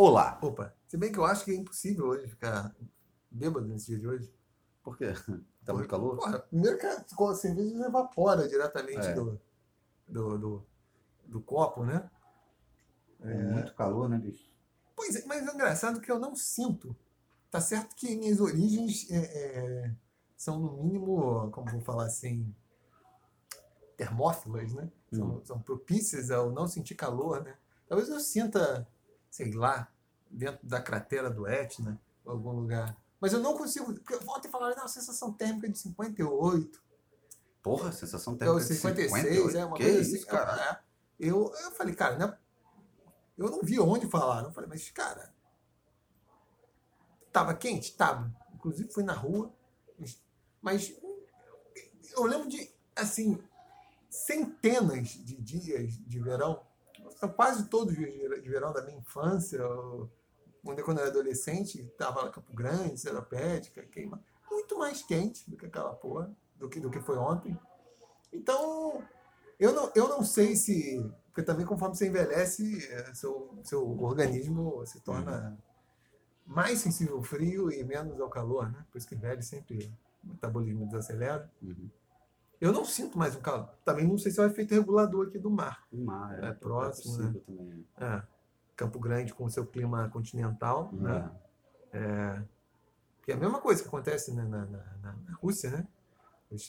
Olá. 0.00 0.38
Opa, 0.40 0.72
se 0.86 0.96
bem 0.96 1.10
que 1.10 1.18
eu 1.18 1.24
acho 1.24 1.44
que 1.44 1.50
é 1.50 1.56
impossível 1.56 2.06
hoje 2.06 2.28
ficar 2.28 2.72
bêbado 3.28 3.66
nesse 3.66 3.86
dia 3.86 3.98
de 3.98 4.06
hoje. 4.06 4.32
Por 4.80 4.96
quê? 4.96 5.06
Tá 5.64 5.74
muito 5.74 5.88
calor? 5.88 6.16
Porra, 6.16 6.38
primeiro 6.38 6.78
que 6.78 6.86
a 6.86 7.34
cerveja 7.34 7.84
evapora 7.84 8.46
diretamente 8.46 9.08
É. 9.08 9.12
do, 9.12 9.40
do, 10.06 10.38
do, 10.38 10.66
do 11.26 11.40
copo, 11.40 11.84
né? 11.84 12.08
É 13.22 13.34
muito 13.42 13.74
calor, 13.74 14.08
né, 14.08 14.18
bicho? 14.18 14.48
Pois 14.94 15.16
é, 15.16 15.26
mas 15.26 15.44
é 15.44 15.52
engraçado 15.52 16.00
que 16.00 16.12
eu 16.12 16.20
não 16.20 16.36
sinto. 16.36 16.94
Tá 17.50 17.60
certo 17.60 17.96
que 17.96 18.14
minhas 18.14 18.38
origens 18.40 19.10
é, 19.10 19.16
é, 19.16 19.94
são, 20.36 20.60
no 20.60 20.80
mínimo, 20.84 21.50
como 21.50 21.72
vou 21.72 21.80
falar 21.80 22.06
assim, 22.06 22.54
termófilas, 23.96 24.72
né? 24.74 24.88
São, 25.10 25.38
Hum. 25.38 25.44
são 25.44 25.60
propícias 25.60 26.30
ao 26.30 26.52
não 26.52 26.68
sentir 26.68 26.94
calor, 26.94 27.42
né? 27.42 27.58
Talvez 27.88 28.08
eu 28.08 28.20
sinta, 28.20 28.86
sei 29.30 29.52
lá, 29.52 29.90
dentro 30.30 30.66
da 30.66 30.80
cratera 30.80 31.30
do 31.30 31.46
Etna, 31.46 32.00
em 32.26 32.30
algum 32.30 32.52
lugar. 32.52 32.96
Mas 33.20 33.32
eu 33.32 33.40
não 33.40 33.56
consigo. 33.56 33.92
Porque 33.94 34.14
ontem 34.28 34.48
falaram, 34.48 34.76
não, 34.76 34.88
sensação 34.88 35.32
térmica 35.32 35.68
de 35.68 35.78
58. 35.78 36.82
Porra, 37.62 37.92
sensação 37.92 38.34
É 38.34 38.38
térmica 38.38 38.60
de 38.60 38.74
56, 38.74 39.12
58. 39.12 39.56
é 39.56 39.64
uma 39.64 39.76
que 39.76 39.82
coisa 39.82 40.00
isso, 40.00 40.16
assim. 40.16 40.26
cara? 40.26 40.62
é. 40.62 40.88
Eu, 41.18 41.52
eu 41.52 41.70
falei, 41.72 41.94
cara, 41.94 42.16
né? 42.16 42.38
eu 43.36 43.50
não 43.50 43.60
vi 43.62 43.80
onde 43.80 44.08
falaram. 44.08 44.48
Eu 44.48 44.52
falei, 44.52 44.68
mas, 44.68 44.88
cara, 44.90 45.32
tava 47.32 47.54
quente? 47.54 47.96
Tava. 47.96 48.32
Inclusive 48.54 48.92
fui 48.92 49.02
na 49.02 49.14
rua. 49.14 49.52
Mas 50.60 50.92
eu 52.16 52.24
lembro 52.24 52.48
de, 52.48 52.68
assim, 52.96 53.40
centenas 54.10 55.08
de 55.08 55.36
dias 55.36 55.92
de 55.92 56.20
verão. 56.20 56.66
Quase 57.34 57.68
todos 57.68 57.96
os 57.96 58.42
de 58.42 58.48
verão 58.48 58.72
da 58.72 58.82
minha 58.82 58.98
infância. 58.98 59.58
Quando 60.62 60.78
eu 60.78 60.90
era 60.90 61.08
adolescente, 61.08 61.80
estava 61.80 62.22
lá 62.22 62.28
em 62.28 62.32
Campo 62.32 62.52
Grande, 62.52 62.98
Seropédica, 62.98 63.82
queima. 63.84 64.22
Muito 64.50 64.78
mais 64.78 65.02
quente 65.02 65.48
do 65.48 65.56
que 65.56 65.66
aquela 65.66 65.94
porra, 65.94 66.30
do 66.56 66.68
que, 66.68 66.80
do 66.80 66.90
que 66.90 67.00
foi 67.00 67.16
ontem. 67.16 67.58
Então, 68.32 69.02
eu 69.58 69.72
não, 69.72 69.90
eu 69.94 70.08
não 70.08 70.22
sei 70.24 70.56
se. 70.56 71.04
Porque 71.26 71.42
também, 71.42 71.66
conforme 71.66 71.96
você 71.96 72.08
envelhece, 72.08 72.86
eh, 72.90 73.14
seu, 73.14 73.58
seu 73.62 74.00
organismo 74.02 74.84
se 74.86 75.00
torna 75.00 75.56
mais 76.44 76.80
sensível 76.80 77.16
ao 77.16 77.22
frio 77.22 77.70
e 77.70 77.84
menos 77.84 78.20
ao 78.20 78.28
calor, 78.28 78.70
né? 78.72 78.84
Por 78.90 78.98
isso 78.98 79.06
que 79.06 79.14
velho 79.14 79.42
sempre 79.42 79.92
o 80.24 80.28
metabolismo 80.28 80.86
desacelera. 80.86 81.50
Uhum. 81.62 81.90
Eu 82.60 82.72
não 82.72 82.84
sinto 82.84 83.16
mais 83.18 83.36
um 83.36 83.40
calor. 83.40 83.68
Também 83.84 84.06
não 84.06 84.18
sei 84.18 84.32
se 84.32 84.40
é 84.40 84.42
o 84.42 84.46
efeito 84.46 84.74
regulador 84.74 85.28
aqui 85.28 85.38
do 85.38 85.50
mar. 85.50 85.86
O 85.92 86.04
mar, 86.04 86.42
é, 86.42 86.48
É 86.48 86.52
próximo, 86.52 87.16
possível 87.16 87.40
também. 87.42 87.86
É. 88.00 88.22
Campo 88.76 88.98
Grande 88.98 89.32
com 89.34 89.44
o 89.44 89.50
seu 89.50 89.66
clima 89.66 90.08
continental, 90.10 90.90
né? 90.92 91.30
É. 91.92 92.42
Que 93.22 93.32
é 93.32 93.34
a 93.34 93.38
mesma 93.38 93.60
coisa 93.60 93.82
que 93.82 93.88
acontece 93.88 94.32
né, 94.34 94.42
na, 94.44 94.64
na, 94.66 94.84
na- 95.02 95.34
Rússia, 95.40 95.70
né? 95.70 95.86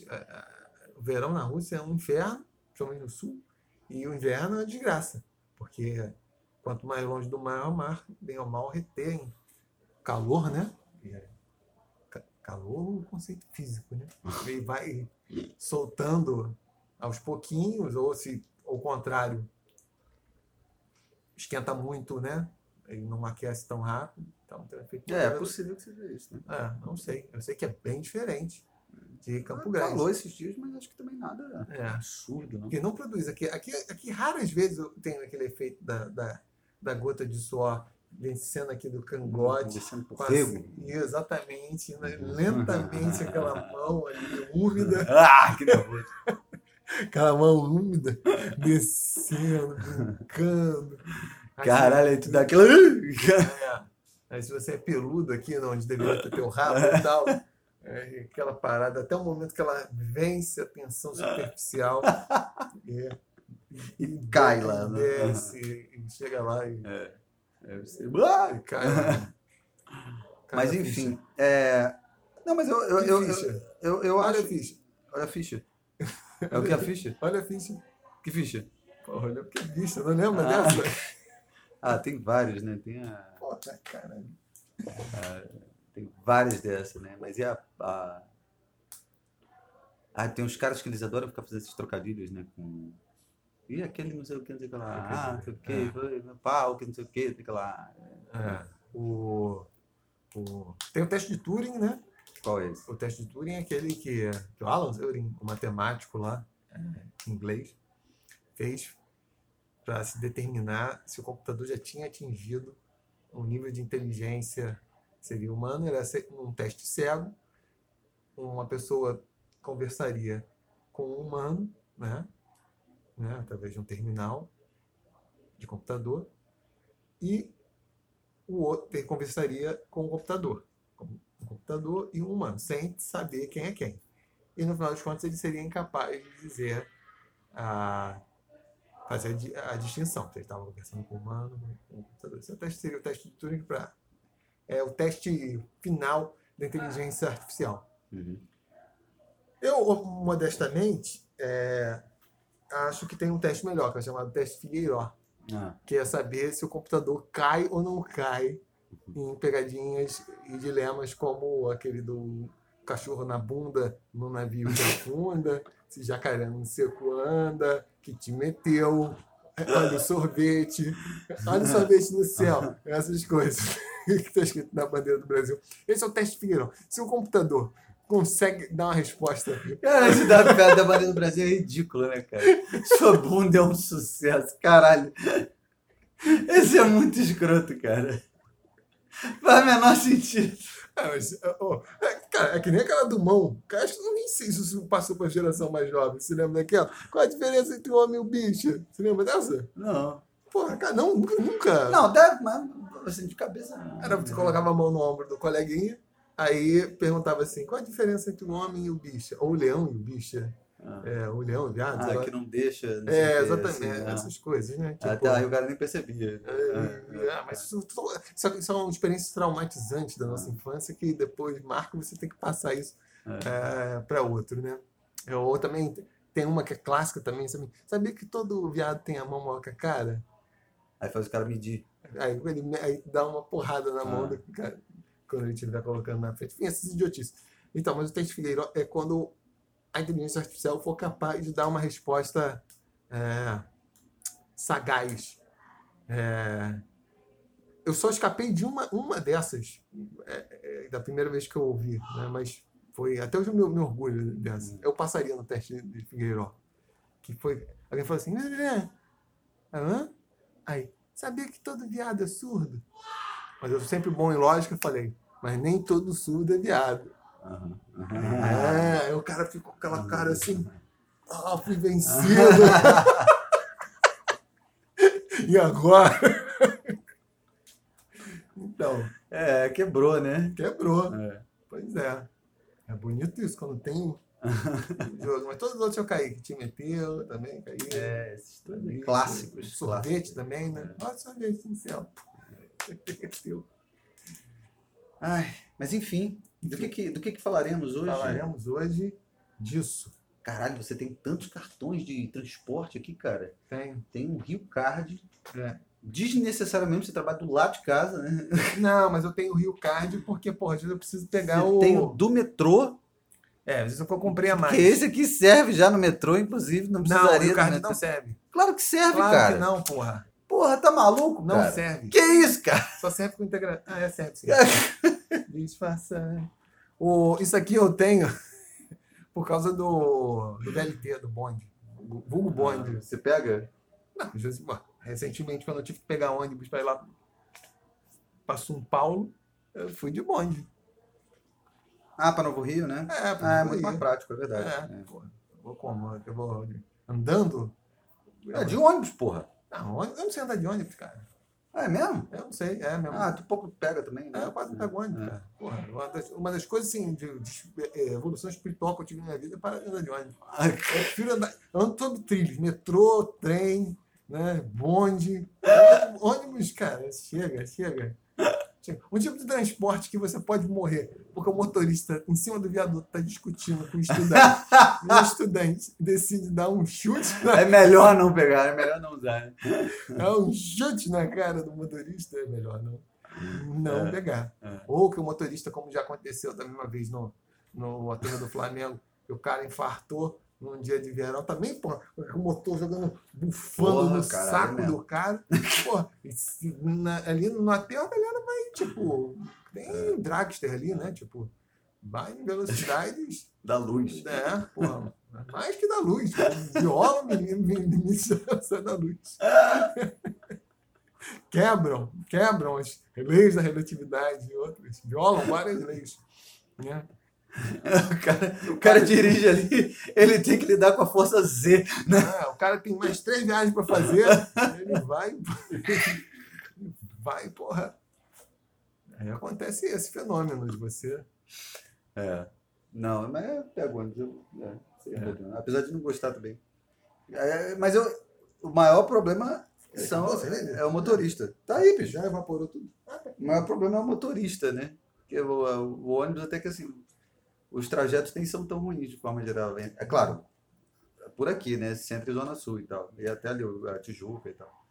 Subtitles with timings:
[0.09, 0.47] A- a-
[0.97, 3.41] O verão na Rússia é um inferno, principalmente no sul,
[3.89, 5.23] e o inverno é uma desgraça,
[5.55, 6.11] porque
[6.61, 9.33] quanto mais longe do mar, o mar, bem ou mal, retém
[10.03, 10.71] calor, né?
[12.41, 14.05] É ca- Calor é um conceito físico, né?
[14.45, 15.07] Ele vai
[15.57, 16.55] soltando
[16.99, 19.47] aos pouquinhos, ou se, ao contrário,
[21.37, 22.47] esquenta muito, né?
[22.87, 24.27] Ele não aquece tão rápido.
[24.45, 26.41] Então, tem um efeito É, é possível que seja isso, né?
[26.49, 27.29] É, não sei.
[27.31, 28.65] Eu sei que é bem diferente
[29.21, 29.89] de Campo Ah, Grande.
[29.91, 31.87] Falou esses dias, mas acho que também nada É.
[31.87, 32.61] absurdo, não.
[32.61, 33.27] Porque não produz.
[33.27, 36.41] Aqui, aqui, aqui raras vezes tenho aquele efeito da, da,
[36.81, 39.75] da gota de suor descendo aqui do cangote.
[39.75, 40.65] Descendo por rego.
[40.85, 41.95] Exatamente.
[41.97, 42.17] né?
[42.21, 45.05] Lentamente aquela mão ali úmida.
[45.09, 46.05] Ah, que nervoso.
[47.01, 48.19] Aquela mão úmida
[48.57, 50.97] descendo, brincando.
[51.55, 52.63] Caralho, aí tu dá aquela.
[52.63, 53.83] é.
[54.29, 57.25] Aí se você é peludo aqui, né, onde deveria ter teu rabo e tal,
[57.83, 62.01] é, aquela parada, até o momento que ela vence a tensão superficial
[62.87, 63.17] é,
[63.99, 64.99] E cai lá, né?
[64.99, 67.11] Desce, e chega lá e, É.
[67.65, 68.59] É, você- Ah!
[68.65, 68.85] Cai
[70.53, 71.23] Mas a enfim, ficha.
[71.37, 71.95] é.
[72.45, 74.39] Não, mas eu, eu, eu, eu, eu, eu Olha acho.
[74.41, 74.75] a ficha.
[75.13, 75.65] Olha a ficha.
[76.49, 77.17] É o que a ficha?
[77.21, 77.83] Olha a ficha.
[78.23, 78.65] Que ficha?
[79.07, 80.63] Olha que ficha, não lembra Ah.
[80.63, 80.83] dessa?
[81.81, 82.77] Ah, tem vários, né?
[82.83, 84.25] Tem, a, Porra, caralho.
[85.93, 87.15] tem várias dessas, né?
[87.21, 88.21] Mas e a, a.
[90.13, 92.45] Ah, tem uns caras que eles adoram ficar fazendo esses trocadilhos, né?
[92.53, 92.91] Com.
[93.69, 95.27] E aquele não sei o que, não sei o que lá.
[95.29, 96.33] Ah, não sei o que, É.
[96.41, 97.93] pau, que não sei o que, não sei o que lá.
[98.33, 99.65] É, o,
[100.35, 102.03] o, tem o teste de Turing, né?
[102.43, 102.89] Qual é esse?
[102.89, 106.79] O teste de Turing é aquele que, que o Alan Turing, o matemático lá, é,
[107.27, 107.77] em inglês,
[108.55, 108.97] fez
[109.85, 112.75] para se determinar se o computador já tinha atingido
[113.33, 114.79] um nível de inteligência
[115.19, 115.87] seria humano.
[115.87, 117.33] Era um teste cego.
[118.35, 119.21] Uma pessoa
[119.61, 120.45] conversaria
[120.91, 122.27] com um humano, né?
[123.19, 123.37] Né?
[123.39, 124.49] através de um terminal
[125.57, 126.27] de computador,
[127.21, 127.51] e
[128.47, 130.65] o outro conversaria com o computador
[131.41, 134.01] um computador e um humano, sem saber quem é quem.
[134.57, 136.87] E no final das contas ele seria incapaz de dizer
[137.53, 138.19] a
[139.07, 140.29] fazer a, a distinção.
[140.31, 142.39] Se ele estava conversando com o humano com o computador.
[142.39, 143.93] Esse é o teste, seria o teste de Turing para
[144.67, 147.89] é o teste final da inteligência artificial.
[148.11, 148.39] Uhum.
[149.59, 152.03] Eu, modestamente, é,
[152.71, 155.11] acho que tem um teste melhor, que é chamado teste Figueiró,
[155.53, 158.59] Ah, que é saber se o computador cai ou não cai
[159.15, 162.47] em pegadinhas e dilemas como aquele do
[162.85, 169.15] cachorro na bunda no navio que afunda, se jacaré no seco anda, que te meteu,
[169.59, 170.93] olha o sorvete,
[171.47, 175.59] olha o sorvete no céu, essas coisas que está escrito na bandeira do Brasil.
[175.87, 176.71] Esse é o teste Figueiró.
[176.87, 177.73] Se o computador
[178.09, 182.21] consegue dar uma resposta Cara, esse da piada da bandeira do Brasil é ridículo, né,
[182.23, 182.43] cara?
[182.97, 185.13] Sua bunda é um sucesso, caralho.
[186.49, 188.21] Esse é muito escroto, cara.
[189.41, 190.57] Faz o menor sentido.
[190.95, 193.61] É, mas, ó, é, cara, é que nem aquela do mão.
[193.67, 196.19] Cara, acho que eu nem sei se isso passou para a geração mais jovem.
[196.19, 196.89] Você lembra daquela?
[197.11, 198.83] Qual a diferença entre o homem e o bicho?
[198.91, 199.69] Você lembra dessa?
[199.75, 200.21] Não.
[200.51, 201.41] Porra, cara, não, nunca.
[201.41, 201.89] nunca.
[201.89, 202.67] Não, deve, mas
[203.05, 203.77] assim, de cabeça.
[203.77, 204.03] não.
[204.03, 205.99] Era, você colocava a mão no ombro do coleguinha,
[206.39, 209.35] aí perguntava assim: qual a diferença entre o homem e o bicho?
[209.39, 210.37] Ou o leão e o bicho?
[210.81, 212.09] Ah, É, o leão e o viado?
[212.09, 213.01] Ah, que não deixa.
[213.01, 213.85] não É, exatamente.
[213.85, 214.11] assim, ah.
[214.11, 214.93] essas coisas, né?
[214.93, 216.41] Tipo, Até aí o cara nem percebia.
[216.45, 217.79] é, É, é, mas isso,
[218.35, 222.95] isso são experiências traumatizantes da nossa infância que depois marca você tem que passar isso
[224.07, 224.79] para outro, né?
[225.33, 225.93] Ou também
[226.33, 227.69] tem uma que é clássica também, sabe?
[227.85, 230.23] Sabia que todo viado tem a mão maior que a cara?
[230.99, 231.85] Aí faz o cara medir.
[232.17, 234.27] Aí ele aí dá uma porrada na mão Ah.
[234.27, 234.79] do cara
[235.29, 236.55] quando ele estiver colocando na frente.
[236.55, 237.33] Enfim, essas idiotices.
[237.73, 239.31] Então, mas o teste Figueiredo é quando
[239.93, 242.63] a inteligência artificial for capaz de dar uma resposta
[243.09, 243.61] é,
[244.55, 245.39] sagaz.
[246.07, 246.79] É,
[247.85, 249.81] eu só escapei de uma, uma dessas
[250.25, 252.27] é, é, da primeira vez que eu ouvi, né?
[252.31, 254.77] mas foi até hoje eu me, me orgulho dessa.
[254.81, 256.51] Eu passaria no teste de Figueiredo.
[257.21, 257.67] Que foi.
[257.89, 258.89] Alguém falou assim, "Né,
[259.73, 260.11] Hã?
[260.65, 262.81] Aí, sabia que todo viado é surdo?
[263.61, 267.11] Mas eu sempre bom em lógica falei, mas nem todo surdo é viado.
[267.43, 267.77] Aham.
[268.13, 270.65] É, aí o cara ficou com aquela cara assim,
[271.29, 272.25] ah, fui vencido.
[275.47, 276.19] e agora?
[278.55, 280.53] então, É, quebrou, né?
[280.55, 281.13] quebrou.
[281.15, 281.41] É.
[281.69, 282.27] Pois é.
[282.87, 284.15] É bonito isso quando tem
[285.21, 285.47] jogo.
[285.47, 287.77] Mas todos os outros eu caí, que te meteu também, caí.
[287.93, 288.63] É, esses
[289.05, 289.77] clássicos.
[289.77, 290.31] Sorvete clássicos.
[290.31, 290.95] também, né?
[291.01, 292.01] Olha sorvete no céu.
[292.01, 292.28] Derreteu.
[295.21, 298.05] Ai, mas enfim, do que que, do que que falaremos hoje?
[298.07, 299.13] Falaremos hoje
[299.59, 300.11] disso.
[300.41, 303.53] Caralho, você tem tantos cartões de transporte aqui, cara.
[303.69, 304.03] Tem.
[304.11, 305.21] Tem um Rio Card.
[305.55, 305.75] É.
[306.01, 308.47] Desnecessariamente você trabalha do lado de casa, né?
[308.79, 311.75] Não, mas eu tenho o Rio Card porque, porra, às vezes eu preciso pegar Você
[311.75, 311.79] o.
[311.79, 312.97] tem o do metrô,
[313.65, 314.73] É, às vezes eu comprei a mais.
[314.73, 317.93] que esse aqui serve já no metrô, inclusive, não Não, o precisaria Rio Card não
[317.93, 318.35] serve.
[318.49, 319.53] Claro que serve, Claro cara.
[319.55, 320.25] que não, porra.
[320.59, 321.71] Porra, tá maluco, Não cara?
[321.71, 322.09] serve.
[322.09, 322.83] Que isso, cara?
[322.99, 323.81] Só serve com integração.
[323.85, 324.47] Ah, é, serve sim.
[325.47, 326.43] Disfarça.
[326.99, 328.27] O, isso aqui eu tenho
[329.33, 331.65] por causa do, do VLT, do bonde.
[332.27, 332.97] Vulgo bonde.
[332.97, 333.71] Você pega?
[334.17, 337.07] Não, às vezes, bom, recentemente, quando eu tive que pegar ônibus para ir lá
[338.45, 339.33] para São Paulo,
[339.73, 340.67] eu fui de bonde.
[342.17, 343.07] Ah, pra Novo Rio, né?
[343.09, 343.83] É, pra Ah, é muito Rio.
[343.83, 344.91] mais prático, é verdade.
[344.93, 345.23] É, eu
[345.63, 346.21] vou como?
[346.25, 346.67] Eu vou
[347.07, 347.73] andando?
[348.49, 349.47] É, de ônibus, porra.
[349.71, 351.19] Não, eu não sei andar de ônibus, cara.
[351.73, 352.27] Ah, é mesmo?
[352.31, 353.15] Eu não sei, é mesmo.
[353.15, 354.41] Ah, tu pouco pega também, né?
[354.41, 355.29] É, eu quase não pego ônibus, É.
[355.29, 355.43] cara.
[355.59, 357.63] Porra, uma, das, uma das coisas, assim, de, de
[357.93, 360.35] eh, evolução espiritual que eu tive na minha vida é parar de andar de ônibus.
[360.65, 363.95] Eu prefiro andar, eu ando todo trilhos, metrô, trem,
[364.27, 365.47] né, bonde.
[366.19, 368.15] Ônibus, cara, chega, chega.
[369.11, 373.07] Um tipo de transporte que você pode morrer, porque o motorista em cima do viaduto
[373.07, 374.65] está discutindo com o estudante.
[375.09, 379.13] e o estudante decide dar um chute na É melhor não pegar, é melhor não
[379.15, 379.41] usar.
[379.45, 379.53] né?
[380.09, 382.99] Dá um chute na cara do motorista, é melhor não,
[383.75, 384.53] não É, pegar.
[384.61, 384.81] é.
[384.87, 387.33] Ou que o motorista, como já aconteceu da mesma vez no,
[387.73, 388.99] no aterro do Flamengo,
[389.29, 394.27] o cara infartou num dia de verão, também, pô, o motor jogando, bufando Porra, no
[394.27, 394.91] caralho, saco mesmo.
[394.97, 395.43] do cara.
[395.85, 396.05] Pô,
[396.81, 399.37] na- ali no aterro a galera vai, tipo,
[399.73, 400.17] tem É.
[400.17, 401.11] dragster ali, né?
[401.13, 401.49] Tipo,
[402.03, 404.25] vai em velocidades Da luz.
[404.25, 405.13] é, porra,
[405.51, 406.31] mais que da luz.
[406.73, 408.35] Violam o limite
[408.83, 409.37] da luz.
[411.49, 415.01] Quebram, quebram as leis da relatividade e outras.
[415.03, 416.17] Violam várias leis.
[416.77, 417.05] Né?
[418.11, 421.83] O cara, o cara dirige ali, ele tem que lidar com a força Z.
[421.83, 424.25] É, o cara tem mais três viagens para fazer,
[424.79, 425.35] ele vai.
[427.21, 427.97] Vai, porra.
[429.19, 431.21] Aí acontece esse fenômeno de você.
[432.15, 432.47] É.
[432.93, 434.01] Não, mas eu pego.
[434.15, 435.59] Eu, é, sem problema.
[435.59, 436.57] Apesar de não gostar também.
[437.31, 438.05] É, mas eu,
[438.61, 440.79] o maior problema são, né?
[440.79, 441.53] é o motorista.
[441.65, 442.13] Tá aí, bicho.
[442.13, 442.89] Já evaporou tudo.
[443.37, 444.95] O maior problema é o motorista, né?
[445.17, 446.91] Porque o, o ônibus até que assim,
[447.71, 449.77] os trajetos nem são tão ruins de forma geral.
[449.79, 450.45] É claro,
[451.37, 451.95] por aqui, né?
[451.95, 453.11] Centro e Zona Sul e tal.
[453.17, 454.85] E até ali, a Tijuca e tal.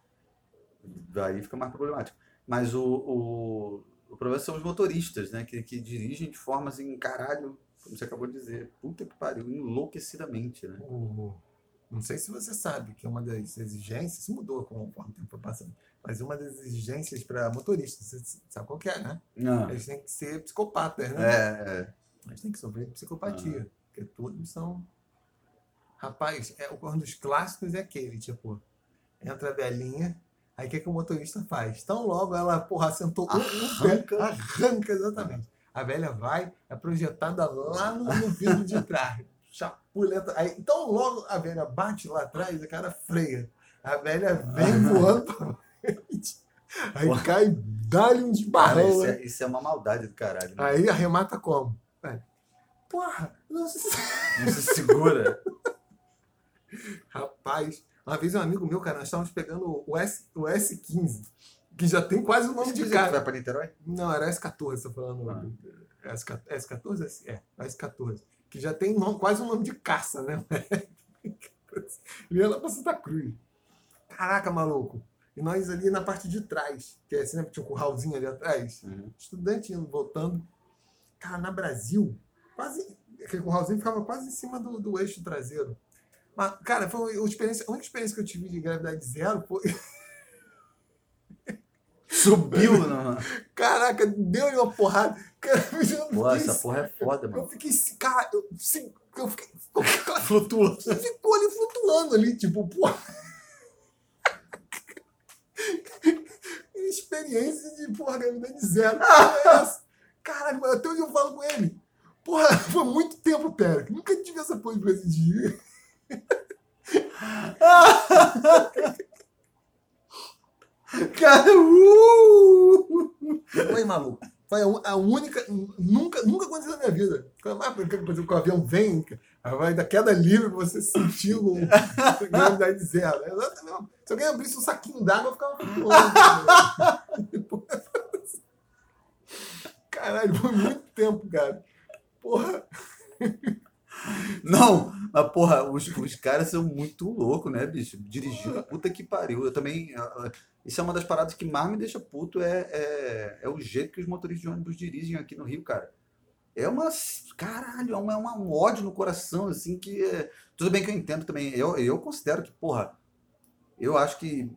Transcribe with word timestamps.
Daí 0.85 1.43
fica 1.43 1.57
mais 1.57 1.73
problemático. 1.73 2.17
Mas 2.47 2.75
o, 2.75 2.83
o, 2.85 3.85
o 4.11 4.17
problema 4.17 4.39
são 4.43 4.57
os 4.57 4.63
motoristas, 4.63 5.31
né? 5.31 5.45
Que, 5.45 5.63
que 5.63 5.81
dirigem 5.81 6.31
de 6.31 6.39
forma 6.39 6.69
assim, 6.69 6.97
caralho, 6.99 7.59
como 7.83 7.97
você 7.97 8.05
acabou 8.05 8.27
de 8.27 8.35
dizer, 8.35 8.71
puta 8.81 9.05
que 9.05 9.15
pariu, 9.17 9.49
enlouquecidamente, 9.51 10.67
né? 10.67 10.79
O- 10.81 11.35
não 11.91 12.03
sei 12.03 12.19
se 12.19 12.31
você 12.31 12.53
sabe 12.53 12.95
que 12.95 13.07
uma 13.07 13.23
das 13.23 13.57
exigências, 13.57 14.29
mudou 14.29 14.63
conforme 14.63 15.11
o 15.13 15.15
tempo 15.15 15.29
foi 15.31 15.39
passando, 15.39 15.75
mas 16.05 16.21
uma 16.21 16.37
das 16.37 16.59
exigências 16.61 17.25
para 17.25 17.51
motoristas, 17.51 18.07
você 18.09 18.39
sabe 18.51 18.67
qual 18.67 18.79
que 18.79 18.91
é, 18.91 18.99
né? 18.99 19.23
Não. 19.37 19.71
Eles 19.71 19.87
têm 19.87 20.03
que 20.03 20.11
ser 20.11 20.43
psicopatas, 20.43 21.11
né? 21.15 21.25
É, 21.25 21.33
é. 21.81 21.95
Eles 22.27 22.41
têm 22.41 22.53
que 22.53 22.59
sofrer 22.59 22.87
de 22.87 22.93
psicopatia, 22.93 23.71
porque 23.87 24.05
todos 24.05 24.49
são. 24.51 24.85
Rapaz, 25.97 26.55
é, 26.59 26.71
um 26.71 26.99
dos 26.99 27.15
clássicos 27.15 27.75
é 27.75 27.81
aquele, 27.81 28.19
tipo, 28.19 28.61
entra 29.21 29.51
a 29.51 29.53
velhinha, 29.53 30.17
aí 30.57 30.69
o 30.69 30.71
que, 30.71 30.79
que 30.81 30.89
o 30.89 30.93
motorista 30.93 31.45
faz? 31.49 31.83
Tão 31.83 32.07
logo 32.07 32.37
ela, 32.37 32.61
porra, 32.61 32.93
sentou 32.93 33.29
um, 33.29 33.37
um 33.37 33.41
pé, 33.83 33.93
Arranca. 33.93 34.25
arranca 34.25 34.93
exatamente. 34.93 35.49
A 35.75 35.83
velha 35.83 36.13
vai, 36.13 36.53
é 36.69 36.77
projetada 36.77 37.49
lá 37.51 37.93
no, 37.93 38.05
no 38.05 38.29
vidro 38.31 38.65
de 38.65 38.81
trás, 38.83 39.25
chapuleta. 39.51 40.33
Aí, 40.37 40.55
então 40.59 40.91
logo 40.91 41.27
a 41.29 41.39
velha 41.39 41.65
bate 41.65 42.07
lá 42.09 42.23
atrás, 42.23 42.63
a 42.63 42.67
cara 42.69 42.91
freia. 42.93 43.51
A 43.83 43.97
velha 43.97 44.35
vem 44.35 44.83
voando 44.83 45.35
pra 45.35 45.57
frente. 45.81 46.39
Aí 46.95 47.23
cai, 47.25 47.49
dá-lhe 47.89 48.23
um 48.23 48.27
Cara, 48.27 48.41
esbarrão. 48.41 48.89
isso, 48.91 49.03
né? 49.03 49.11
é, 49.11 49.25
isso 49.25 49.43
é 49.43 49.47
uma 49.47 49.61
maldade 49.61 50.07
do 50.07 50.15
caralho. 50.15 50.51
Né? 50.55 50.55
Aí 50.63 50.89
arremata 50.89 51.39
como? 51.39 51.77
Velho, 52.03 52.23
Porra, 52.89 53.37
não 53.51 53.69
se... 53.69 53.89
Não 54.41 54.49
se 54.53 54.63
segura. 54.75 55.43
Rapaz, 57.09 57.85
uma 58.07 58.17
vez 58.17 58.35
um 58.35 58.41
amigo 58.41 58.67
meu, 58.67 58.81
cara, 58.81 58.99
nós 58.99 59.09
estávamos 59.09 59.31
pegando 59.33 59.85
o, 59.87 59.97
S, 59.97 60.25
o 60.35 60.43
S15, 60.43 61.27
que 61.77 61.87
já 61.87 62.01
tem 62.03 62.23
quase 62.23 62.49
o 62.49 62.53
nome 62.53 62.73
de 62.73 62.85
Você 62.85 62.95
vai 62.95 63.05
cara. 63.11 63.21
pra 63.21 63.33
Niterói? 63.33 63.71
Não, 63.87 64.13
era 64.13 64.29
S14, 64.31 64.83
tô 64.83 64.91
falando. 64.93 65.31
Ah. 65.31 65.45
S14, 66.15 66.41
S14? 66.49 67.05
S- 67.05 67.29
É, 67.31 67.43
S14. 67.59 68.23
Que 68.51 68.59
já 68.61 68.73
tem 68.73 68.99
nome, 68.99 69.19
quase 69.19 69.43
o 69.43 69.47
nome 69.47 69.65
de 69.65 69.75
caça, 69.75 70.23
né? 70.23 70.45
Ele 72.31 72.41
ia 72.41 72.49
lá 72.49 72.59
pra 72.59 72.69
Santa 72.69 72.95
Cruz. 72.95 73.35
Caraca, 74.09 74.51
maluco. 74.51 75.03
E 75.37 75.43
nós 75.43 75.71
ali 75.71 75.91
na 75.91 76.01
parte 76.03 76.27
de 76.29 76.41
trás, 76.41 76.99
que 77.09 77.15
é 77.15 77.25
sempre 77.25 77.53
tinha 77.53 77.65
um 77.65 77.69
curralzinho 77.69 78.17
ali 78.17 78.27
atrás. 78.27 78.83
Uhum. 78.83 79.13
Estudante 79.17 79.73
indo, 79.73 79.87
voltando. 79.87 80.47
Cara, 81.19 81.39
na 81.39 81.51
Brasil, 81.51 82.19
quase. 82.55 82.97
Aquele 83.25 83.43
curralzinho 83.43 83.79
ficava 83.79 84.05
quase 84.05 84.29
em 84.29 84.31
cima 84.31 84.59
do, 84.61 84.79
do 84.79 84.99
eixo 84.99 85.23
traseiro. 85.23 85.77
Mas, 86.37 86.55
cara, 86.65 86.89
foi 86.89 87.17
a, 87.19 87.25
experiência, 87.25 87.65
a 87.67 87.71
única 87.73 87.85
experiência 87.85 88.15
que 88.15 88.21
eu 88.21 88.25
tive 88.25 88.49
de 88.49 88.61
gravidade 88.61 89.05
zero 89.05 89.43
foi. 89.43 89.63
Subiu, 92.09 92.79
não. 92.87 93.17
Caraca, 93.55 94.07
deu-lhe 94.07 94.57
uma 94.57 94.73
porrada. 94.73 95.15
Cara, 95.41 95.59
eu 95.59 96.07
Pô, 96.09 96.31
fiquei- 96.31 96.49
essa 96.49 96.55
porra 96.55 96.79
é 96.79 96.89
foda, 96.89 97.27
Eu 97.27 97.31
mano. 97.31 97.49
fiquei. 97.49 97.71
Cara, 97.99 98.31
eu, 98.33 98.49
sim, 98.59 98.95
eu 99.17 99.29
fiquei. 99.29 99.49
Flutua. 100.23 100.75
Você 100.77 100.95
ficou 100.97 101.35
ali 101.35 101.51
flutuando 101.51 102.15
ali, 102.15 102.37
tipo, 102.37 102.67
pô. 102.69 102.89
Experiência 106.75 107.75
de, 107.77 107.93
porra, 107.97 108.17
gravidade 108.19 108.65
zero. 108.67 108.99
Porra, 108.99 109.35
é 109.45 109.49
essa? 109.63 109.83
Caralho, 110.23 110.65
até 110.65 110.89
hoje 110.89 111.01
eu 111.01 111.13
falo 111.13 111.35
com 111.35 111.45
ele. 111.45 111.77
Porra, 112.25 112.57
foi 112.71 112.85
muito 112.85 113.17
tempo, 113.17 113.53
pera. 113.53 113.87
Nunca 113.91 114.15
tive 114.23 114.39
essa 114.39 114.57
porra 114.57 114.79
pra 114.79 114.93
esse 114.93 115.09
dia. 115.09 115.59
Cara, 121.19 121.59
uh! 121.59 123.15
Foi 123.47 123.85
maluco. 123.85 124.19
Foi 124.49 124.63
a 124.63 124.97
única. 124.97 125.45
Nunca, 125.79 126.23
nunca 126.23 126.47
aconteceu 126.47 126.73
na 126.73 126.79
minha 126.79 126.91
vida. 126.91 127.27
Ah, 127.45 127.71
porque, 127.71 127.99
por 127.99 128.11
exemplo, 128.11 128.27
que 128.27 128.35
o 128.35 128.37
avião 128.37 128.65
vem, 128.65 129.05
vai 129.43 129.75
da 129.75 129.85
queda 129.85 130.11
livre 130.13 130.49
você 130.49 130.81
sentiu 130.81 131.55
gravidade 132.31 132.79
zero. 132.85 133.23
Exatamente. 133.27 133.89
Se 134.07 134.13
alguém 134.13 134.27
abrisse 134.27 134.57
um 134.57 134.63
saquinho 134.63 135.05
d'água, 135.05 135.31
eu 135.31 135.35
ficava. 135.35 135.59
Caralho, 139.99 140.35
foi 140.35 140.53
muito 140.53 140.81
tempo, 140.95 141.29
cara. 141.29 141.65
Porra. 142.23 142.65
Não, 144.43 144.93
mas 145.13 145.33
porra, 145.33 145.71
os, 145.71 145.87
os 145.97 146.15
caras 146.15 146.49
são 146.51 146.63
muito 146.65 147.09
loucos, 147.11 147.51
né, 147.53 147.67
bicho? 147.67 147.97
Dirigindo, 147.99 148.63
puta 148.65 148.91
que 148.91 149.03
pariu. 149.05 149.45
Eu 149.45 149.53
também. 149.53 149.95
ah, 149.97 150.31
Isso 150.65 150.81
é 150.81 150.85
uma 150.85 150.93
das 150.93 151.05
paradas 151.05 151.35
que 151.35 151.45
mais 151.45 151.71
me 151.71 151.77
deixa 151.77 152.01
puto, 152.01 152.41
é, 152.43 152.61
é, 152.71 153.39
é 153.43 153.49
o 153.49 153.61
jeito 153.61 153.93
que 153.93 154.01
os 154.01 154.07
motoristas 154.07 154.43
de 154.43 154.49
ônibus 154.49 154.77
dirigem 154.77 155.17
aqui 155.17 155.35
no 155.37 155.45
Rio, 155.45 155.63
cara. 155.63 155.91
É 156.57 156.69
uma. 156.69 156.91
Caralho, 157.37 157.95
é 157.95 157.99
uma, 157.99 158.15
é 158.15 158.17
uma- 158.17 158.39
um 158.39 158.53
ódio 158.53 158.85
no 158.85 158.93
coração, 158.93 159.49
assim, 159.49 159.79
que. 159.79 160.05
é- 160.05 160.31
Tudo 160.57 160.71
bem 160.73 160.85
que 160.85 160.91
eu 160.93 160.97
entendo 160.97 161.25
também. 161.27 161.51
Eu, 161.55 161.77
eu 161.79 161.99
considero 162.01 162.43
que, 162.45 162.53
porra, 162.53 162.97
eu 163.81 163.99
acho 163.99 164.19
que 164.21 164.51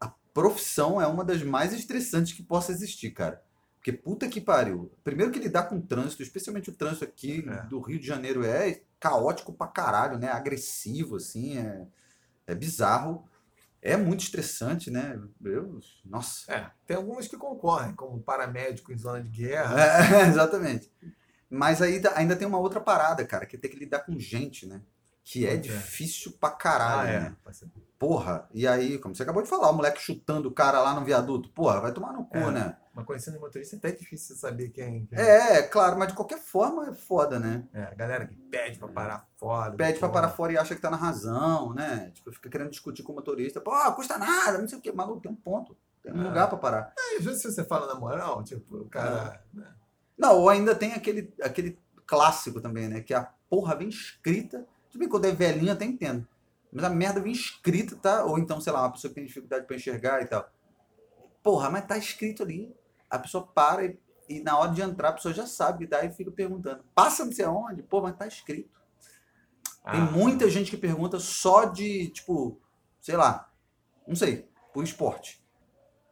a 0.00 0.08
profissão 0.32 1.00
é 1.00 1.06
uma 1.06 1.24
das 1.24 1.42
mais 1.42 1.72
estressantes 1.72 2.32
que 2.32 2.42
possa 2.42 2.72
existir, 2.72 3.10
cara. 3.10 3.42
Porque 3.84 3.92
puta 3.92 4.26
que 4.26 4.40
pariu. 4.40 4.90
Primeiro 5.04 5.30
que 5.30 5.38
lidar 5.38 5.64
com 5.64 5.76
o 5.76 5.82
trânsito, 5.82 6.22
especialmente 6.22 6.70
o 6.70 6.74
trânsito 6.74 7.04
aqui 7.04 7.44
É. 7.46 7.66
do 7.66 7.78
Rio 7.80 8.00
de 8.00 8.06
Janeiro, 8.06 8.42
é 8.42 8.80
caótico 8.98 9.52
pra 9.52 9.66
caralho, 9.66 10.18
né? 10.18 10.28
Agressivo, 10.30 11.16
assim, 11.16 11.58
é, 11.58 11.86
é 12.46 12.54
bizarro. 12.54 13.28
É 13.82 13.94
muito 13.94 14.20
estressante, 14.22 14.90
né? 14.90 15.20
Eu, 15.44 15.80
nossa. 16.02 16.50
É, 16.50 16.70
tem 16.86 16.96
algumas 16.96 17.28
que 17.28 17.36
concorrem, 17.36 17.94
como 17.94 18.18
paramédico 18.22 18.90
em 18.90 18.96
zona 18.96 19.22
de 19.22 19.28
guerra. 19.28 19.78
É, 19.78 20.22
exatamente. 20.32 20.90
Mas 21.50 21.82
aí 21.82 22.00
dá- 22.00 22.14
ainda 22.16 22.34
tem 22.34 22.48
uma 22.48 22.58
outra 22.58 22.80
parada, 22.80 23.22
cara, 23.26 23.44
que 23.44 23.54
é 23.56 23.58
ter 23.58 23.68
que 23.68 23.76
lidar 23.78 23.98
com 23.98 24.18
gente, 24.18 24.64
né? 24.64 24.80
Que 25.24 25.46
é 25.46 25.54
é. 25.54 25.56
difícil 25.56 26.32
pra 26.38 26.50
caralho, 26.50 27.08
Ah, 27.08 27.12
é. 27.12 27.20
né? 27.20 27.36
Porra, 27.98 28.46
e 28.52 28.68
aí, 28.68 28.98
como 28.98 29.14
você 29.16 29.22
acabou 29.22 29.42
de 29.42 29.48
falar, 29.48 29.70
o 29.70 29.72
moleque 29.74 29.98
chutando 30.00 30.48
o 30.48 30.52
cara 30.52 30.80
lá 30.82 30.92
no 30.94 31.04
viaduto, 31.04 31.48
porra, 31.48 31.80
vai 31.80 31.92
tomar 31.92 32.12
no 32.12 32.26
cu, 32.26 32.36
É. 32.36 32.50
né? 32.50 32.76
Mas 32.94 33.06
conhecendo 33.06 33.40
motorista 33.40 33.74
é 33.74 33.78
até 33.78 33.92
difícil 33.92 34.36
saber 34.36 34.68
quem. 34.68 35.06
quem- 35.06 35.18
É, 35.18 35.62
claro, 35.62 35.98
mas 35.98 36.08
de 36.08 36.14
qualquer 36.14 36.38
forma 36.38 36.88
é 36.90 36.92
foda, 36.92 37.40
né? 37.40 37.64
É, 37.72 37.82
a 37.84 37.94
galera 37.94 38.26
que 38.26 38.34
pede 38.36 38.78
pra 38.78 38.86
parar 38.88 39.26
fora. 39.38 39.72
Pede 39.72 39.98
pra 39.98 40.08
parar 40.10 40.28
fora 40.28 40.52
e 40.52 40.58
acha 40.58 40.74
que 40.74 40.80
tá 40.82 40.90
na 40.90 40.96
razão, 40.98 41.72
né? 41.72 42.10
Tipo, 42.14 42.30
fica 42.30 42.48
querendo 42.50 42.70
discutir 42.70 43.02
com 43.02 43.12
o 43.12 43.14
motorista. 43.16 43.60
Pô, 43.60 43.72
custa 43.94 44.18
nada, 44.18 44.58
não 44.58 44.68
sei 44.68 44.78
o 44.78 44.80
quê. 44.82 44.92
Maluco, 44.92 45.22
tem 45.22 45.32
um 45.32 45.34
ponto. 45.36 45.74
Tem 46.02 46.12
um 46.12 46.20
É. 46.22 46.28
lugar 46.28 46.48
pra 46.48 46.58
parar. 46.58 46.92
É, 46.98 47.16
às 47.16 47.24
vezes 47.24 47.40
se 47.42 47.50
você 47.50 47.64
fala 47.64 47.86
na 47.86 47.98
moral, 47.98 48.44
tipo, 48.44 48.76
o 48.76 48.84
cara. 48.88 49.42
né? 49.54 49.66
Não, 50.18 50.38
ou 50.38 50.48
ainda 50.50 50.74
tem 50.74 50.92
aquele, 50.92 51.32
aquele 51.42 51.78
clássico 52.06 52.60
também, 52.60 52.86
né? 52.88 53.00
Que 53.00 53.14
a 53.14 53.28
porra 53.48 53.74
vem 53.74 53.88
escrita. 53.88 54.66
Tudo 54.94 55.00
bem, 55.00 55.08
quando 55.08 55.24
é 55.24 55.32
velhinho 55.32 55.72
até 55.72 55.84
entendo. 55.84 56.24
Mas 56.72 56.84
a 56.84 56.88
merda 56.88 57.20
vem 57.20 57.32
escrita, 57.32 57.96
tá? 57.96 58.24
Ou 58.24 58.38
então, 58.38 58.60
sei 58.60 58.72
lá, 58.72 58.82
uma 58.82 58.92
pessoa 58.92 59.08
que 59.08 59.16
tem 59.16 59.26
dificuldade 59.26 59.66
pra 59.66 59.74
enxergar 59.74 60.22
e 60.22 60.26
tal. 60.26 60.48
Porra, 61.42 61.68
mas 61.68 61.84
tá 61.84 61.98
escrito 61.98 62.44
ali. 62.44 62.72
A 63.10 63.18
pessoa 63.18 63.44
para 63.44 63.84
e, 63.84 63.98
e 64.28 64.40
na 64.40 64.56
hora 64.56 64.70
de 64.70 64.80
entrar 64.82 65.08
a 65.08 65.12
pessoa 65.14 65.34
já 65.34 65.48
sabe, 65.48 65.88
daí 65.88 66.12
fica 66.12 66.30
perguntando. 66.30 66.84
Passa 66.94 67.24
não 67.24 67.32
sei 67.32 67.44
aonde? 67.44 67.82
Pô, 67.82 68.00
mas 68.00 68.16
tá 68.16 68.24
escrito. 68.24 68.70
Tem 69.90 70.00
Ah, 70.00 70.10
muita 70.12 70.48
gente 70.48 70.70
que 70.70 70.76
pergunta 70.76 71.18
só 71.18 71.64
de, 71.64 72.10
tipo, 72.10 72.60
sei 73.00 73.16
lá, 73.16 73.50
não 74.06 74.14
sei, 74.14 74.48
por 74.72 74.84
esporte. 74.84 75.44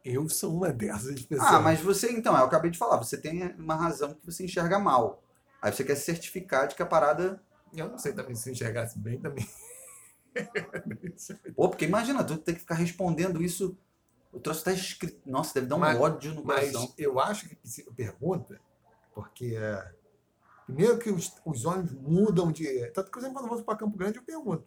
Eu 0.04 0.28
sou 0.28 0.56
uma 0.56 0.72
dessas 0.72 1.22
pessoas. 1.22 1.52
Ah, 1.52 1.60
mas 1.60 1.80
você, 1.80 2.10
então, 2.10 2.36
eu 2.36 2.44
acabei 2.44 2.72
de 2.72 2.78
falar, 2.78 2.96
você 2.96 3.16
tem 3.16 3.54
uma 3.54 3.76
razão 3.76 4.12
que 4.12 4.26
você 4.26 4.44
enxerga 4.44 4.76
mal. 4.76 5.22
Aí 5.62 5.72
você 5.72 5.84
quer 5.84 5.94
certificar 5.94 6.66
de 6.66 6.74
que 6.74 6.82
a 6.82 6.86
parada. 6.86 7.40
Eu 7.74 7.88
não 7.88 7.98
sei 7.98 8.12
também 8.12 8.34
se 8.34 8.48
eu 8.48 8.52
enxergasse 8.52 8.98
bem 8.98 9.18
também. 9.18 9.46
Pô, 11.54 11.68
porque 11.68 11.84
imagina, 11.84 12.24
tu 12.24 12.38
ter 12.38 12.54
que 12.54 12.60
ficar 12.60 12.74
respondendo 12.74 13.42
isso. 13.42 13.76
O 14.32 14.40
troço 14.40 14.64
tá 14.64 14.72
escrito. 14.72 15.20
Nossa, 15.28 15.54
deve 15.54 15.66
dar 15.66 15.76
um 15.76 15.80
Mas- 15.80 16.00
ódio 16.00 16.34
no 16.34 16.44
Mas 16.44 16.72
coração. 16.72 16.94
eu 16.96 17.20
acho 17.20 17.48
que 17.48 17.56
pergunta, 17.94 18.58
porque 19.14 19.54
é, 19.58 19.94
primeiro 20.64 20.98
que 20.98 21.10
os, 21.10 21.32
os 21.44 21.64
ônibus 21.66 21.92
mudam 21.92 22.50
de. 22.50 22.86
Tanto 22.92 23.06
que, 23.06 23.12
por 23.12 23.18
exemplo, 23.18 23.34
quando 23.38 23.50
eu 23.50 23.56
vou 23.56 23.64
para 23.64 23.76
Campo 23.76 23.96
Grande, 23.96 24.16
eu 24.18 24.22
pergunto. 24.24 24.66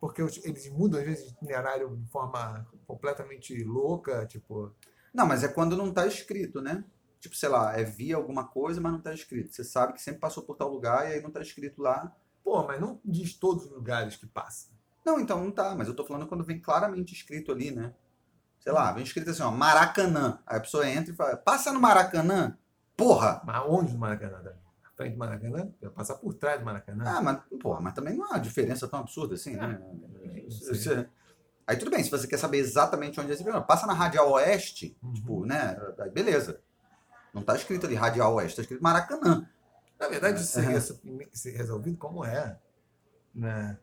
Porque 0.00 0.22
os- 0.22 0.42
eles 0.44 0.68
mudam, 0.70 1.00
às 1.00 1.06
vezes, 1.06 1.24
de 1.26 1.32
itinerário 1.32 1.96
de 1.96 2.08
forma 2.10 2.66
completamente 2.86 3.62
louca, 3.62 4.24
tipo. 4.26 4.74
Não, 5.12 5.26
mas 5.26 5.44
é 5.44 5.48
quando 5.48 5.76
não 5.76 5.92
tá 5.92 6.06
escrito, 6.06 6.60
né? 6.62 6.82
Tipo, 7.20 7.36
sei 7.36 7.48
lá, 7.48 7.78
é 7.78 7.84
via 7.84 8.16
alguma 8.16 8.46
coisa, 8.48 8.80
mas 8.80 8.92
não 8.92 9.00
tá 9.00 9.12
escrito. 9.14 9.54
Você 9.54 9.64
sabe 9.64 9.92
que 9.94 10.02
sempre 10.02 10.20
passou 10.20 10.42
por 10.42 10.56
tal 10.56 10.68
lugar 10.70 11.08
e 11.08 11.14
aí 11.14 11.22
não 11.22 11.30
tá 11.30 11.40
escrito 11.42 11.80
lá. 11.82 12.14
Pô, 12.44 12.62
mas 12.64 12.80
não 12.80 13.00
diz 13.04 13.34
todos 13.34 13.64
os 13.64 13.70
lugares 13.72 14.16
que 14.16 14.26
passa. 14.26 14.68
Não, 15.04 15.18
então 15.18 15.42
não 15.42 15.50
tá, 15.50 15.74
mas 15.74 15.88
eu 15.88 15.94
tô 15.96 16.04
falando 16.04 16.26
quando 16.26 16.44
vem 16.44 16.60
claramente 16.60 17.12
escrito 17.14 17.50
ali, 17.50 17.70
né? 17.70 17.92
Sei 18.60 18.72
lá, 18.72 18.92
vem 18.92 19.02
escrito 19.02 19.30
assim, 19.30 19.42
ó, 19.42 19.50
Maracanã. 19.50 20.38
Aí 20.46 20.56
a 20.58 20.60
pessoa 20.60 20.88
entra 20.88 21.12
e 21.12 21.16
fala, 21.16 21.36
passa 21.36 21.72
no 21.72 21.80
Maracanã? 21.80 22.56
Porra! 22.96 23.42
Mas 23.44 23.62
onde 23.66 23.92
no 23.92 23.98
Maracanã? 23.98 24.36
também? 24.38 24.54
Na 24.82 24.90
frente 24.96 25.12
do 25.12 25.18
Maracanã? 25.18 25.70
Vai 25.82 25.90
passar 25.90 26.14
por 26.16 26.32
trás 26.34 26.58
do 26.60 26.64
Maracanã? 26.64 27.04
Ah, 27.06 27.20
mas, 27.20 27.40
porra, 27.60 27.80
mas 27.80 27.92
também 27.94 28.16
não 28.16 28.32
há 28.32 28.38
diferença 28.38 28.86
tão 28.88 29.00
absurda 29.00 29.34
assim, 29.34 29.56
né? 29.56 29.80
Você- 30.48 30.74
sei. 30.74 31.06
Aí 31.66 31.76
tudo 31.76 31.90
bem, 31.90 32.02
se 32.04 32.10
você 32.10 32.26
quer 32.26 32.38
saber 32.38 32.58
exatamente 32.58 33.18
onde 33.18 33.30
é 33.30 33.34
esse 33.34 33.42
programa, 33.42 33.66
passa 33.66 33.86
na 33.86 33.94
Radial 33.94 34.30
Oeste, 34.32 34.96
Uhum. 35.02 35.12
tipo, 35.12 35.46
né? 35.46 35.76
Aí 35.98 36.10
beleza. 36.10 36.60
Não 37.32 37.42
tá 37.42 37.56
escrito 37.56 37.84
ali 37.86 37.94
Radial 37.94 38.34
Oeste, 38.34 38.56
tá 38.56 38.62
escrito 38.62 38.82
Maracanã. 38.82 39.46
Na 39.98 40.08
verdade, 40.08 40.40
isso 40.40 40.58
É. 40.58 40.62
seria 40.80 40.80
ser 41.32 41.50
resolvido 41.56 41.96
como 41.96 42.24
é 42.24 42.58
na 43.34 43.78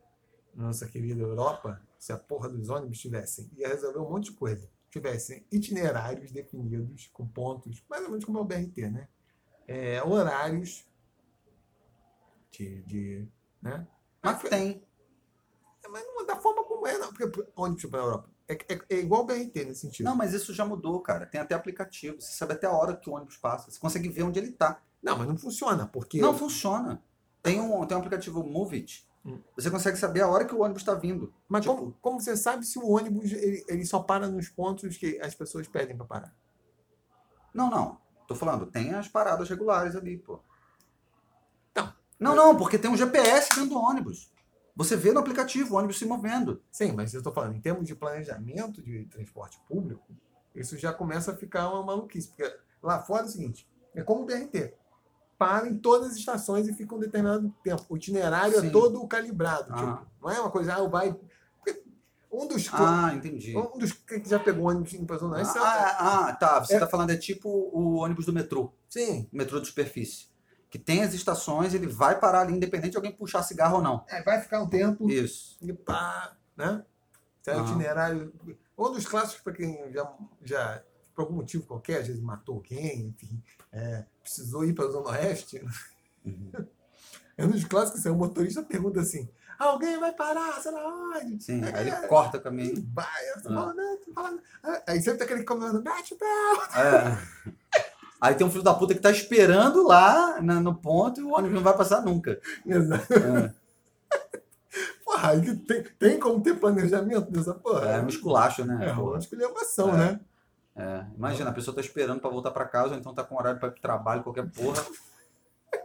nossa 0.54 0.88
querida 0.88 1.22
Europa, 1.22 1.82
se 1.98 2.12
a 2.12 2.18
porra 2.18 2.50
dos 2.50 2.70
ônibus 2.70 3.00
tivessem, 3.00 3.50
ia 3.56 3.68
resolver 3.68 4.00
um 4.00 4.10
monte 4.10 4.26
de 4.26 4.34
coisa. 4.34 4.70
Tivessem 4.90 5.46
itinerários 5.52 6.32
definidos 6.32 7.10
com 7.14 7.26
pontos, 7.28 7.84
mais 7.90 8.04
ou 8.04 8.10
menos 8.10 8.26
como 8.26 8.38
é 8.40 8.42
o 8.42 8.46
BRT, 8.46 8.90
né? 8.90 9.08
É, 9.68 10.04
horários 10.04 10.86
de, 12.52 12.82
de 12.84 13.28
né? 13.62 13.88
Mas 14.22 14.42
tem. 14.44 14.84
Mas 15.90 16.06
não 16.06 16.22
é 16.22 16.26
da 16.26 16.36
forma 16.36 16.64
como 16.64 16.86
é, 16.88 16.98
não. 16.98 17.14
Porque 17.14 17.46
ônibus 17.56 17.86
para 17.86 18.00
a 18.00 18.04
Europa 18.04 18.30
é, 18.48 18.54
é- 18.54 18.82
é 18.90 18.96
igual 19.00 19.22
o 19.22 19.26
BRT 19.26 19.66
nesse 19.66 19.82
sentido. 19.82 20.06
Não, 20.06 20.16
mas 20.16 20.34
isso 20.34 20.54
já 20.54 20.66
mudou, 20.66 21.00
cara. 21.02 21.26
Tem 21.26 21.40
até 21.40 21.56
aplicativo. 21.56 22.20
Você 22.20 22.34
sabe 22.34 22.54
até 22.54 22.68
a 22.68 22.72
hora 22.72 22.96
que 22.96 23.10
o 23.10 23.14
ônibus 23.14 23.38
passa. 23.38 23.72
Você 23.72 23.80
consegue 23.80 24.10
ver 24.10 24.24
onde 24.24 24.40
ele 24.40 24.52
tá. 24.52 24.82
Não, 25.02 25.18
mas 25.18 25.28
não 25.28 25.38
funciona, 25.38 25.88
porque 25.88 26.20
Não 26.22 26.38
funciona. 26.38 27.02
Tem 27.42 27.60
um, 27.60 27.86
tem 27.86 27.96
um 27.98 28.00
aplicativo 28.00 28.44
Move 28.44 28.76
It 28.78 29.10
Hum. 29.26 29.40
Você 29.56 29.70
consegue 29.70 29.98
saber 29.98 30.22
a 30.22 30.28
hora 30.28 30.46
que 30.46 30.56
o 30.56 30.62
ônibus 30.62 30.82
está 30.82 30.96
vindo. 30.96 31.34
Mas 31.48 31.62
Tipo- 31.62 31.76
como, 31.76 31.92
como 32.02 32.20
você 32.20 32.36
sabe 32.36 32.66
se 32.66 32.80
o 32.80 32.90
ônibus 32.90 33.32
ele, 33.32 33.64
ele 33.68 33.86
só 33.86 34.00
para 34.02 34.28
nos 34.28 34.50
pontos 34.50 34.98
que 34.98 35.20
as 35.22 35.36
pessoas 35.36 35.68
pedem 35.68 35.96
para 35.96 36.06
parar? 36.06 36.36
Não, 37.54 37.70
não. 37.70 38.00
Tô 38.28 38.34
falando, 38.34 38.66
tem 38.66 38.94
as 38.94 39.08
paradas 39.08 39.48
regulares 39.48 39.96
ali, 39.96 40.18
pô. 40.18 40.40
Não. 41.76 41.94
Não, 42.20 42.36
não, 42.36 42.58
porque 42.58 42.80
tem 42.80 42.90
um 42.90 42.98
GPS 42.98 43.54
dentro 43.56 43.72
do 43.72 43.80
ônibus. 43.80 44.32
Você 44.76 44.96
vê 44.96 45.12
no 45.12 45.20
aplicativo 45.20 45.76
o 45.76 45.78
ônibus 45.78 46.00
se 46.00 46.06
movendo. 46.06 46.64
Sim, 46.72 46.94
mas 46.94 47.14
eu 47.14 47.20
estou 47.20 47.34
falando, 47.34 47.56
em 47.56 47.62
termos 47.62 47.86
de 47.86 47.94
planejamento 47.94 48.82
de 48.82 49.06
transporte 49.06 49.60
público, 49.68 50.16
isso 50.56 50.78
já 50.78 50.94
começa 50.94 51.32
a 51.34 51.38
ficar 51.38 51.70
uma 51.70 51.84
maluquice. 51.84 52.30
Porque 52.30 52.58
lá 52.82 53.00
fora 53.04 53.24
é 53.24 53.26
o 53.26 53.30
seguinte: 53.30 53.70
é 53.94 54.02
como 54.02 54.24
o 54.24 54.26
BRT. 54.26 54.74
Para 55.42 55.68
em 55.68 55.76
todas 55.76 56.12
as 56.12 56.18
estações 56.18 56.68
e 56.68 56.74
fica 56.74 56.94
um 56.94 57.00
determinado 57.00 57.52
tempo. 57.64 57.84
O 57.90 57.98
itinerário 57.98 58.60
é 58.60 58.62
Sim. 58.62 58.70
todo 58.70 59.08
calibrado. 59.08 59.66
Ah. 59.72 59.76
tipo, 59.76 60.08
não 60.22 60.30
é 60.30 60.40
uma 60.40 60.52
coisa, 60.52 60.76
ah, 60.76 60.88
vai. 60.88 61.16
Um 62.32 62.48
dos, 62.48 62.70
Ah, 62.72 63.12
entendi. 63.16 63.58
um 63.58 63.76
dos 63.76 63.92
que 63.92 64.22
já 64.24 64.40
pegou 64.40 64.70
ônibus 64.70 64.94
em 64.94 65.00
Oeste, 65.10 65.58
é- 65.58 65.62
Ah, 65.62 66.28
ah, 66.28 66.34
tá. 66.36 66.60
Você 66.60 66.74
É- 66.74 66.76
está 66.76 66.88
falando, 66.88 67.10
é 67.10 67.18
tipo 67.18 67.50
o 67.50 67.96
ônibus 67.96 68.28
do 68.28 68.32
metrô, 68.32 68.72
sim. 68.88 69.28
o 69.34 69.36
metrô 69.36 69.60
de 69.60 69.66
superfície. 69.66 70.28
Que 70.70 70.78
tem 70.78 71.02
as 71.04 71.16
estações, 71.16 71.74
ele 71.74 71.88
vai 71.88 72.20
parar 72.20 72.42
ali, 72.42 72.54
independente 72.54 72.92
de 72.92 72.98
alguém 72.98 73.12
puxar 73.12 73.42
cigarro 73.42 73.78
ou 73.78 73.82
não. 73.82 74.06
É, 74.08 74.22
vai 74.22 74.40
ficar 74.42 74.62
um 74.62 74.70
tempo 74.70 75.10
Isso. 75.10 75.58
e 75.60 75.74
pá, 75.74 76.38
né? 76.56 76.86
Sai 77.42 77.56
o 77.56 77.62
Aham. 77.62 77.70
itinerário. 77.70 78.32
Um 78.78 78.92
dos 78.92 79.08
clássicos 79.08 79.42
para 79.42 79.54
quem 79.54 79.92
já, 79.92 80.14
já, 80.44 80.84
por 81.16 81.22
algum 81.24 81.36
motivo 81.36 81.66
qualquer, 81.66 82.02
às 82.02 82.08
vezes 82.08 82.22
matou 82.22 82.56
alguém, 82.56 83.08
enfim, 83.08 83.42
é, 83.72 84.06
precisou 84.22 84.64
ir 84.66 84.74
para 84.74 84.86
a 84.86 84.92
Zona 84.92 85.10
Oeste. 85.10 85.64
É 87.38 87.46
um 87.46 87.50
dos 87.50 87.64
clássicos, 87.64 88.02
assim, 88.02 88.10
o 88.10 88.16
motorista 88.16 88.62
pergunta 88.62 89.00
assim: 89.00 89.28
alguém 89.58 89.98
vai 90.00 90.12
parar, 90.12 90.62
sei 90.62 90.72
lá 90.72 90.86
onde? 90.86 91.42
Sim, 91.44 91.64
aí 91.64 91.90
É. 91.90 91.98
ele 91.98 92.08
corta 92.08 92.38
o 92.38 92.42
caminho. 92.42 92.86
vai, 92.94 93.08
Ah. 93.48 94.84
Aí 94.86 95.02
sempre 95.02 95.20
tem 95.20 95.26
aquele 95.26 95.44
comando, 95.44 95.82
bate 95.82 96.14
o 96.14 96.18
pé. 96.18 96.26
É. 96.76 97.18
Aí 98.20 98.36
tem 98.36 98.46
um 98.46 98.52
filho 98.52 98.62
da 98.64 98.76
puta 98.76 98.94
que 98.94 99.00
tá 99.00 99.10
esperando 99.10 99.82
lá 99.88 100.40
na- 100.42 100.60
no 100.60 100.76
ponto 100.76 101.20
e 101.20 101.24
o 101.24 101.32
ônibus 101.34 101.56
não 101.56 101.64
vai 101.64 101.76
passar 101.76 102.04
nunca. 102.04 102.40
Exato. 102.64 103.12
É, 103.14 103.54
Porra, 105.04 105.32
aí 105.32 105.56
tem, 105.66 105.84
tem 106.00 106.20
como 106.20 106.42
ter 106.44 106.60
planejamento 106.60 107.32
dessa 107.32 107.54
porra? 107.56 107.88
é 107.90 108.02
um 108.02 108.08
esculacho, 108.08 108.64
né? 108.66 108.90
É, 108.90 108.94
pô? 108.94 109.10
uma 109.10 109.18
esculhambação, 109.18 109.90
É. 109.90 109.98
né? 109.98 110.20
É, 110.76 111.06
imagina, 111.16 111.50
a 111.50 111.54
pessoa 111.54 111.76
tá 111.76 111.82
esperando 111.82 112.22
pra 112.22 112.30
voltar 112.30 112.52
pra 112.52 112.66
casa, 112.66 112.94
ou 112.94 113.00
então 113.00 113.14
tá 113.14 113.24
com 113.24 113.36
horário 113.36 113.60
pra 113.60 113.70
ir 113.70 113.72
pro 113.72 113.82
trabalho, 113.82 114.24
qualquer 114.24 114.50
porra. 114.50 114.84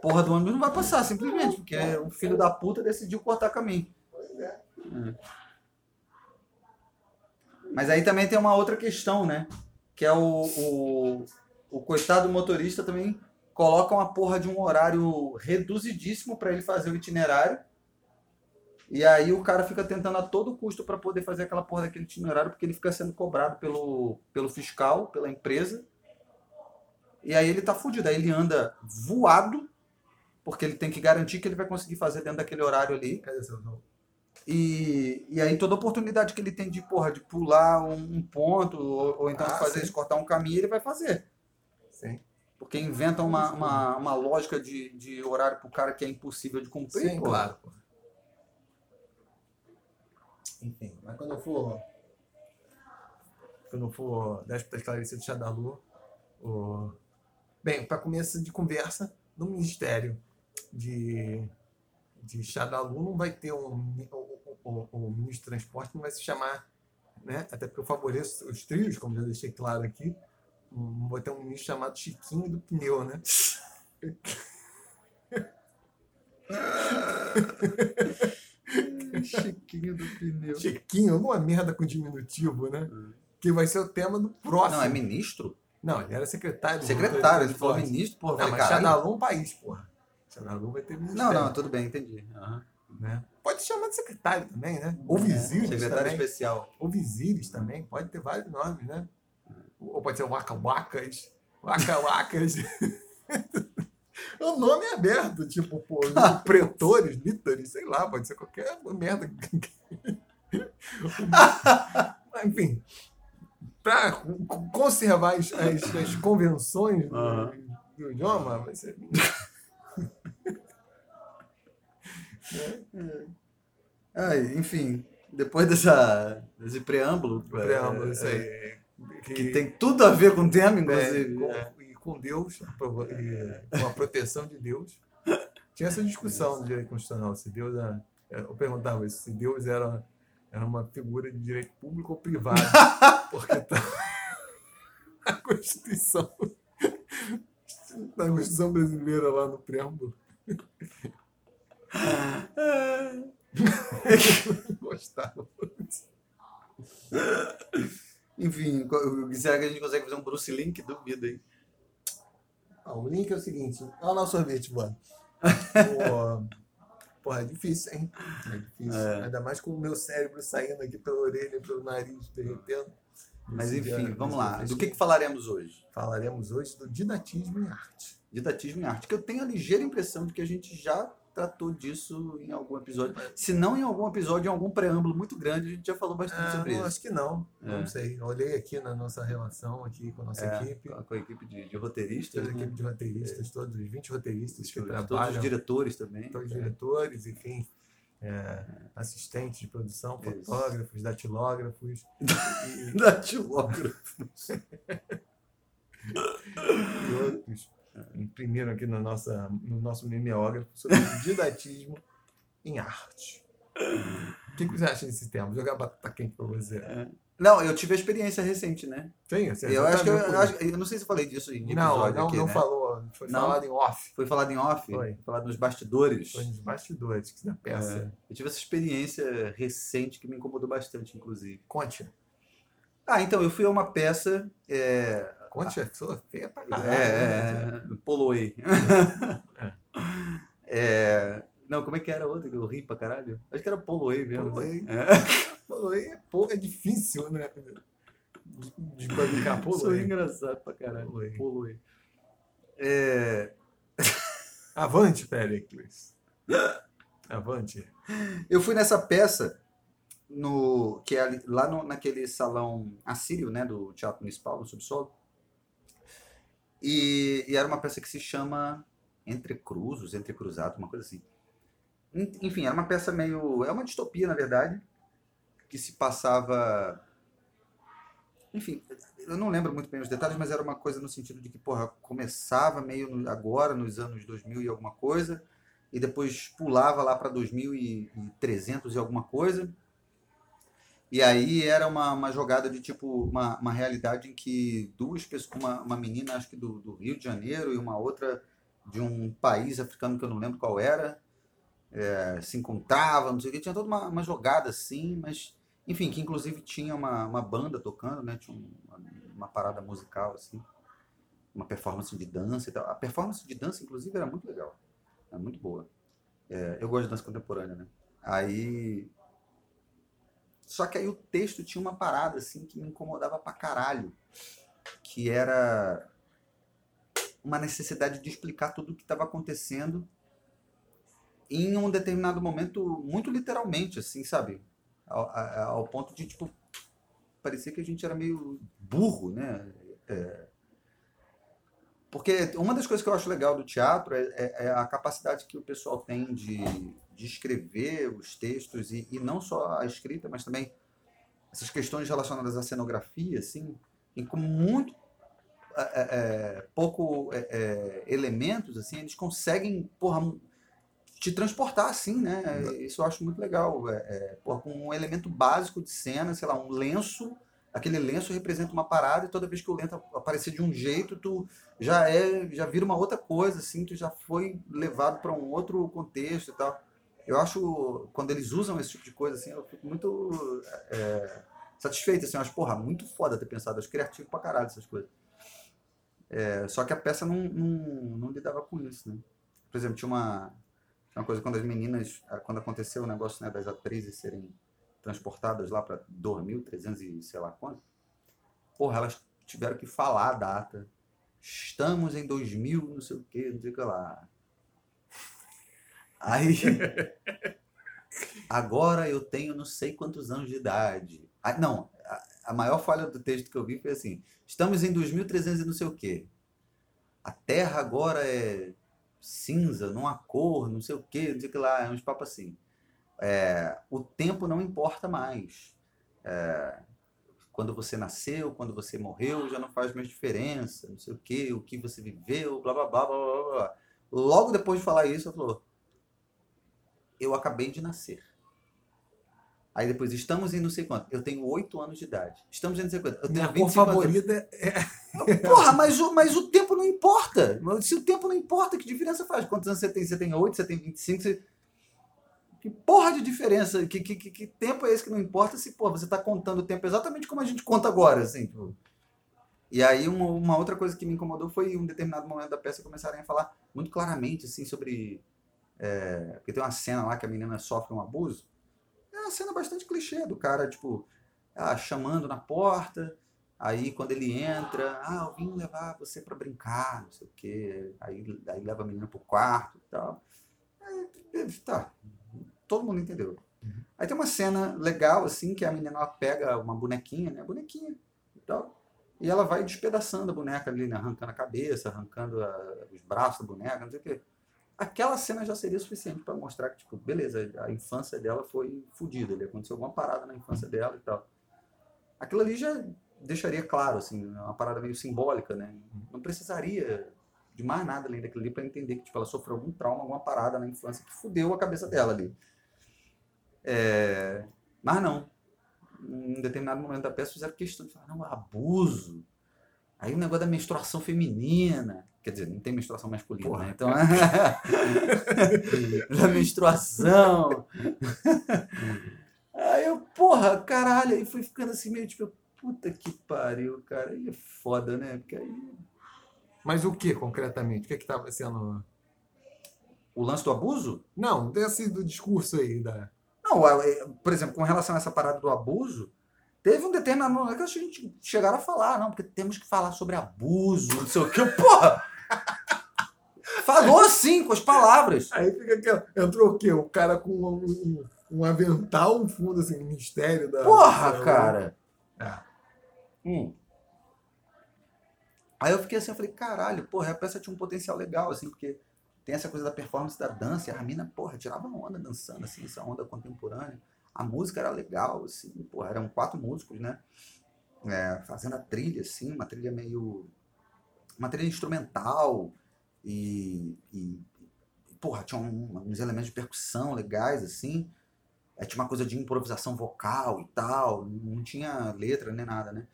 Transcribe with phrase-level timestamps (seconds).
[0.01, 3.87] Porra do ônibus não vai passar, simplesmente, porque o filho da puta decidiu cortar caminho.
[4.37, 4.55] É.
[7.73, 9.47] Mas aí também tem uma outra questão, né?
[9.95, 11.25] Que é o, o,
[11.71, 13.19] o coitado motorista também
[13.53, 17.59] coloca uma porra de um horário reduzidíssimo para ele fazer o itinerário.
[18.89, 22.05] E aí o cara fica tentando a todo custo para poder fazer aquela porra daquele
[22.05, 25.85] itinerário, porque ele fica sendo cobrado pelo, pelo fiscal, pela empresa.
[27.21, 28.07] E aí ele tá fudido.
[28.07, 29.69] Aí ele anda voado,
[30.43, 33.21] porque ele tem que garantir que ele vai conseguir fazer dentro daquele horário ali.
[34.47, 38.77] E, e aí toda oportunidade que ele tem de, porra, de pular um, um ponto,
[38.77, 39.85] ou, ou então Ah, fazer sim.
[39.85, 41.25] isso, cortar um caminho, ele vai fazer.
[41.91, 42.21] Sim.
[42.57, 46.69] Porque inventa uma, uma, uma lógica de, de horário pro cara que é impossível de
[46.69, 47.09] cumprir.
[47.09, 47.57] Sim, claro.
[47.61, 47.69] Pô.
[50.61, 51.81] Enfim, mas quando eu for.
[53.69, 55.81] Quando eu for déspota esclarecido Xadalu,
[56.41, 56.93] o...
[57.61, 60.17] bem, para começo de conversa, no Ministério
[60.71, 61.43] de,
[62.23, 63.93] de Xadalu não vai ter um.
[64.63, 66.69] O, o, o, ministro do Transporte não vai se chamar,
[67.23, 67.47] né?
[67.51, 70.15] Até porque eu favoreço os trios, como já deixei claro aqui.
[70.71, 73.21] Não vai ter um ministro chamado Chiquinho do Pneu, né?
[79.23, 80.59] Chiquinho do pneu.
[80.59, 82.89] Chiquinho, alguma merda com diminutivo, né?
[82.91, 83.11] Hum.
[83.39, 84.77] Que vai ser o tema do próximo.
[84.77, 85.55] Não, é ministro?
[85.81, 86.79] Não, ele era secretário.
[86.79, 88.43] do Secretário, ele falou ministro, porra.
[88.43, 88.67] Não, mas.
[88.67, 89.87] Xadalu é um país, porra.
[90.29, 91.33] Xadalu vai ter Não, ministério.
[91.33, 92.25] não, tudo bem, entendi.
[92.35, 92.63] Aham.
[92.99, 93.23] Né?
[93.43, 94.97] Pode chamar de secretário também, né?
[95.07, 96.13] Ou É, Visíris secretário também.
[96.13, 96.73] especial.
[96.79, 97.83] Ou Visíris também.
[97.83, 99.07] Pode ter vários nomes, né?
[99.79, 101.31] Ou pode ser Waka Wakas.
[101.61, 102.55] Waka Wakas.
[104.39, 105.99] o nome é aberto, tipo, pô,
[106.43, 109.29] pretores, lítores, sei lá, pode ser qualquer merda.
[112.45, 112.81] Enfim,
[113.83, 114.11] para
[114.71, 117.51] conservar as, as- as convenções do, Aham.
[117.97, 118.95] do idioma, vai ser.
[124.15, 128.77] Ai, enfim, depois dessa, desse preâmbulo, preâmbulo, é, isso aí.
[129.23, 131.35] que tem tudo a ver com o tema, É, inclusive.
[131.35, 131.71] com- É.
[131.76, 131.76] e
[132.07, 134.97] com Deus, e com a proteção de Deus.
[135.75, 140.01] Tinha essa discussão no direito constitucional, se Deus era, eu perguntava isso, se Deus era,
[140.49, 142.61] era uma figura de direito público ou privado,
[143.29, 143.75] porque tá
[145.27, 146.31] a Constituição,
[148.15, 150.13] na Constituição brasileira lá no preâmbulo.
[154.79, 155.45] Gostava.
[158.37, 158.87] Enfim,
[159.33, 160.81] será que a gente consegue fazer um Bruce Link?
[160.83, 161.41] Duvido, hein?
[162.87, 163.83] Ah, o link é o seguinte.
[164.01, 164.95] Olha lá o sorvete, mano.
[165.43, 166.57] Pô,
[167.21, 168.11] Porra, é difícil, hein?
[168.53, 169.01] É difícil.
[169.01, 169.25] É.
[169.25, 172.89] Ainda mais com o meu cérebro saindo aqui pela orelha, pelo nariz, derretendo.
[173.49, 174.63] Mas enfim, vamos lá.
[174.63, 175.85] Do que, que falaremos hoje?
[175.91, 178.17] Falaremos hoje do didatismo em arte.
[178.31, 181.71] Didatismo em arte, que eu tenho a ligeira impressão de que a gente já tratou
[181.71, 183.15] disso em algum episódio.
[183.35, 186.47] Se não em algum episódio, em algum preâmbulo muito grande, a gente já falou bastante
[186.47, 186.87] Ah, sobre não, isso.
[186.87, 187.45] acho que não.
[187.61, 187.67] É.
[187.67, 188.19] Não sei.
[188.19, 190.89] Olhei aqui na nossa relação aqui com a nossa É, equipe.
[190.89, 192.63] com a- com equipe de, de roteiristas, Toda a né?
[192.63, 195.35] equipe de roteiristas, todos os 20 roteiristas que todos trabalham.
[195.35, 196.29] os diretores também.
[196.31, 196.59] todos os É.
[196.59, 197.67] diretores, enfim,
[198.19, 200.43] é, assistentes de produção, Isso.
[200.45, 202.03] fotógrafos, datilógrafos
[202.95, 204.27] e, Datilógrafo.
[206.07, 207.69] e outros
[208.15, 211.97] imprimiram aqui no, nossa, no nosso mimeógrafo sobre didatismo
[212.65, 213.43] em arte.
[214.51, 215.53] O que, que você acha desse tema?
[215.53, 216.81] Jogar batata quente pra você.
[217.39, 219.11] Não, eu tive a experiência recente, né?
[219.29, 221.53] Sim, você Eu acho que eu, eu, acho- eu não sei se eu falei disso
[221.53, 222.53] em Não, não, aqui, não né?
[222.53, 223.03] falou.
[223.13, 223.41] Foi Não?
[223.41, 224.11] falado em off.
[224.15, 224.91] Foi falado em off?
[224.91, 225.15] Foi.
[225.23, 226.31] Falado nos bastidores.
[226.31, 227.99] Foi nos bastidores da peça.
[227.99, 231.61] É, eu tive essa experiência recente que me incomodou bastante, inclusive.
[231.67, 232.09] Conte.
[233.05, 234.49] Ah, então, eu fui a uma peça.
[234.67, 236.91] É, Conte a sua feia pra é, caralho.
[236.91, 238.55] é, é, Poloei.
[240.69, 240.77] É.
[240.79, 243.39] É, não, como é que era outra que eu ri pra caralho?
[243.51, 244.49] Acho que era Poloei mesmo.
[244.49, 244.85] Poloei.
[244.87, 245.05] É.
[245.67, 247.49] Pô, é, pô, é difícil, né?
[248.45, 250.01] De, fabricar pô, Sou é.
[250.01, 251.07] engraçado pra caralho.
[251.07, 251.31] Poloei.
[251.37, 251.79] Poloei.
[252.77, 253.53] É,
[254.75, 256.13] Avante, Pericles.
[257.29, 257.85] Avante.
[258.49, 259.59] Eu fui nessa peça
[260.29, 265.11] no que é ali- lá no- naquele salão assírio, né, do Teatro Municipal, no subsolo.
[266.81, 268.85] E, e era uma peça que se chama
[269.25, 271.21] Entre Cruzos, Entre Cruzados, uma coisa assim.
[272.13, 273.63] En- Enfim, era uma peça meio.
[273.65, 274.81] É uma distopia, na verdade,
[275.69, 277.01] que se passava.
[278.53, 278.81] Enfim,
[279.19, 281.57] eu não lembro muito bem os detalhes, mas era uma coisa no sentido de que,
[281.57, 285.43] porra, começava meio no- agora, nos anos 2000 e alguma coisa,
[285.91, 289.69] e depois pulava lá para 2300 e alguma coisa.
[291.11, 295.61] E aí era uma, uma jogada de tipo, uma, uma realidade em que duas pessoas,
[295.61, 298.43] uma, uma menina, acho que do, do Rio de Janeiro, e uma outra
[298.91, 301.19] de um país africano que eu não lembro qual era,
[301.91, 305.55] é, se encontravam, não sei o que, tinha toda uma, uma jogada assim, mas,
[305.87, 308.37] enfim, que inclusive tinha uma, uma banda tocando, né?
[308.37, 308.99] Tinha um- uma,
[309.35, 310.61] uma parada musical, assim,
[311.55, 312.85] uma performance de dança e tal.
[312.89, 314.77] A performance de dança, inclusive, era muito legal,
[315.31, 315.87] era muito boa.
[316.49, 317.87] É, eu gosto de dança contemporânea, né?
[318.23, 319.09] Aí.
[320.67, 324.13] Só que aí o texto tinha uma parada assim que me incomodava pra caralho.
[325.01, 326.07] Que era
[327.43, 330.07] uma necessidade de explicar tudo o que estava acontecendo
[331.49, 334.61] em um determinado momento, muito literalmente, assim, sabe?
[335.07, 336.49] Ao, ao ponto de, tipo,
[337.41, 339.73] parecia que a gente era meio burro, né?
[340.05, 340.47] É,
[342.11, 345.45] porque uma das coisas que eu acho legal do teatro é, é- é a capacidade
[345.45, 346.57] que o pessoal tem de,
[347.17, 350.71] de escrever os textos e, e não só a escrita, mas também
[351.51, 353.75] essas questões relacionadas à cenografia, assim,
[354.15, 354.93] e com muito
[355.75, 360.31] é, é, é, pouco é, é, elementos, assim, eles conseguem, porra,
[361.19, 362.43] te transportar, assim, né?
[362.79, 363.89] Isso eu acho muito legal.
[363.89, 367.35] É, é, porra, com um elemento básico de cena, sei lá, um lenço,
[367.73, 371.15] aquele lenço representa uma parada e toda vez que o lenço aparecer de um jeito,
[371.15, 371.47] tu
[371.79, 375.87] já é, já vira uma outra coisa, assim, tu já foi levado para um outro
[375.89, 376.86] contexto e tal.
[377.27, 381.43] Eu acho, quando eles usam esse tipo de coisa, assim, eu fico muito é,
[381.77, 385.09] satisfeito, assim, eu acho, porra, muito foda ter pensado, acho criativo pra caralho essas coisas.
[386.29, 389.17] É, só que a peça não, não, não lidava com isso, né?
[389.69, 390.53] Por exemplo, tinha uma,
[391.11, 394.49] tinha uma coisa quando as meninas, quando aconteceu o negócio né, das atrizes serem
[395.01, 397.81] transportadas lá para 2.300 e sei lá quanto,
[398.77, 400.87] porra, elas tiveram que falar a data.
[401.41, 404.27] Estamos em 2000, não sei o que, não sei o que lá.
[406.19, 406.55] Aí,
[408.49, 411.29] agora eu tenho não sei quantos anos de idade.
[411.41, 414.91] Ah, não, a, a maior falha do texto que eu vi foi assim: estamos em
[414.91, 416.27] 2300 e não sei o quê.
[417.23, 418.73] A Terra agora é
[419.21, 422.01] cinza, não há cor, não sei o quê, não sei o que lá, é uns
[422.01, 422.57] papos assim.
[423.19, 425.75] É, o tempo não importa mais.
[426.23, 426.79] É,
[427.51, 431.53] quando você nasceu, quando você morreu, já não faz mais diferença, não sei o quê,
[431.53, 433.75] o que você viveu, blá blá blá blá blá blá.
[434.11, 435.63] Logo depois de falar isso, ela falou:
[437.19, 438.23] Eu acabei de nascer.
[439.77, 441.05] Aí depois, estamos em não sei quanto.
[441.11, 442.41] Eu tenho 8 anos de idade.
[442.49, 443.17] Estamos em não sei quanto.
[443.17, 443.93] Eu tenho Minha cor 25 anos.
[443.93, 445.37] favorita é.
[445.47, 447.61] Porra, mas o, mas o tempo não importa.
[447.81, 449.45] Se o tempo não importa, que diferença faz?
[449.45, 450.03] Quantos anos você tem?
[450.03, 451.43] Você tem 8, você tem 25, você...
[452.59, 453.85] Que porra de diferença?
[453.85, 456.59] Que, que, que, que tempo é esse que não importa se, pô, você está contando
[456.59, 458.75] o tempo exatamente como a gente conta agora, assim, tipo.
[459.69, 462.57] E aí uma, uma outra coisa que me incomodou foi em um determinado momento da
[462.57, 465.21] peça começarem a falar muito claramente, assim, sobre...
[465.79, 468.47] é, porque tem uma cena lá que a menina sofre um abuso.
[469.13, 471.07] É uma cena bastante clichê do cara, tipo,
[471.55, 473.17] ah, chamando na porta,
[473.59, 477.95] Aí quando ele entra, ah, eu vim levar você pra brincar, não sei o quê.
[477.99, 480.23] Aí, aí leva a menina pro quarto e tal.
[480.81, 481.07] Aí,
[481.65, 481.91] tá,
[482.67, 483.37] todo mundo entendeu.
[483.97, 487.43] Aí tem uma cena legal, assim, que a menina ela pega uma bonequinha, né?
[487.43, 487.95] Bonequinha
[488.35, 488.79] e tal.
[489.19, 490.97] E ela vai despedaçando a boneca ali, né?
[490.97, 494.21] arrancando a cabeça, arrancando a- os braços da boneca, não sei o quê.
[494.77, 499.33] Aquela cena já seria suficiente para mostrar que, tipo, beleza, a infância dela foi fodida,
[499.33, 501.27] ali aconteceu alguma parada na infância dela e tal.
[502.19, 502.83] Aquilo ali já
[503.19, 505.73] deixaria claro, assim, uma parada meio simbólica, né?
[506.11, 507.11] Não precisaria
[507.55, 510.19] de mais nada além daquilo ali para entender que tipo, ela sofreu algum trauma, alguma
[510.19, 512.35] parada na infância que fudeu a cabeça dela ali.
[513.63, 514.45] É,
[514.83, 515.27] mas não.
[516.07, 519.25] Em determinado momento da peça fizeram questão de falar, não, abuso.
[519.97, 522.07] Aí o negócio da menstruação feminina.
[522.27, 523.63] Quer dizer, não tem menstruação masculina, Porra.
[523.63, 523.71] né?
[523.73, 523.87] Então,
[526.19, 527.65] da menstruação.
[529.53, 534.11] Aí eu, porra, caralho, aí fui ficando assim meio tipo, puta que pariu, cara.
[534.11, 535.19] Aí é foda, né?
[535.19, 535.73] Porque aí.
[536.65, 537.85] Mas o que concretamente?
[537.85, 538.83] O que estava sendo.
[540.13, 541.05] O lance do abuso?
[541.15, 543.09] Não, desse do discurso aí da.
[543.41, 546.11] Não, é, por exemplo, com relação a essa parada do abuso,
[546.61, 549.93] teve um determinado momento que a gente chegaram a falar, não, porque temos que falar
[549.93, 551.45] sobre abuso, não sei o que.
[551.45, 552.03] Porra!
[553.67, 555.29] Falou assim, com as palavras.
[555.33, 556.07] Aí fica aquela.
[556.15, 556.71] Entrou o quê?
[556.71, 560.63] O cara com um, um, avental, um fundo assim, mistério da.
[560.63, 561.77] Porra, da- cara!
[562.17, 562.39] É.
[563.25, 563.53] Hum.
[565.59, 568.49] Aí eu fiquei assim, eu falei, caralho, porra, a peça tinha um potencial legal, assim,
[568.49, 568.79] porque
[569.25, 572.63] tem essa coisa da performance da dança, e a mina, porra, tirava onda dançando, assim,
[572.63, 573.81] essa onda contemporânea.
[574.15, 576.99] A música era legal, assim, porra, eram quatro músicos, né?
[577.85, 580.25] É, fazendo a trilha, assim, uma trilha meio.
[581.19, 582.53] Uma trilha instrumental
[583.07, 583.77] e.
[583.93, 584.19] e
[584.99, 587.89] porra, tinha um- uns elementos de percussão legais, assim.
[588.59, 592.87] Aí tinha uma coisa de improvisação vocal e tal, não tinha letra nem nada, né?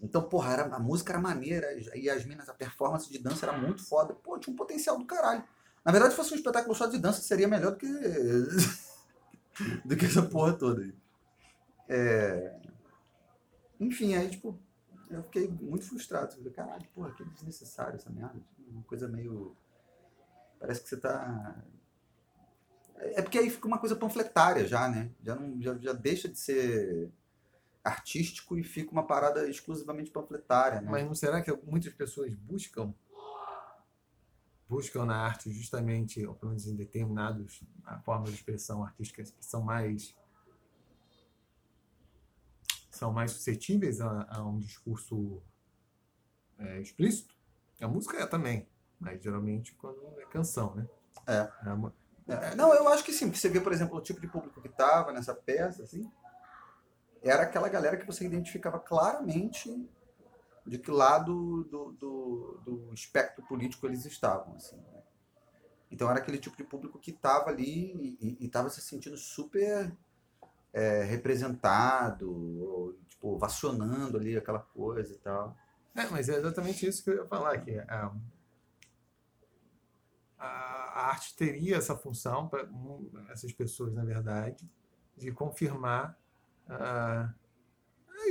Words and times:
Então, 0.00 0.22
porra, 0.28 0.52
era, 0.52 0.64
a 0.74 0.80
música 0.80 1.12
era 1.12 1.20
maneira, 1.22 1.66
e 1.96 2.10
as 2.10 2.24
minas, 2.24 2.48
a 2.48 2.54
performance 2.54 3.10
de 3.10 3.18
dança 3.18 3.46
era 3.46 3.56
muito 3.56 3.84
foda. 3.86 4.14
Pô, 4.14 4.38
tinha 4.38 4.52
um 4.52 4.56
potencial 4.56 4.98
do 4.98 5.04
caralho. 5.06 5.44
Na 5.84 5.92
verdade, 5.92 6.12
se 6.12 6.16
fosse 6.16 6.32
um 6.32 6.36
espetáculo 6.36 6.74
só 6.74 6.86
de 6.86 6.98
dança, 6.98 7.20
seria 7.22 7.46
melhor 7.46 7.72
do 7.72 7.78
que. 7.78 7.86
do 9.84 9.96
que 9.96 10.06
essa 10.06 10.22
porra 10.22 10.54
toda 10.54 10.82
aí. 10.82 10.94
É... 11.88 12.56
Enfim, 13.78 14.14
aí, 14.14 14.30
tipo, 14.30 14.58
eu 15.10 15.22
fiquei 15.24 15.48
muito 15.48 15.86
frustrado. 15.86 16.34
Falei, 16.34 16.52
caralho, 16.52 16.86
porra, 16.94 17.12
que 17.12 17.24
desnecessário 17.24 17.96
essa 17.96 18.10
merda. 18.10 18.40
Uma 18.72 18.82
coisa 18.84 19.08
meio. 19.08 19.56
Parece 20.58 20.82
que 20.82 20.88
você 20.88 20.96
tá. 20.96 21.62
É 22.96 23.20
porque 23.20 23.38
aí 23.38 23.50
fica 23.50 23.66
uma 23.66 23.78
coisa 23.78 23.96
panfletária 23.96 24.66
já, 24.66 24.88
né? 24.88 25.10
Já, 25.22 25.34
não, 25.34 25.60
já, 25.60 25.76
já 25.78 25.92
deixa 25.92 26.28
de 26.28 26.38
ser 26.38 27.10
artístico 27.82 28.56
e 28.56 28.62
fica 28.62 28.92
uma 28.92 29.06
parada 29.06 29.48
exclusivamente 29.48 30.10
panfletária, 30.10 30.80
né? 30.80 30.90
Mas 30.90 31.04
não 31.04 31.14
será 31.14 31.42
que 31.42 31.52
muitas 31.64 31.92
pessoas 31.92 32.32
buscam 32.34 32.94
buscam 34.68 35.04
na 35.04 35.16
arte 35.16 35.52
justamente, 35.52 36.24
ou 36.24 36.34
pelo 36.34 36.50
menos 36.50 36.66
em 36.66 36.74
determinados 36.74 37.62
a 37.84 37.98
forma 38.00 38.24
de 38.24 38.32
expressão 38.32 38.82
artística 38.82 39.22
que 39.22 39.44
são 39.44 39.60
mais 39.60 40.16
são 42.90 43.12
mais 43.12 43.32
suscetíveis 43.32 44.00
a, 44.00 44.26
a 44.30 44.46
um 44.46 44.58
discurso 44.58 45.42
é, 46.58 46.80
explícito? 46.80 47.34
A 47.82 47.88
música 47.88 48.18
é 48.18 48.26
também, 48.26 48.66
mas 49.00 49.22
geralmente 49.22 49.74
quando 49.74 50.00
é 50.18 50.24
canção, 50.26 50.74
né? 50.74 50.86
É. 51.26 51.72
uma- 51.72 51.92
É, 52.28 52.54
não, 52.54 52.72
eu 52.74 52.88
acho 52.88 53.04
que 53.04 53.12
sim, 53.12 53.26
porque 53.26 53.40
você 53.40 53.48
vê, 53.48 53.60
por 53.60 53.72
exemplo, 53.72 53.96
o 53.98 54.00
tipo 54.00 54.20
de 54.20 54.28
público 54.28 54.60
que 54.62 54.68
tava 54.68 55.12
nessa 55.12 55.34
peça, 55.34 55.82
assim, 55.82 56.10
era 57.22 57.42
aquela 57.42 57.68
galera 57.68 57.96
que 57.96 58.06
você 58.06 58.24
identificava 58.24 58.78
claramente 58.78 59.88
de 60.66 60.78
que 60.78 60.90
lado 60.90 61.64
do, 61.64 61.92
do, 61.92 62.60
do 62.64 62.94
espectro 62.94 63.44
político 63.46 63.86
eles 63.86 64.04
estavam, 64.04 64.54
assim. 64.54 64.76
né? 64.76 65.02
Então 65.90 66.08
era 66.08 66.20
aquele 66.20 66.38
tipo 66.38 66.56
de 66.56 66.64
público 66.64 66.98
que 66.98 67.10
estava 67.10 67.50
ali 67.50 68.16
e 68.20 68.46
estava 68.46 68.70
se 68.70 68.80
sentindo 68.80 69.16
super 69.16 69.92
é, 70.72 71.02
representado, 71.04 72.30
ou, 72.30 72.94
tipo, 73.08 73.36
vacionando 73.38 74.16
ali 74.16 74.36
aquela 74.36 74.60
coisa 74.60 75.12
e 75.12 75.18
tal. 75.18 75.56
É, 75.94 76.06
mas 76.08 76.28
é 76.28 76.36
exatamente 76.36 76.86
isso 76.86 77.04
que 77.04 77.10
eu 77.10 77.16
ia 77.16 77.26
falar, 77.26 77.58
que 77.58 77.78
a, 77.78 78.12
a, 80.38 80.46
a 80.46 81.06
arte 81.08 81.34
teria 81.36 81.76
essa 81.76 81.96
função 81.96 82.48
para 82.48 82.66
essas 83.30 83.52
pessoas, 83.52 83.92
na 83.92 84.04
verdade, 84.04 84.68
de 85.16 85.30
confirmar 85.32 86.18
ah, 86.68 87.32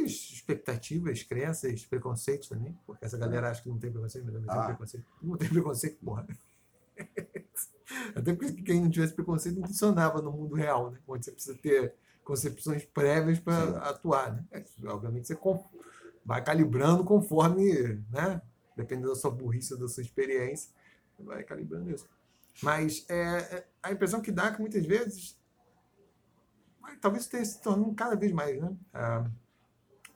as 0.04 0.12
expectativas, 0.12 1.21
crenças, 1.24 1.86
preconceitos 1.86 2.47
também, 2.50 2.78
porque 2.86 3.06
essa 3.06 3.17
galera 3.17 3.50
acha 3.52 3.62
que 3.62 3.69
não 3.69 3.78
tem 3.78 3.91
preconceito, 3.91 4.26
mas 4.26 4.34
também 4.34 4.50
tem 4.50 4.60
Ah. 4.60 4.65
preconceito. 4.65 5.06
Não 5.21 5.38
tem 5.38 5.50
preconceito, 5.50 5.97
porra. 6.04 6.28
Até 8.15 8.34
porque 8.34 8.62
quem 8.63 8.82
não 8.82 8.89
tivesse 8.89 9.13
preconceito 9.13 9.60
não 9.60 9.67
funcionava 9.67 10.21
no 10.21 10.32
mundo 10.32 10.56
real, 10.56 10.91
né? 10.91 11.00
Onde 11.08 11.26
você 11.26 11.32
precisa 11.32 11.58
ter 11.58 11.93
concepções 12.24 12.86
prévias 12.86 13.39
para 13.39 13.80
atuar, 13.89 14.34
né? 14.34 14.45
É, 14.52 14.63
obviamente 14.88 15.28
você 15.28 15.36
con- 15.36 15.63
vai 16.31 16.41
calibrando 16.41 17.03
conforme, 17.03 18.01
né? 18.09 18.41
Dependendo 18.73 19.09
da 19.09 19.15
sua 19.15 19.29
burrice, 19.29 19.77
da 19.77 19.85
sua 19.89 20.01
experiência, 20.01 20.71
vai 21.19 21.43
calibrando 21.43 21.91
isso. 21.91 22.07
Mas 22.63 23.05
é, 23.09 23.37
é, 23.37 23.67
a 23.83 23.91
impressão 23.91 24.21
que 24.21 24.31
dá 24.31 24.45
é 24.45 24.51
que 24.53 24.61
muitas 24.61 24.85
vezes, 24.85 25.37
talvez 27.01 27.25
esteja 27.25 27.43
se 27.43 27.61
tornando 27.61 27.93
cada 27.93 28.15
vez 28.15 28.31
mais, 28.31 28.61
né? 28.61 28.73
Ah, 28.93 29.29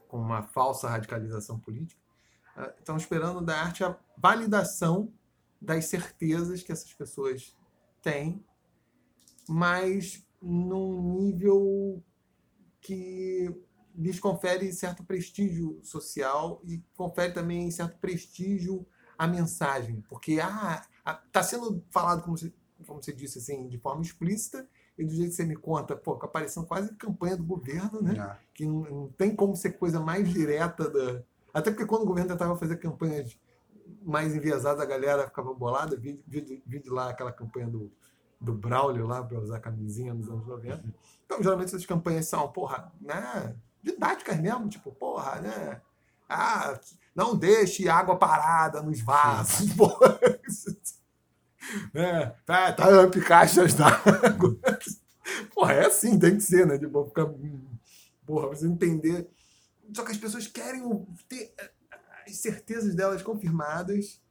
com 0.08 0.17
uma 0.17 0.41
falsa 0.41 0.88
radicalização 0.88 1.60
política, 1.60 2.01
ah, 2.56 2.73
estão 2.80 2.95
esperando 2.95 3.41
da 3.41 3.62
arte 3.62 3.84
a 3.84 3.99
validação 4.17 5.12
das 5.62 5.86
certezas 5.86 6.63
que 6.63 6.71
essas 6.71 6.93
pessoas 6.93 7.54
têm, 8.01 8.41
mas 9.49 10.25
num 10.41 11.19
nível 11.19 12.01
que 12.80 13.54
lhes 13.98 14.20
confere 14.20 14.72
certo 14.74 15.04
prestígio 15.04 15.80
social 15.84 16.62
e 16.64 16.84
confere 16.96 17.34
também 17.34 17.70
certo 17.72 17.98
prestígio 18.00 18.86
à 19.18 19.28
mensagem, 19.28 20.04
porque 20.10 20.40
ah, 20.42 20.86
está 21.26 21.42
sendo 21.42 21.84
falado 21.90 22.24
como 22.24 22.38
você, 22.38 22.54
como 22.86 23.02
você 23.02 23.14
disse 23.14 23.38
assim, 23.38 23.68
de 23.68 23.78
forma 23.78 24.02
explícita 24.02 24.68
e 24.98 25.04
do 25.04 25.14
jeito 25.14 25.30
que 25.30 25.36
você 25.36 25.46
me 25.46 25.56
conta, 25.56 25.96
pô, 25.96 26.14
aparecendo 26.22 26.66
quase 26.66 26.94
campanha 26.96 27.36
do 27.36 27.44
governo, 27.44 28.02
né? 28.02 28.16
Ah, 28.20 28.40
que 28.54 28.66
não, 28.66 28.82
não 28.84 29.08
tem 29.10 29.36
como 29.36 29.56
ser 29.56 29.72
coisa 29.72 30.00
mais 30.00 30.30
direta 30.30 30.90
da. 30.90 31.22
Até 31.54 31.72
porque 31.72 31.86
quando 31.86 32.04
o 32.04 32.06
governo 32.06 32.30
tentava 32.30 32.56
fazer 32.56 32.78
campanhas 32.78 33.38
mais 34.02 34.36
enviesadas, 34.36 34.82
a 34.82 34.86
galera 34.86 35.28
ficava 35.28 35.54
bolada. 35.54 35.98
Vi, 35.98 36.22
vi, 36.26 36.64
vi 36.66 36.80
de 36.80 36.90
lá 36.90 37.10
aquela 37.10 37.32
campanha 37.32 37.68
do, 37.68 37.92
do 38.40 38.54
Braulio 38.54 39.06
lá 39.06 39.24
para 39.24 39.40
usar 39.40 39.60
camisinha 39.60 40.14
nos 40.14 40.30
anos 40.30 40.48
90. 40.48 40.84
Então, 41.26 41.42
geralmente 41.42 41.68
essas 41.68 41.86
campanhas 41.86 42.28
são, 42.28 42.48
porra, 42.52 42.92
né? 43.02 43.56
Didáticas 43.86 44.39
mesmo, 44.39 44.67
tipo, 44.67 44.91
porra, 44.91 45.39
né? 45.41 45.80
Ah, 46.28 46.80
não 47.15 47.38
deixe 47.38 47.88
água 47.88 48.17
parada 48.17 48.82
nos 48.82 49.00
vasos, 49.02 49.71
porra. 49.78 50.19
É, 51.95 52.28
tá, 52.45 52.71
tampe 52.74 53.19
caixas 53.21 53.74
d'água. 53.74 54.56
Porra, 55.52 55.74
é 55.74 55.86
assim, 55.88 56.19
tem 56.19 56.38
que 56.38 56.43
ser, 56.43 56.63
né? 56.67 56.78
Tipo, 56.78 57.06
ficar. 57.06 57.26
Porra, 58.24 58.50
você 58.50 58.67
entender. 58.67 59.28
Só 59.91 60.06
que 60.06 60.12
as 60.12 60.17
pessoas 60.17 60.45
querem 60.45 60.84
ter 61.28 61.56
eh, 61.58 61.71
as 62.28 62.36
certezas 62.38 62.93
delas 62.93 63.24
confirmadas. 63.24 64.21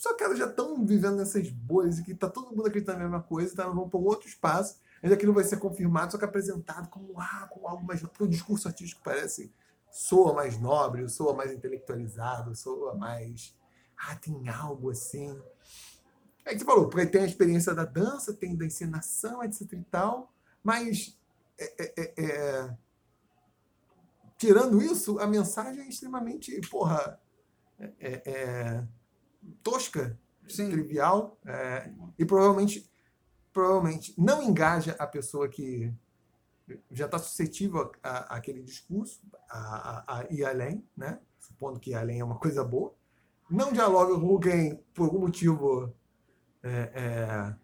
Só 0.00 0.14
que 0.14 0.24
elas 0.24 0.38
já 0.38 0.46
estão 0.46 0.82
vivendo 0.82 1.16
nessas 1.16 1.50
bolhas 1.50 1.98
e 1.98 2.02
que 2.02 2.14
tá 2.14 2.26
todo 2.26 2.56
mundo 2.56 2.66
acreditando 2.66 3.00
na 3.00 3.04
mesma 3.04 3.22
coisa, 3.22 3.52
então 3.52 3.66
elas 3.66 3.76
vão 3.76 3.86
para 3.86 4.00
um 4.00 4.04
outro 4.04 4.26
espaço. 4.26 4.80
Ainda 5.02 5.14
aquilo 5.14 5.34
vai 5.34 5.44
ser 5.44 5.58
confirmado, 5.58 6.12
só 6.12 6.16
que 6.16 6.24
apresentado 6.24 6.88
como, 6.88 7.20
ah, 7.20 7.46
como 7.52 7.68
algo 7.68 7.84
mais. 7.84 8.00
Porque 8.00 8.24
o 8.24 8.26
discurso 8.26 8.66
artístico 8.66 9.02
parece. 9.04 9.52
soa 9.90 10.32
mais 10.32 10.58
nobre, 10.58 11.06
soa 11.06 11.34
mais 11.34 11.52
intelectualizado, 11.52 12.56
soa 12.56 12.94
mais. 12.94 13.54
Ah, 13.94 14.16
tem 14.16 14.48
algo 14.48 14.88
assim. 14.88 15.38
É 16.46 16.56
que 16.56 16.64
falou, 16.64 16.88
porque 16.88 17.04
tem 17.04 17.20
a 17.20 17.26
experiência 17.26 17.74
da 17.74 17.84
dança, 17.84 18.32
tem 18.32 18.56
da 18.56 18.64
encenação, 18.64 19.44
etc 19.44 19.70
e 19.70 19.84
tal, 19.90 20.32
mas 20.64 21.14
é, 21.58 21.74
é, 21.78 21.94
é, 21.98 22.24
é, 22.24 22.76
tirando 24.38 24.80
isso, 24.80 25.18
a 25.18 25.26
mensagem 25.26 25.82
é 25.82 25.88
extremamente, 25.90 26.58
porra, 26.70 27.20
é, 27.78 27.92
é, 28.00 28.22
é, 28.24 28.88
tosca, 29.62 30.18
Sim. 30.48 30.70
trivial, 30.70 31.38
é, 31.46 31.90
e 32.18 32.24
provavelmente, 32.24 32.90
provavelmente 33.52 34.14
não 34.18 34.42
engaja 34.42 34.96
a 34.98 35.06
pessoa 35.06 35.48
que 35.48 35.92
já 36.90 37.06
está 37.06 37.18
suscetível 37.18 37.90
aquele 38.02 38.62
discurso, 38.62 39.20
a, 39.48 39.58
a, 39.58 40.18
a, 40.20 40.26
ir 40.30 40.44
além, 40.44 40.84
né? 40.96 41.18
supondo 41.38 41.80
que 41.80 41.94
além 41.94 42.20
é 42.20 42.24
uma 42.24 42.38
coisa 42.38 42.62
boa, 42.62 42.94
não 43.50 43.72
dialoga 43.72 44.18
com 44.18 44.38
quem, 44.38 44.76
por 44.94 45.04
algum 45.04 45.20
motivo, 45.20 45.92
é, 46.62 46.92
é, 46.94 47.56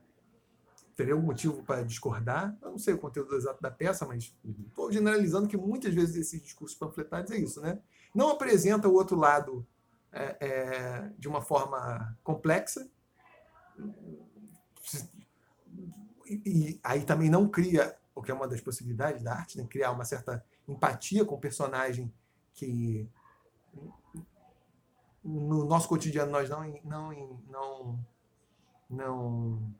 teria 0.96 1.14
algum 1.14 1.26
motivo 1.26 1.62
para 1.62 1.84
discordar. 1.84 2.56
Eu 2.60 2.70
não 2.70 2.78
sei 2.78 2.94
o 2.94 2.98
conteúdo 2.98 3.36
exato 3.36 3.62
da 3.62 3.70
peça, 3.70 4.04
mas 4.04 4.34
estou 4.66 4.90
generalizando 4.90 5.46
que 5.46 5.56
muitas 5.56 5.94
vezes 5.94 6.16
esses 6.16 6.42
discursos 6.42 6.76
panfletários 6.76 7.30
é 7.30 7.38
isso. 7.38 7.60
Né? 7.60 7.78
Não 8.14 8.30
apresenta 8.30 8.88
o 8.88 8.94
outro 8.94 9.16
lado 9.16 9.64
é, 10.16 10.36
é 10.40 11.12
de 11.18 11.28
uma 11.28 11.42
forma 11.42 12.16
complexa, 12.24 12.88
e, 16.26 16.42
e 16.44 16.80
aí 16.82 17.04
também 17.04 17.30
não 17.30 17.48
cria 17.48 17.96
o 18.14 18.22
que 18.22 18.30
é 18.30 18.34
uma 18.34 18.48
das 18.48 18.60
possibilidades 18.60 19.22
da 19.22 19.34
arte, 19.34 19.58
né? 19.58 19.66
criar 19.68 19.92
uma 19.92 20.04
certa 20.04 20.44
empatia 20.66 21.24
com 21.24 21.34
o 21.34 21.40
personagem 21.40 22.12
que 22.54 23.08
no 25.22 25.64
nosso 25.64 25.88
cotidiano 25.88 26.32
nós 26.32 26.48
não 26.48 26.64
não 26.84 27.40
não 27.48 28.06
não 28.88 29.74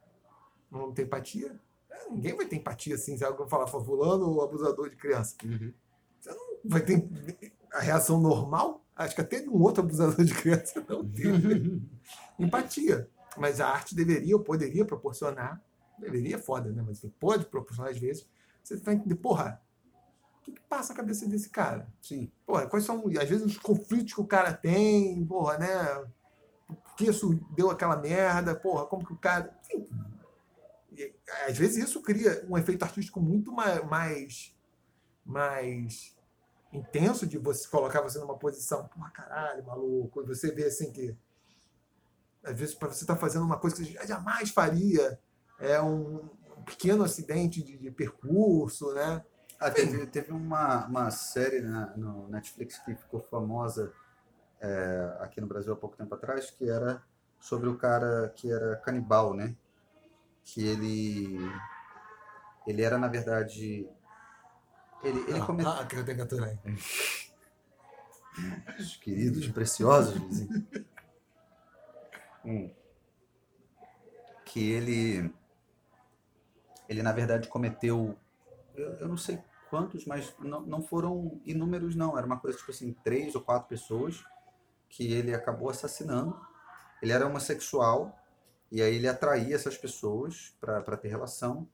não 0.71 0.93
tem 0.93 1.05
empatia. 1.05 1.59
É, 1.89 2.11
ninguém 2.11 2.37
vai 2.37 2.47
ter 2.47 2.57
empatia 2.57 2.95
assim, 2.95 3.17
se 3.17 3.25
alguém 3.25 3.49
falar 3.49 3.67
fulano 3.67 4.29
ou 4.29 4.43
abusador 4.43 4.91
de 4.91 4.97
criança. 4.97 5.37
Uhum. 5.45 5.73
Você 6.21 6.31
não 6.31 6.59
vai 6.65 6.83
ter 6.83 7.09
a 7.73 7.81
reação 7.81 8.21
normal. 8.21 8.85
Acho 8.97 9.15
que 9.15 9.21
até 9.21 9.43
um 9.43 9.63
outro 9.63 9.83
abusador 9.83 10.25
de 10.25 10.35
criança 10.35 10.85
não 10.89 11.07
tem 11.07 11.83
empatia. 12.39 13.09
Mas 13.37 13.61
a 13.61 13.69
arte 13.69 13.95
deveria 13.95 14.35
ou 14.35 14.43
poderia 14.43 14.85
proporcionar 14.85 15.63
deveria 15.99 16.37
é 16.37 16.39
foda, 16.39 16.71
né? 16.71 16.83
Mas 16.87 17.05
pode 17.19 17.47
proporcionar 17.47 17.93
às 17.93 17.99
vezes. 17.99 18.27
Você 18.63 18.77
vai 18.77 18.95
entender, 18.95 19.17
porra, 19.17 19.61
o 20.39 20.43
que, 20.43 20.53
que, 20.53 20.61
passa 20.63 20.93
a 20.93 20.97
cabeça 20.97 21.27
desse 21.29 21.49
cara? 21.49 21.89
Sim. 22.01 22.31
Porra, 22.45 22.67
quais 22.67 22.85
são, 22.85 23.05
às 23.21 23.29
vezes, 23.29 23.45
os 23.45 23.59
conflitos 23.59 24.15
que 24.15 24.21
o 24.21 24.27
cara 24.27 24.53
tem, 24.53 25.25
porra, 25.25 25.59
né? 25.59 26.05
Por 26.67 26.97
que 26.97 27.09
isso 27.09 27.35
deu 27.55 27.71
aquela 27.71 27.97
merda, 27.97 28.55
porra, 28.55 28.87
como 28.87 29.07
que 29.07 29.13
o 29.13 29.19
cara. 29.19 29.57
Enfim, 29.65 29.87
às 31.47 31.57
vezes 31.57 31.85
isso 31.85 32.03
cria 32.03 32.45
um 32.49 32.57
efeito 32.57 32.83
artístico 32.83 33.21
muito 33.21 33.53
mais, 33.53 33.85
mais, 33.85 34.57
mais 35.25 36.16
intenso 36.77 37.27
de 37.27 37.39
você 37.39 37.69
colocar 37.69 38.01
você 38.01 38.19
numa 38.19 38.39
posição, 38.39 38.87
porra, 38.89 39.11
caralho, 39.11 39.65
maluco, 39.65 40.23
e 40.23 40.27
você 40.27 40.51
vê 40.51 40.65
assim 40.65 40.93
que 40.93 41.17
às 42.45 42.59
vezes 42.59 42.75
para 42.75 42.89
você 42.89 43.03
estar 43.03 43.15
tá 43.15 43.21
fazendo 43.21 43.45
uma 43.45 43.59
coisa 43.59 43.77
que 43.77 43.85
você 43.85 44.07
jamais 44.07 44.51
faria, 44.51 45.19
é 45.59 45.81
um 45.81 46.29
pequeno 46.65 47.05
acidente 47.05 47.63
de, 47.63 47.77
de 47.77 47.91
percurso, 47.91 48.93
né? 48.93 49.25
Ah, 49.59 49.71
teve, 49.71 50.07
teve 50.07 50.33
uma, 50.33 50.87
uma 50.87 51.11
série 51.11 51.61
né, 51.61 51.93
no 51.97 52.29
Netflix 52.29 52.79
que 52.79 52.95
ficou 52.95 53.21
famosa 53.21 53.93
é, 54.61 55.17
aqui 55.21 55.41
no 55.41 55.47
Brasil 55.47 55.73
há 55.73 55.77
pouco 55.77 55.97
tempo 55.97 56.15
atrás, 56.15 56.51
que 56.51 56.69
era 56.69 57.03
sobre 57.41 57.69
o 57.69 57.77
cara 57.77 58.33
que 58.37 58.53
era 58.53 58.77
canibal, 58.77 59.35
né? 59.35 59.57
Que 60.45 60.67
ele 60.67 61.39
ele 62.67 62.83
era 62.83 62.99
na 62.99 63.09
verdade 63.09 63.89
ele 65.07 65.21
ele 65.29 65.41
ah, 65.41 65.47
cometeu 65.47 65.73
ah, 65.73 65.87
que 65.87 65.97
eu 65.97 66.05
tenho 66.05 66.27
que 66.27 66.41
aí. 66.41 66.59
Os 68.79 68.97
queridos, 68.97 69.49
preciosos, 69.49 70.47
hum. 72.45 72.71
que 74.45 74.71
ele 74.71 75.33
ele 76.89 77.03
na 77.03 77.13
verdade 77.13 77.49
cometeu, 77.49 78.17
eu, 78.75 78.93
eu 78.95 79.09
não 79.09 79.17
sei 79.17 79.39
quantos, 79.71 80.05
mas 80.07 80.33
não, 80.39 80.61
não 80.61 80.83
foram 80.83 81.41
inúmeros 81.45 81.95
não, 81.97 82.17
era 82.17 82.27
uma 82.27 82.39
coisa 82.39 82.59
tipo 82.59 82.71
assim, 82.71 82.93
três 83.05 83.35
ou 83.35 83.41
quatro 83.41 83.69
pessoas 83.69 84.25
que 84.89 85.13
ele 85.13 85.35
acabou 85.35 85.71
assassinando. 85.71 86.39
Ele 87.03 87.13
era 87.13 87.27
homossexual 87.27 88.17
e 88.71 88.81
aí 88.83 88.97
ele 88.97 89.09
atraía 89.09 89.55
essas 89.55 89.77
pessoas 89.77 90.57
para 90.61 90.97
ter 90.97 91.09
relação. 91.09 91.69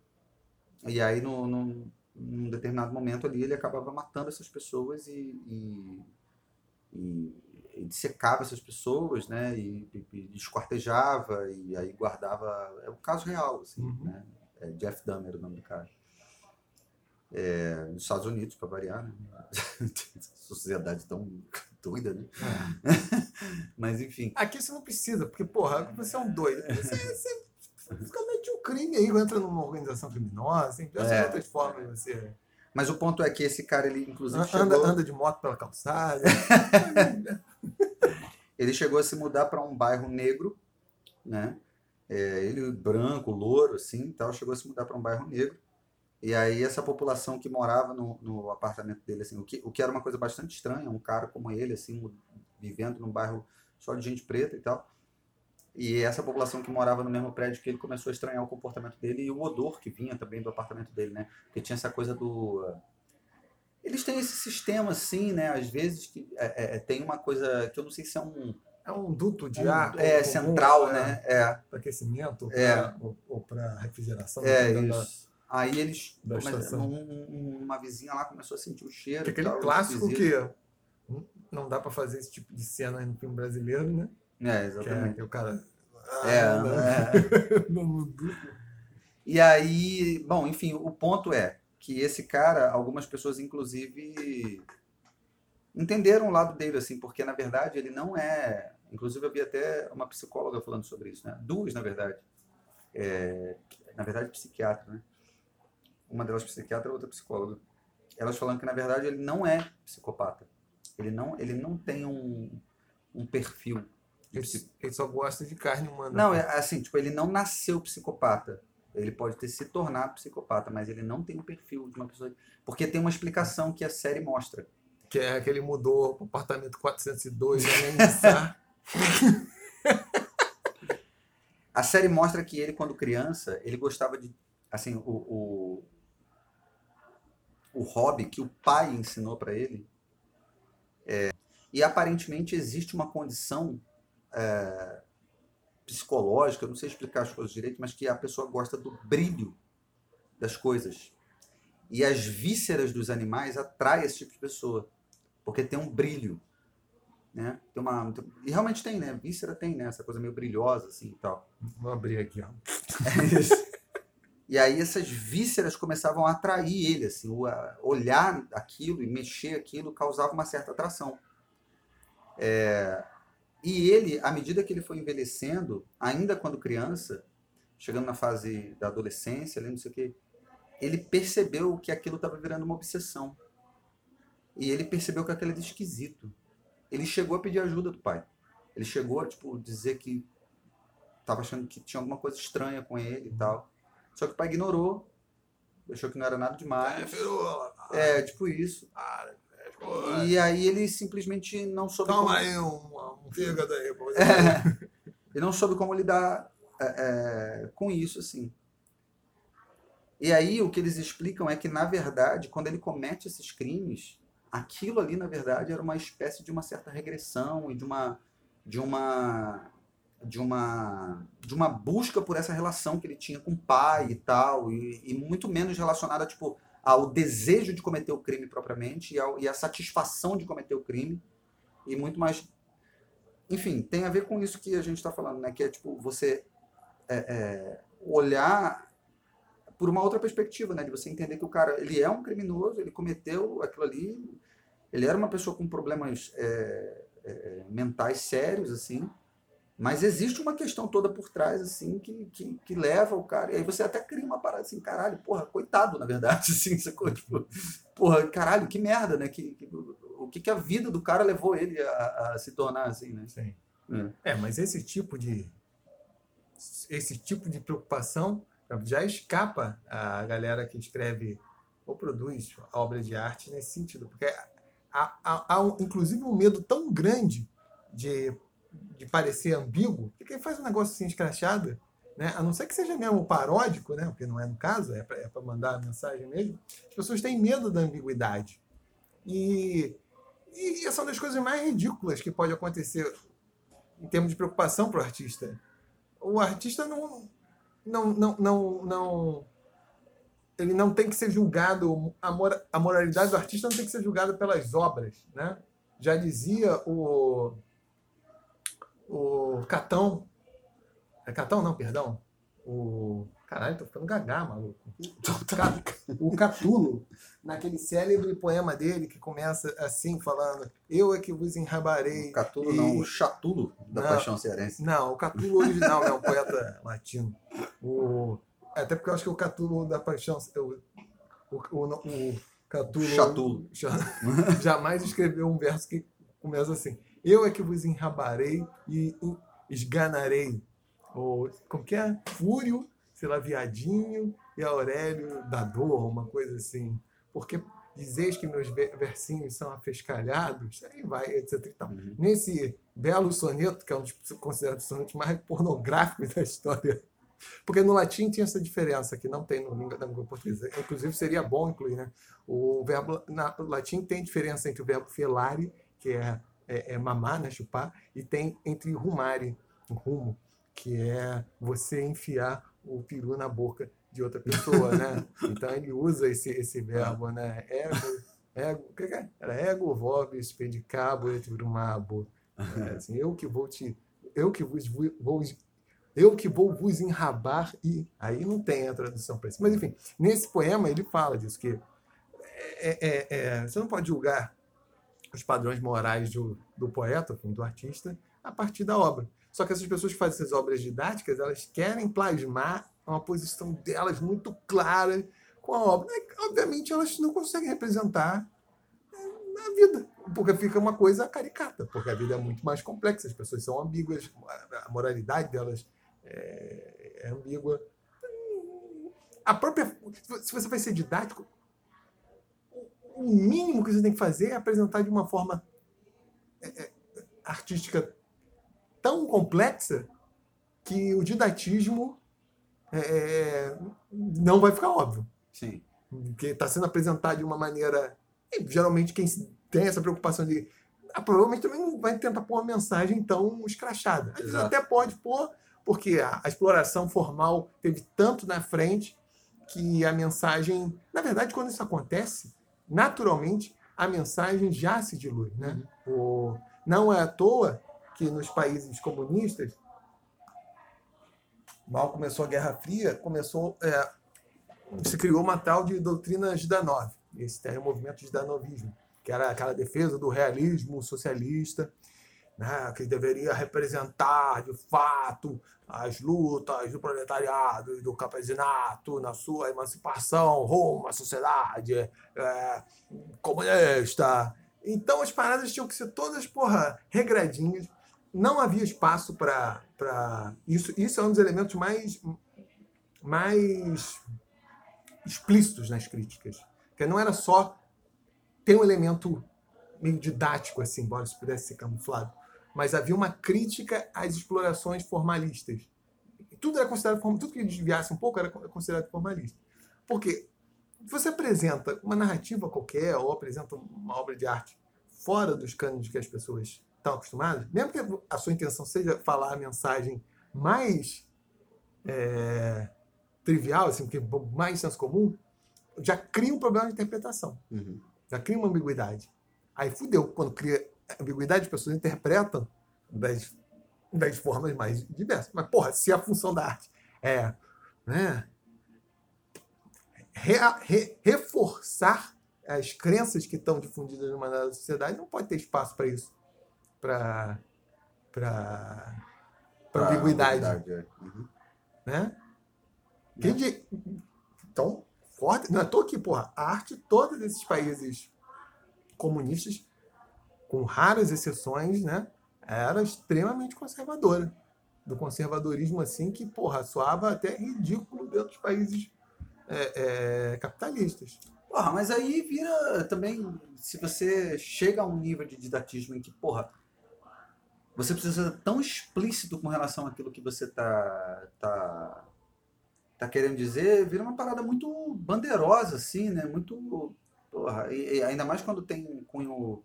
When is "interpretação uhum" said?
526.94-528.00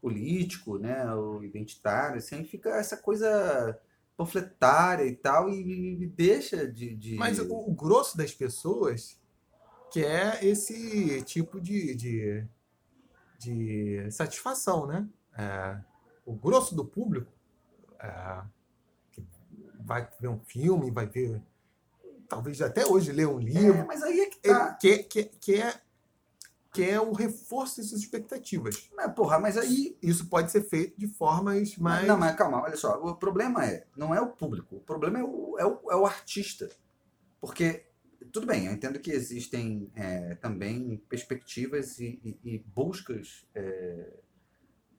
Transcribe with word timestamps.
político, 0.00 0.78
né, 0.78 1.12
o 1.14 1.42
identitário, 1.42 2.18
assim, 2.18 2.44
fica 2.44 2.70
essa 2.76 2.96
coisa 2.96 3.80
panfletária 4.16 5.04
e 5.04 5.16
tal, 5.16 5.48
e, 5.48 6.02
e 6.02 6.06
deixa 6.06 6.70
de, 6.70 6.94
de, 6.94 7.16
Mas 7.16 7.38
o, 7.38 7.72
grosso 7.72 8.16
das 8.16 8.32
pessoas 8.32 9.18
quer 9.90 10.44
esse 10.44 11.22
tipo 11.22 11.60
de, 11.60 11.94
de, 11.94 12.46
de 13.38 14.10
satisfação, 14.10 14.86
né? 14.86 15.08
É, 15.36 15.78
o 16.24 16.34
grosso 16.34 16.74
do 16.74 16.84
público 16.84 17.35
é, 18.00 18.42
que 19.12 19.26
vai 19.80 20.08
ver 20.20 20.28
um 20.28 20.40
filme, 20.40 20.90
vai 20.90 21.06
ver 21.06 21.42
talvez 22.28 22.60
até 22.60 22.84
hoje 22.86 23.12
ler 23.12 23.28
um 23.28 23.38
livro. 23.38 23.78
É, 23.78 23.84
mas 23.84 24.02
aí 24.02 24.20
é 24.20 24.26
que 24.26 24.38
tá. 24.40 24.74
Quer, 24.74 25.04
quer, 25.04 25.30
quer 25.40 25.86
que 26.76 26.84
é 26.84 27.00
o 27.00 27.12
reforço 27.12 27.78
dessas 27.80 28.00
expectativas. 28.00 28.90
Mas, 28.94 29.10
porra, 29.14 29.38
mas 29.38 29.56
aí. 29.56 29.96
Isso 30.02 30.26
pode 30.28 30.50
ser 30.50 30.68
feito 30.68 30.98
de 30.98 31.08
formas 31.08 31.74
mais. 31.78 32.06
Não, 32.06 32.18
mas 32.18 32.36
calma, 32.36 32.62
olha 32.62 32.76
só. 32.76 33.00
O 33.02 33.14
problema 33.14 33.64
é, 33.64 33.86
não 33.96 34.14
é 34.14 34.20
o 34.20 34.26
público, 34.26 34.76
o 34.76 34.80
problema 34.80 35.18
é 35.18 35.24
o, 35.24 35.56
é 35.58 35.64
o, 35.64 35.80
é 35.90 35.96
o 35.96 36.04
artista. 36.04 36.68
Porque, 37.40 37.86
tudo 38.30 38.46
bem, 38.46 38.66
eu 38.66 38.72
entendo 38.72 38.98
que 38.98 39.10
existem 39.10 39.90
é, 39.94 40.34
também 40.34 41.02
perspectivas 41.08 41.98
e, 41.98 42.20
e, 42.22 42.56
e 42.56 42.58
buscas 42.58 43.46
é, 43.54 44.12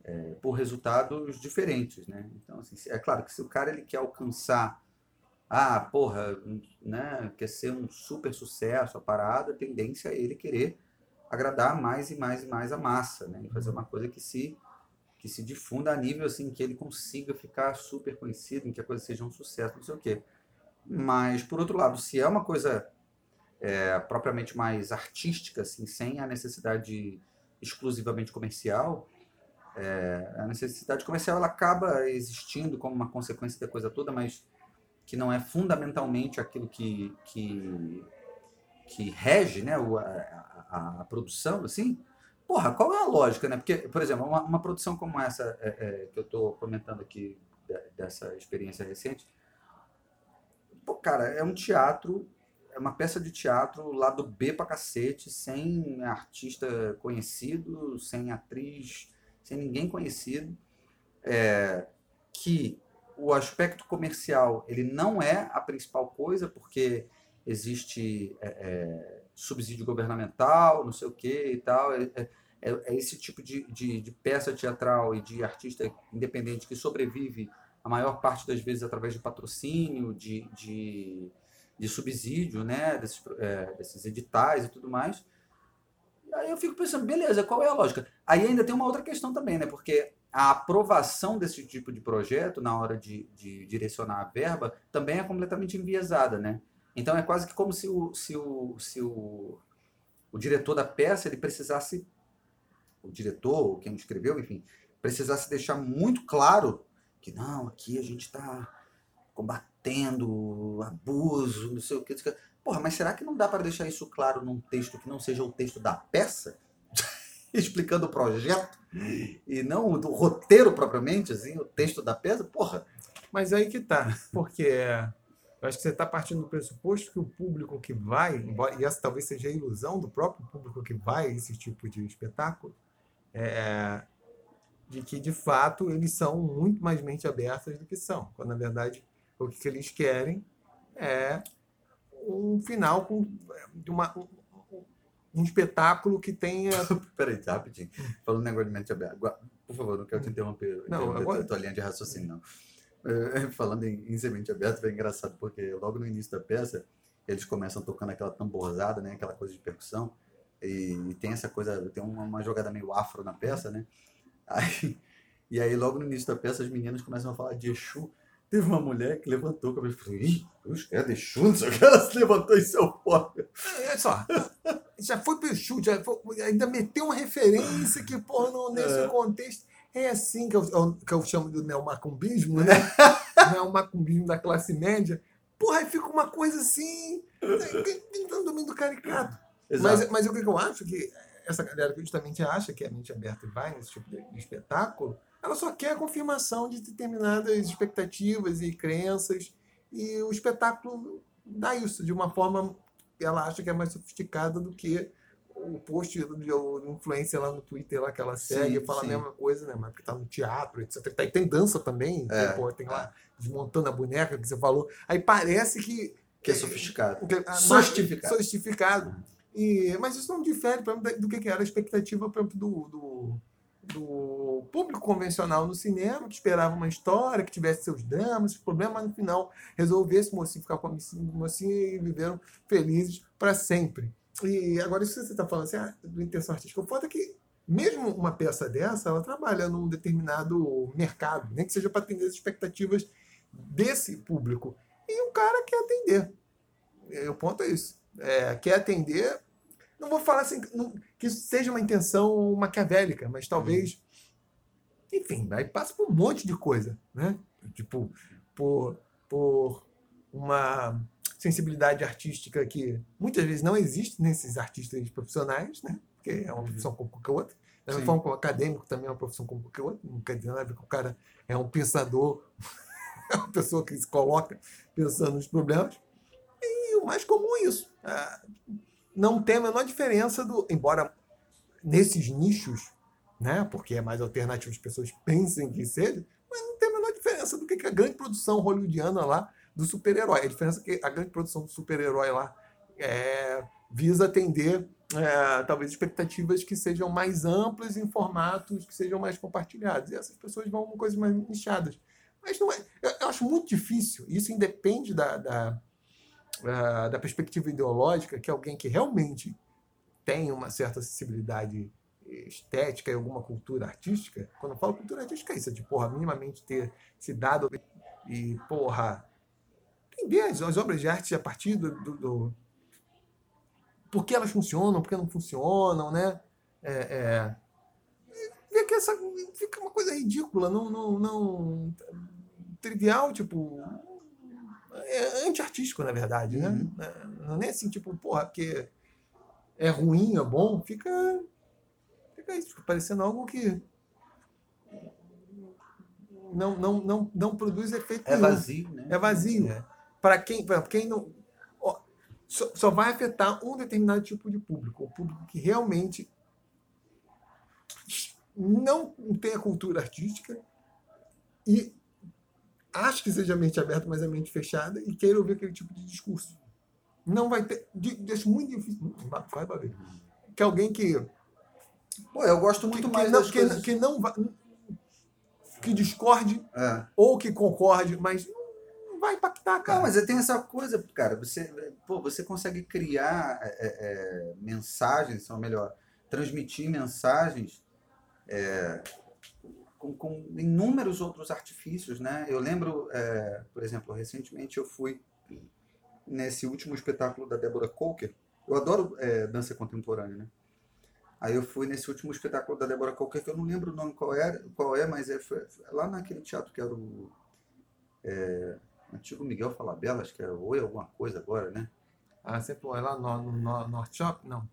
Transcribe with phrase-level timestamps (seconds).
[0.07, 2.29] é, por resultados diferentes, né?
[2.37, 4.81] Então, assim, é claro que se o cara ele quer alcançar.
[5.49, 6.37] Ah, porra,
[6.81, 10.77] né, quer ser um super sucesso, a parada, a tendência é ele querer
[11.29, 13.43] agradar mais e mais e mais a massa, né?
[13.43, 14.57] E fazer uma coisa que se
[15.17, 18.83] que se difunda a nível assim que ele consiga ficar super conhecido, em que a
[18.83, 20.21] coisa seja um sucesso, não sei o quê.
[20.85, 22.87] Mas por outro lado, se é uma coisa
[23.59, 27.19] é, propriamente mais artística, assim, sem a necessidade
[27.61, 29.09] exclusivamente comercial,
[29.77, 34.45] é, a necessidade comercial ela acaba existindo como uma consequência da coisa toda, mas
[35.05, 38.03] que não é fundamentalmente aquilo que, que,
[38.87, 42.03] que rege né, a, a, a, produção, assim,
[42.45, 43.55] porra, qual é a lógica, né?
[43.55, 47.39] Porque, por exemplo, uma, uma produção como essa é, é, que eu estou comentando aqui,
[47.65, 49.25] de, dessa experiência recente,
[50.85, 52.29] pô, cara, é um teatro,
[52.71, 59.09] é uma peça de teatro lá do B pra cacete, sem artista conhecido, sem atriz,
[59.47, 60.57] sem ninguém conhecido,
[61.23, 61.87] é,
[62.33, 62.77] que
[63.15, 67.05] o aspecto comercial ele não é a principal coisa, porque
[67.45, 71.93] existe é, é subsídio governamental, não sei o que e tal.
[71.93, 72.29] É, é,
[72.61, 77.49] é, é esse tipo de, de, de, peça teatral e de artista independente que sobrevive
[77.81, 81.31] a maior parte das vezes através de patrocínio, de, de,
[81.79, 83.23] de subsídio, né, desses,
[83.77, 85.23] desses editais e tudo mais.
[86.33, 88.07] Aí eu fico pensando, beleza, qual é a lógica?
[88.25, 92.61] Aí ainda tem uma outra questão também, né, porque a aprovação desse tipo de projeto
[92.61, 96.61] na hora de, de direcionar a verba também é completamente enviesada, né?
[96.95, 99.59] Então é quase que como se o, se o, se o,
[100.31, 102.05] o diretor da peça ele precisasse,
[103.01, 104.63] o diretor, quem escreveu, enfim,
[105.01, 106.85] precisasse deixar muito claro
[107.21, 108.67] que não, aqui a gente está
[109.33, 112.15] combatendo abuso, não sei o que.
[112.67, 115.41] Porra, mas será que não dá para deixar isso claro num texto que não seja
[115.41, 116.59] o texto da peça?
[117.53, 118.77] Explicando o projeto
[119.47, 122.43] e não do roteiro propriamente, assim, o texto da peça?
[122.43, 122.85] Porra.
[123.31, 124.67] Mas aí que tá, porque
[125.61, 128.45] Eu acho que você está partindo do pressuposto que o público que vai,
[128.77, 132.05] e essa talvez seja a ilusão do próprio público que vai a esse tipo de
[132.05, 132.75] espetáculo,
[133.33, 134.03] é,
[134.89, 138.55] de que de fato eles são muito mais mente abertas do que são, quando na
[138.55, 139.05] verdade
[139.39, 140.43] o que eles querem
[140.97, 141.41] é
[142.27, 143.27] um final com
[143.73, 144.27] de uma, um,
[145.35, 146.71] um espetáculo que tenha.
[147.15, 147.89] Peraí, rapidinho.
[148.25, 149.17] Falando negócio de mente aberta.
[149.65, 152.41] Por favor, não quero te interromper, Não, interromper agora- a tua linha de raciocínio, não.
[153.05, 156.85] Eh, Falando em, em semente aberta, foi engraçado, porque logo no início da peça,
[157.27, 159.11] eles começam tocando aquela tamborzada, né?
[159.13, 160.13] Aquela coisa de percussão.
[160.61, 163.85] E, e tem essa coisa, tem uma, uma jogada meio afro na peça, né?
[164.47, 164.97] Aí,
[165.51, 168.09] e aí, logo no início da peça, as meninas começam a falar de Exu.
[168.49, 171.83] Teve uma mulher que levantou a cabeça e falou: Ih, os caras de o que.
[171.83, 173.49] Ela se levantou e saiu fora.
[173.79, 174.25] Olha só,
[174.97, 179.07] já foi pro chute, foi- ainda meteu uma referência que, porra, no, nesse É.
[179.07, 179.65] contexto.
[179.93, 182.67] É assim que eu, que eu chamo do neomacumbismo, né?
[183.53, 185.21] neomacumbismo da classe média.
[185.57, 187.23] Porra, aí fica uma coisa assim.
[188.13, 189.37] Tentando domínio do caricato.
[189.69, 189.97] Exato.
[189.97, 191.11] Mas, mas o que eu acho que
[191.45, 195.17] essa galera que justamente acha que é mente aberta vai nesse tipo de, de espetáculo,
[195.47, 199.53] ela só quer a confirmação de determinadas expectativas e crenças.
[199.91, 202.75] E o espetáculo dá isso de uma forma
[203.17, 205.09] que ela acha que é mais sofisticada do que
[205.55, 209.07] o post do, influencer lá no Twitter lá que ela segue Sim, fala sim.
[209.07, 209.73] a mesma coisa, né?
[209.75, 211.11] Mas porque tá no teatro, etc.
[211.15, 214.87] Tem, tem dança também, É, tem, pô, tem lá desmontando a boneca que você falou.
[215.07, 217.25] Aí parece que Que é sofisticado.
[217.25, 218.35] que- a- Sostificado.
[218.35, 219.15] Sostificado.
[219.55, 222.87] E, mas isso não difere exemplo, do que que era a expectativa por exemplo, do,
[222.89, 223.41] do,
[223.93, 228.95] do público convencional no cinema, que esperava uma história, que tivesse seus dramas, seus problemas,
[228.95, 234.13] mas no final resolvesse o mocinho ficar com a mocinha e viveram felizes para sempre.
[234.43, 237.09] E agora, isso que você está falando assim, ah, do intenção artística, o foda é
[237.09, 237.35] que
[237.67, 242.33] mesmo uma peça dessa, ela trabalha num determinado mercado, nem que seja para atender as
[242.33, 243.09] expectativas
[243.51, 244.77] desse público.
[245.07, 246.33] E o cara quer atender.
[247.09, 247.99] E o ponto é isso.
[248.19, 249.41] É, quer atender.
[249.99, 254.01] Não vou falar assim não- que isso seja uma intenção maquiavélica, mas talvez.
[255.11, 257.37] Enfim, aí passa por um monte de coisa, né?
[257.73, 258.11] Tipo,
[258.53, 259.85] por, por
[260.31, 261.01] uma
[261.39, 265.99] sensibilidade artística que muitas vezes não existe nesses artistas profissionais, né?
[266.15, 267.57] Porque é uma profissão como qualquer outra.
[267.85, 270.01] Da mesma forma que o acadêmico também é uma profissão como qualquer outra.
[270.03, 272.43] Não quer dizer nada que o cara é um pensador,
[273.31, 274.59] é uma pessoa que se coloca
[274.93, 275.97] pensando nos problemas.
[276.61, 277.89] E o mais comum é isso.
[278.03, 278.41] Ah,
[279.17, 280.67] Não tem a menor diferença do.
[280.69, 281.11] Embora
[281.83, 282.91] nesses nichos,
[283.41, 283.67] né?
[283.71, 287.57] Porque é mais alternativo, as pessoas pensem que seja, mas não tem a menor diferença
[287.57, 290.41] do que a grande produção hollywoodiana lá do super-herói.
[290.41, 292.53] A diferença é que a grande produção do super-herói lá
[292.99, 299.35] é, visa atender é, talvez expectativas que sejam mais amplas em formatos que sejam mais
[299.37, 300.11] compartilhados.
[300.11, 301.99] E essas pessoas vão com coisas mais nichadas.
[302.39, 302.77] Mas não é.
[303.01, 304.25] Eu, eu acho muito difícil.
[304.27, 305.81] Isso independe da, da,
[306.65, 309.55] ah, da perspectiva ideológica, que alguém que realmente
[310.25, 311.91] tem uma certa acessibilidade
[312.25, 316.09] estética e alguma cultura artística, quando eu falo cultura artística é isso, é de porra,
[316.09, 317.69] minimamente ter se dado
[318.27, 319.25] e, porra,
[320.13, 322.53] entender as, as obras de arte a partir do, do, do-
[324.11, 326.39] por que elas funcionam, por que não funcionam, né?
[326.81, 327.55] É,
[328.71, 329.11] é, que essa
[329.53, 331.95] fica uma coisa ridícula, não, não, não
[332.81, 333.81] trivial, tipo
[335.05, 336.69] é anti-artístico, na verdade, né?
[336.69, 337.47] Uhum.
[337.47, 338.89] Não é assim, tipo, porra, porque
[339.77, 341.09] é ruim, é bom, fica,
[342.35, 343.81] fica isso, fica parecendo algo que
[346.53, 348.41] não, não, não, não produz efeito É nenhum.
[348.41, 349.07] vazio, né?
[349.09, 349.85] É vazio.
[350.21, 351.31] Para quem, pra quem não.
[351.79, 351.99] ó,
[352.47, 355.03] só, só vai afetar um determinado tipo de público.
[355.03, 356.29] O público que realmente
[358.55, 360.59] não tem a cultura artística
[361.65, 361.93] e
[363.05, 366.05] acha que seja mente aberta, mas é mente fechada e queira ouvir aquele tipo de
[366.05, 366.57] discurso.
[367.25, 367.87] Não vai ter.
[367.93, 369.13] de- Deixa muito difícil.
[369.29, 369.93] Vai- vai pra ver.
[370.55, 371.19] Que alguém que
[372.33, 373.81] Pô, eu gosto que, muito que mais não, das que, coisas...
[373.83, 374.33] que não vai,
[375.81, 377.05] que discorde É.
[377.15, 378.47] ou que concorde, mas
[379.07, 379.99] não vai impactar, cara.
[379.99, 381.35] Não, mas tem essa coisa, cara.
[381.35, 381.65] Você,
[382.07, 383.87] pô, você consegue criar é, é,
[384.49, 385.93] é, mensagens, ou melhor,
[386.29, 387.83] transmitir mensagens
[388.47, 389.01] é,
[390.13, 392.45] com, com inúmeros outros artifícios, né?
[392.47, 395.21] Eu lembro, é, por exemplo, recentemente eu fui
[396.25, 398.33] nesse último espetáculo da Débora Coker.
[398.67, 400.47] Eu adoro é, dança contemporânea, né?
[401.39, 404.13] Aí eu fui nesse último espetáculo da Débora Coker, que eu não lembro o nome
[404.13, 407.31] qual é, qual é mas é, foi- lá naquele teatro que era o
[409.13, 411.89] antigo Miguel Falabella, acho que é Oi alguma coisa agora, né?
[412.43, 414.47] Ah, você foi lá no, no, no North Shop?
[414.47, 414.67] Não.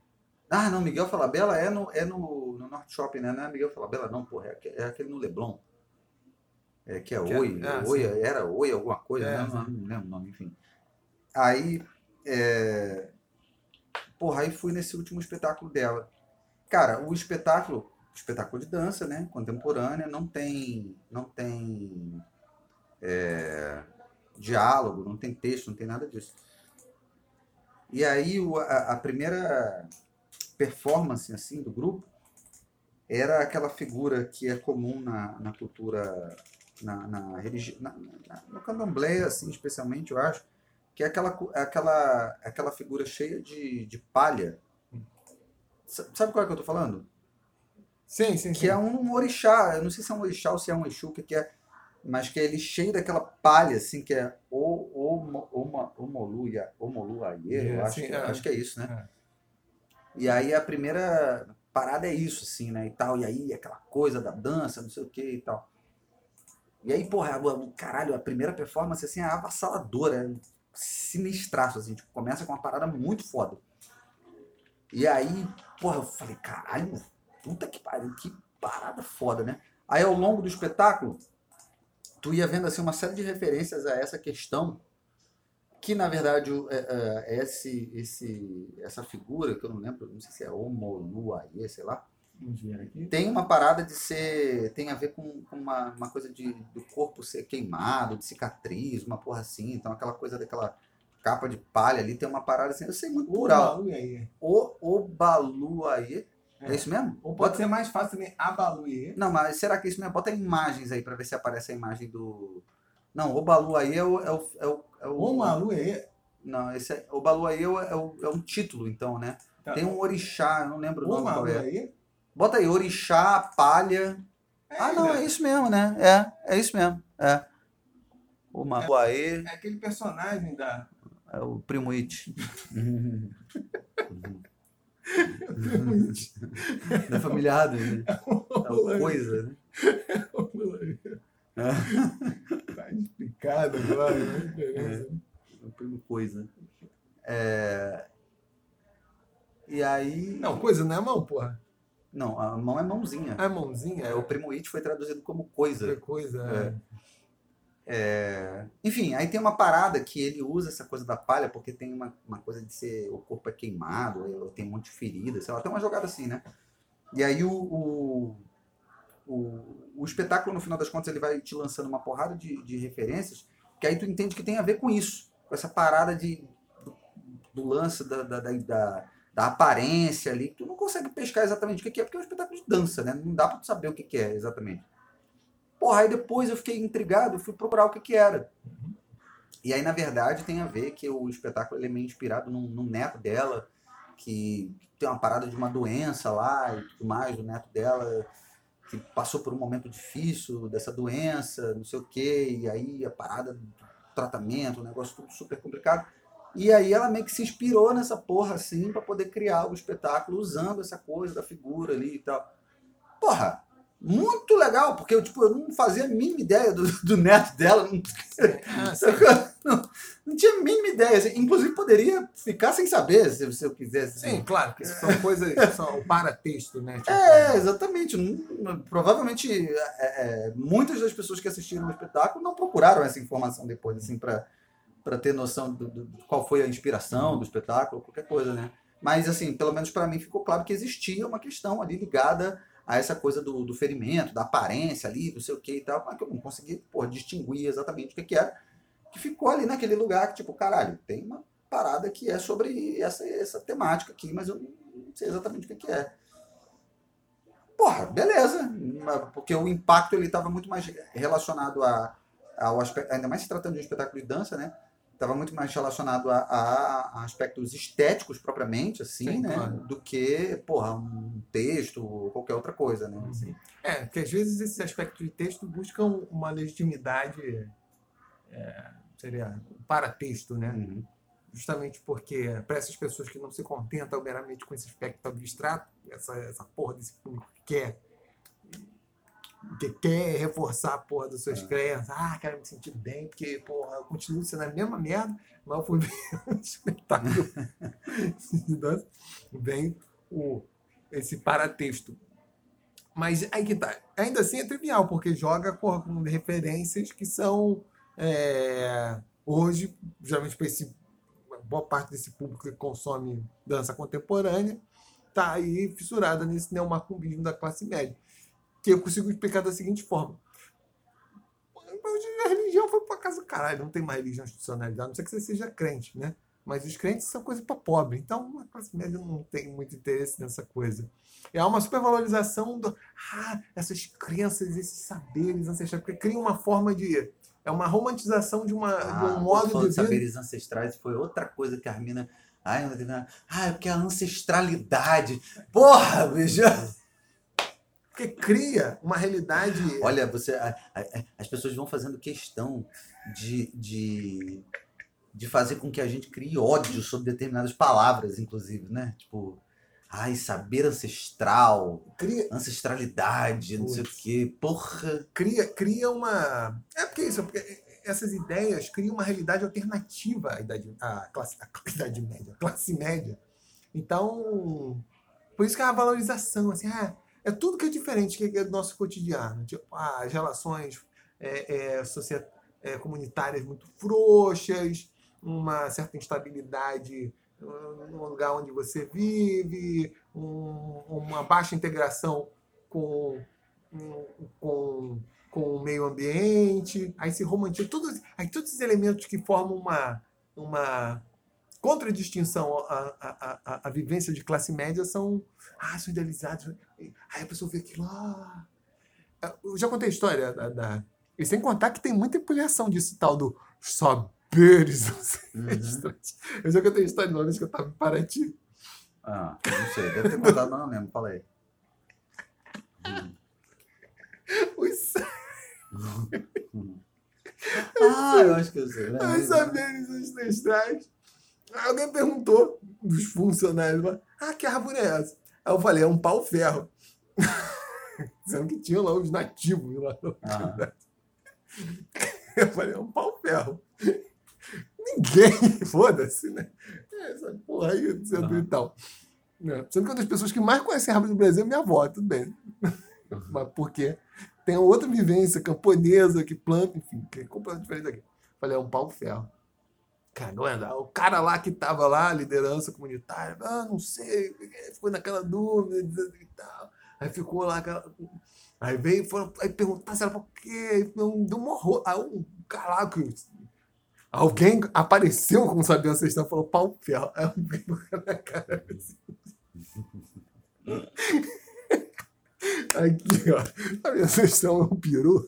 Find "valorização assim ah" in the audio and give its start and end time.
375.92-377.16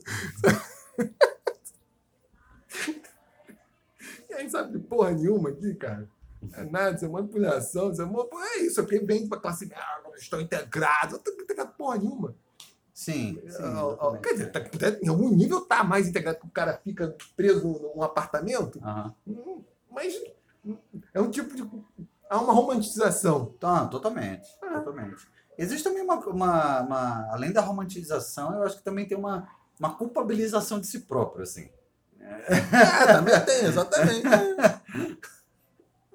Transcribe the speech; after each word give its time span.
E 4.29 4.35
aí, 4.35 4.51
sabe 4.51 4.73
de 4.73 4.79
porra 4.85 5.13
nenhuma 5.13 5.51
aqui, 5.51 5.75
cara? 5.75 6.09
É 6.53 6.65
nada, 6.65 6.95
isso 6.97 7.05
é 7.05 7.09
manipulação, 7.09 7.91
isso 7.91 8.03
é, 8.03 8.05
uma- 8.05 8.29
é 8.55 8.59
isso, 8.61 8.83
fiquei 8.83 9.01
bem 9.01 9.29
pra 9.29 9.41
classe 9.41 9.69
ah, 9.75 10.03
estou 10.17 10.41
integrado, 10.41 11.21
não 11.25 11.43
integrado 11.43 11.73
porra 11.77 11.99
nenhuma. 11.99 12.35
Sim, 12.97 13.39
sim. 13.49 13.63
Ah, 13.63 13.67
ah, 13.67 13.87
exatamente. 13.93 14.23
quer 14.23 14.33
dizer, 14.33 14.53
tá- 14.53 14.99
em 15.03 15.09
algum 15.09 15.29
nível 15.29 15.61
tá 15.61 15.85
mais 15.85 16.09
integrado 16.09 16.39
que 16.41 16.47
o 16.47 16.51
cara 16.51 16.81
fica 16.83 17.15
preso 17.37 17.69
num 17.95 18.03
apartamento, 18.03 18.81
Aham. 18.83 19.15
Hum, 19.27 19.63
mas 19.91 20.15
hum, 20.65 20.77
é 21.13 21.21
um 21.21 21.31
tipo 21.31 21.55
de. 21.55 21.69
Há 22.29 22.41
uma 22.41 22.53
romantização. 22.53 23.55
Tá, 23.61 23.87
totalmente, 23.87 24.49
Ah. 24.63 24.81
totalmente. 24.81 25.29
Existe 25.59 25.85
também 25.85 26.03
uma, 26.03 26.17
uma, 26.27 26.81
uma- 26.81 27.29
além 27.33 27.53
da 27.53 27.61
romantização, 27.61 28.55
eu 28.55 28.63
acho 28.65 28.79
que 28.79 28.83
também 28.83 29.07
tem 29.07 29.17
uma, 29.17 29.49
uma 29.79 29.95
culpabilização 29.95 30.81
de 30.81 30.87
si 30.87 31.01
próprio, 31.01 31.43
assim. 31.45 31.69
É, 32.21 33.07
também 33.13 33.41
tem, 33.45 33.65
exatamente. 33.65 34.27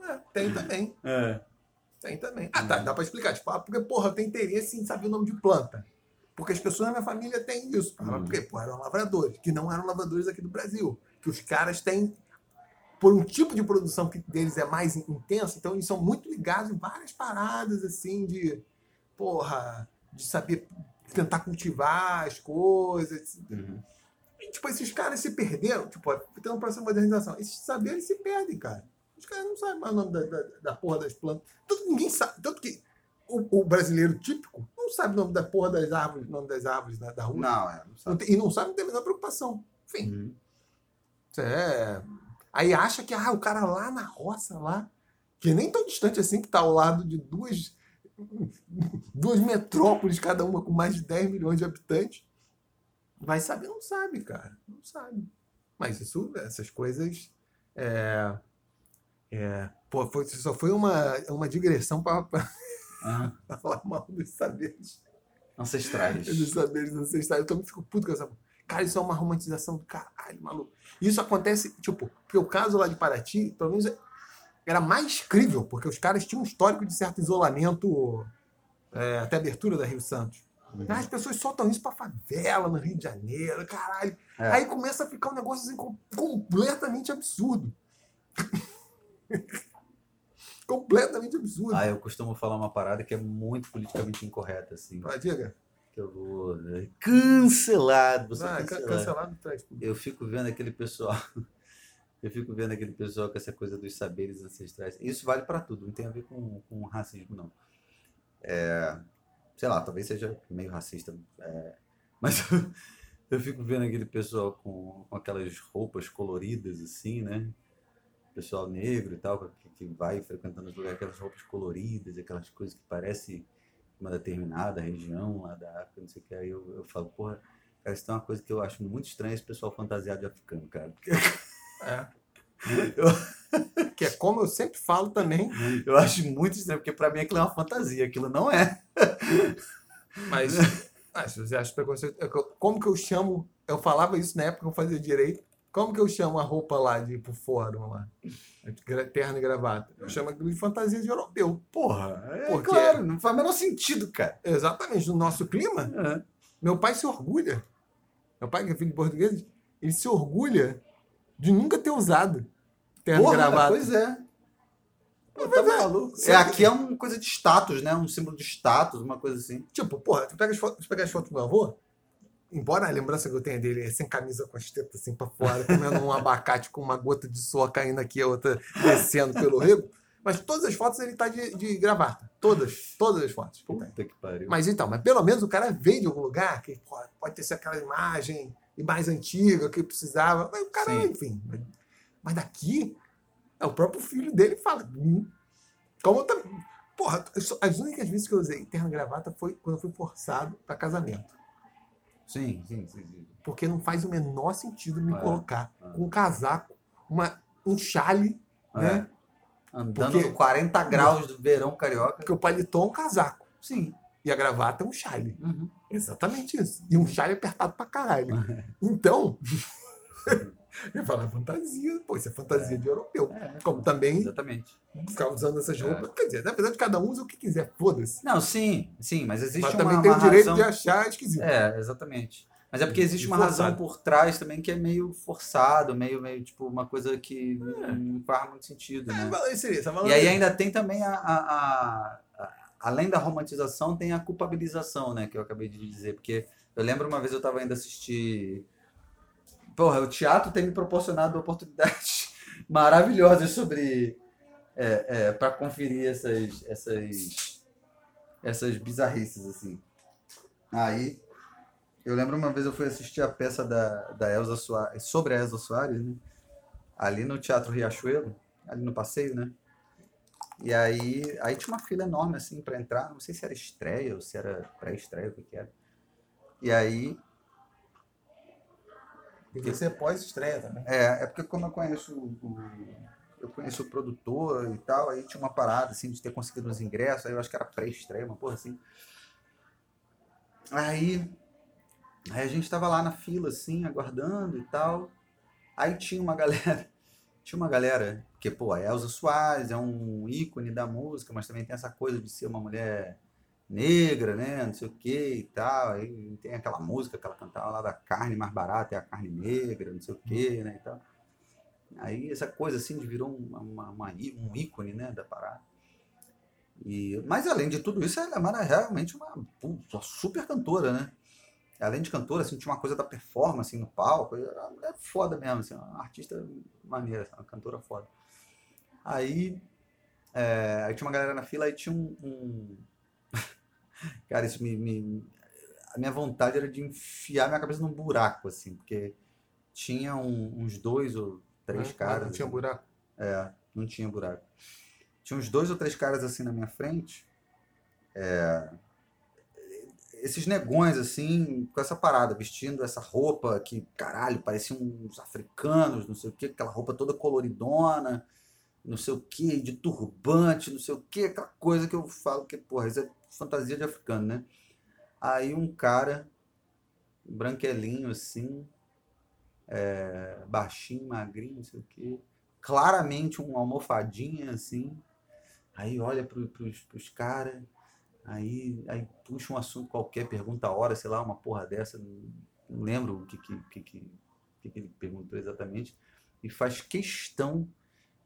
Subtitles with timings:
[0.04, 0.96] É, tem também.
[1.04, 1.40] É.
[2.02, 2.50] Tem também.
[2.54, 3.34] Ah, tá, dá pra explicar.
[3.34, 5.86] Tipo, ah, porque, porra, eu tenho interesse em saber o nome de planta.
[6.42, 7.94] Porque as pessoas na minha família têm isso.
[8.00, 8.24] Ah, Hum.
[8.24, 11.00] Porque, porra, eram lavradores, que não eram lavradores aqui do Brasil.
[11.22, 12.18] Que os caras têm,
[13.00, 16.72] por um tipo de produção que deles é mais intensa, então eles são muito ligados
[16.72, 18.60] em várias paradas, assim, de,
[19.16, 20.68] porra, de saber
[21.14, 23.39] tentar cultivar as coisas.
[23.48, 23.80] Uhum.
[24.39, 26.12] E, tipo, esses caras se perderam, tipo,
[26.42, 27.38] tem um processo de modernização.
[27.38, 28.84] Esses saberes se perdem, cara.
[29.16, 31.48] Os caras não sabem mais o nome da, da, da porra das plantas.
[31.68, 32.42] Tanto, ninguém sabe.
[32.42, 32.82] Tanto que
[33.28, 36.66] o, o brasileiro típico não sabe o nome da porra das árvores, o nome das
[36.66, 37.40] árvores da, da rua.
[37.42, 38.26] Não, é, não Não sabe.
[38.26, 39.64] tem- e não sabe, não tem a menor preocupação.
[39.88, 40.36] Enfim, Uhum.
[41.44, 42.02] é.
[42.54, 44.90] Aí acha que ah, o cara lá na roça, lá,
[45.40, 47.76] que nem tão distante assim, que tá ao lado de duas,
[49.14, 52.24] duas metrópoles, cada uma com mais de 10 milhões de habitantes,
[53.20, 53.68] vai saber?
[53.68, 54.58] Não sabe, cara.
[54.68, 55.26] Não sabe.
[55.78, 57.32] Mas isso, essas coisas.
[57.76, 58.38] É,
[59.32, 62.28] é, pô, foi, só foi uma, uma digressão para
[63.06, 63.38] Aham.
[63.62, 65.02] falar mal dos saberes.
[65.58, 66.26] Ancestrais.
[66.26, 67.41] dos saberes ancestrais.
[67.41, 68.30] Eu também fico puto com essa.
[68.68, 70.72] Cara, isso é uma romantização do caralho, maluco.
[71.02, 73.86] Isso acontece, tipo, porque o caso lá de Paraty, pelo menos
[74.66, 78.26] era mais crível, porque os caras tinham um histórico de certo isolamento
[78.93, 80.41] é, até a abertura da Rio Santos.
[80.74, 80.86] Uhum.
[80.88, 84.16] As pessoas soltam isso pra favela no Rio de Janeiro, caralho.
[84.39, 84.52] É.
[84.52, 87.74] Aí começa a ficar um negócio assim, com- completamente absurdo.
[90.80, 91.76] completamente absurdo.
[91.76, 95.01] Ah, eu costumo falar uma parada que é muito politicamente incorreta, assim.
[95.05, 95.55] Ah, diga.
[95.93, 96.55] Que eu vou.
[96.55, 98.30] né, Cancelado!
[98.30, 98.88] Você Ah, ca- cancelado.
[98.88, 99.84] cancelado traz tudo.
[99.84, 101.15] Eu fico vendo aquele pessoal.
[102.24, 104.95] Eu fico vendo aquele pessoal com essa coisa dos saberes ancestrais.
[105.01, 107.51] Isso vale para tudo, não tem a ver com, com racismo, não.
[108.43, 108.95] É,
[109.57, 111.15] sei lá, talvez seja meio racista.
[111.39, 111.74] é,
[112.22, 112.36] mas
[113.32, 117.49] eu fico vendo aquele pessoal com, com aquelas roupas coloridas, assim, né?
[118.34, 122.76] Pessoal negro e tal, que, que vai frequentando os lugares, aquelas roupas coloridas, aquelas coisas
[122.76, 123.46] que parece
[124.00, 126.36] uma determinada região lá da África, não sei o que.
[126.36, 127.42] Aí eu, eu falo, porra,
[127.84, 130.68] cara, isso é uma coisa que eu acho muito estranha esse pessoal fantasiado de africano,
[130.68, 130.94] cara.
[131.84, 132.08] É.
[133.98, 135.50] que é como eu sempre falo também,
[135.84, 138.80] Eu acho muito estranho, porque pra mim aquilo é uma fantasia, aquilo não é.
[140.30, 140.54] mas,
[141.14, 142.16] mas se você acha preconceito.
[142.22, 143.50] é eu- Como que eu chamo?
[143.68, 145.44] Eu falava isso na época que eu fazia direito.
[145.72, 148.07] Como que eu chamo a roupa lá de ir pro fórum lá?
[149.13, 149.89] Terno e gravata.
[149.97, 151.61] Eu chamo aquilo de fantasia de europeu.
[151.72, 152.69] Porra, é Por quê?
[152.69, 154.38] claro, não faz o menor sentido, cara.
[154.43, 156.22] Exatamente, no nosso clima, É.
[156.61, 157.63] meu pai se orgulha.
[158.39, 159.45] Meu pai, que é filho de português,
[159.82, 160.82] ele se orgulha
[161.39, 162.45] de nunca ter usado
[163.03, 163.67] terno e Porra, gravata.
[163.69, 164.17] pois é.
[165.34, 166.17] Pô, tá maluco.
[166.28, 167.95] É, aqui é uma coisa de status, né?
[167.95, 169.61] Um símbolo de status, uma coisa assim.
[169.72, 171.74] Tipo, porra, tu pega as fotos, tu pega as fotos do meu avô,
[172.52, 175.28] embora a lembrança que eu tenha dele é sem camisa com as tetas assim pra
[175.28, 179.58] fora, comendo um abacate com uma gota de suor caindo aqui, a outra descendo pelo
[179.58, 179.89] rego,
[180.24, 182.30] mas todas as fotos ele tá de, de gravata.
[182.39, 183.62] Todas, todas as fotos.
[183.62, 183.66] que.
[183.66, 184.47] Puta que pariu.
[184.49, 187.43] Mas então, mas pelo menos o cara veio de algum lugar que pô, pode ter
[187.43, 190.49] sido aquela imagem mais antiga que precisava.
[190.52, 191.08] Mas o cara, Sim.
[191.08, 191.41] enfim.
[191.45, 191.62] Mas,
[192.24, 192.95] mas daqui,
[193.60, 194.89] é o próprio filho dele fala.
[194.95, 195.26] "Hum."
[196.04, 196.52] Como também.
[196.97, 197.26] Porra,
[197.62, 200.76] as únicas vezes que eu usei terno e gravata foi quando eu fui forçado para
[200.76, 201.26] casamento.
[202.32, 203.02] Sim, sim, sim.
[203.12, 203.28] sim.
[203.44, 205.90] Porque não faz o menor sentido me É, colocar é.
[205.94, 206.76] com um casaco,
[207.10, 208.40] uma, um chale,
[208.74, 209.08] né?
[209.74, 212.18] Andando Porque- no 40 graus do verão carioca.
[212.18, 213.46] Porque o paletó é um casaco.
[213.62, 213.94] Sim.
[214.24, 215.36] E a gravata é um chale.
[215.42, 215.70] Uhum.
[215.90, 216.86] Exatamente isso.
[216.90, 218.28] E um chale apertado pra caralho.
[218.82, 219.38] Então,
[220.93, 223.32] eu falo, é fantasia, pô, isso é fantasia de europeu.
[223.34, 224.78] É, Como também exatamente.
[225.07, 225.84] ficar usando essas É.
[225.84, 226.11] roupas.
[226.15, 228.24] Quer dizer, na verdade, cada um usa o que quiser, foda-se.
[228.24, 230.55] Não, sim, sim, mas existe Mas uma, também tem o direito razão...
[230.55, 231.41] de achar esquisito.
[231.43, 232.47] É, exatamente.
[232.72, 233.63] Mas é porque existe uma forçado.
[233.63, 238.22] razão por trás também que é meio forçado, meio, meio tipo, uma coisa que não
[238.24, 239.30] faz muito sentido, né?
[239.47, 243.09] É, isso aí, você tá E aí ainda tem também a, a- a- a- além
[243.09, 245.28] da romantização, tem a culpabilização, né?
[245.28, 246.13] Que eu acabei de dizer.
[246.13, 248.65] Porque eu lembro uma vez eu estava indo assistir.
[249.76, 252.34] Porra, o teatro tem me proporcionado oportunidades
[252.69, 254.17] maravilhosas sobre.
[254.76, 257.61] É, é, para conferir essas, essas,
[258.41, 259.80] essas bizarrices, assim.
[260.72, 261.22] Aí,
[262.05, 265.39] eu lembro uma vez eu fui assistir a peça da, da Elza Soares, sobre a
[265.39, 266.15] Elza Soares, né?
[266.97, 268.36] Ali no Teatro Riachuelo,
[268.67, 269.51] ali no passeio, né?
[270.63, 274.15] E aí, aí tinha uma fila enorme assim para entrar, não sei se era estreia
[274.15, 275.72] ou se era pré-estreia, o que que era.
[276.61, 277.17] E aí,
[279.54, 280.84] Podia ser pós-estreia também.
[280.88, 282.58] é, é porque como eu conheço o,
[283.41, 286.80] eu conheço o produtor e tal, aí tinha uma parada assim de ter conseguido os
[286.80, 288.80] ingressos, aí eu acho que era pré-estreia, uma porra assim.
[290.72, 291.30] Aí,
[292.32, 295.10] aí a gente tava lá na fila assim, aguardando e tal.
[295.76, 296.89] Aí tinha uma galera,
[297.43, 301.66] tinha uma galera, porque pô, a Elza Soares é um ícone da música, mas também
[301.66, 303.18] tem essa coisa de ser uma mulher
[303.72, 305.93] negra, né, não sei o que e tal.
[305.93, 309.30] Aí tem aquela música que ela cantava lá da carne mais barata é a carne
[309.30, 311.01] negra, não sei o que, né, e tal.
[311.97, 315.61] Aí essa coisa assim virou uma, uma- uma um ícone, né, da parada.
[316.86, 321.11] E, mas além de tudo isso, ela era realmente uma, uma super cantora, né?
[321.80, 324.36] Além de cantora, assim, tinha uma coisa da performance assim, no palco.
[324.36, 326.47] Era uma mulher foda mesmo, assim, uma artista
[326.84, 328.07] maneira, uma cantora foda.
[329.03, 329.59] Aí,
[330.34, 332.17] é, aí tinha uma galera na fila, aí tinha um.
[332.24, 332.78] um-
[334.30, 335.26] Cara, isso me, me-
[335.95, 339.14] A minha vontade era de enfiar minha cabeça num buraco, assim, porque
[339.74, 341.93] tinha um- uns dois ou três Né?
[341.95, 342.24] caras.
[342.26, 342.84] Não tinha assim, buraco.
[343.18, 344.43] é, não tinha buraco.
[345.24, 347.28] Tinha uns dois ou três caras assim na minha frente.
[348.16, 348.70] é,
[350.14, 356.14] esses negões, assim, com essa parada, vestindo essa roupa que, caralho, pareciam uns africanos, não
[356.16, 358.26] sei o quê, aquela roupa toda coloridona,
[358.84, 362.46] não sei o quê, de turbante, não sei o quê, aquela coisa que eu falo
[362.46, 364.46] que, porra, isso é fantasia de africano, né?
[365.20, 366.28] Aí um cara,
[367.24, 368.68] branquelinho assim,
[369.68, 372.20] é, baixinho, magrinho, não sei o quê,
[372.60, 374.98] claramente um almofadinha assim.
[375.76, 377.64] Aí olha pro, pros, pros caras,
[378.26, 382.32] aí, aí puxa um assunto qualquer, pergunta a hora, sei lá, uma porra dessa, não,
[382.70, 384.12] lembro o que, que, que, que,
[384.62, 385.98] que que ele perguntou exatamente,
[386.44, 387.68] e faz questão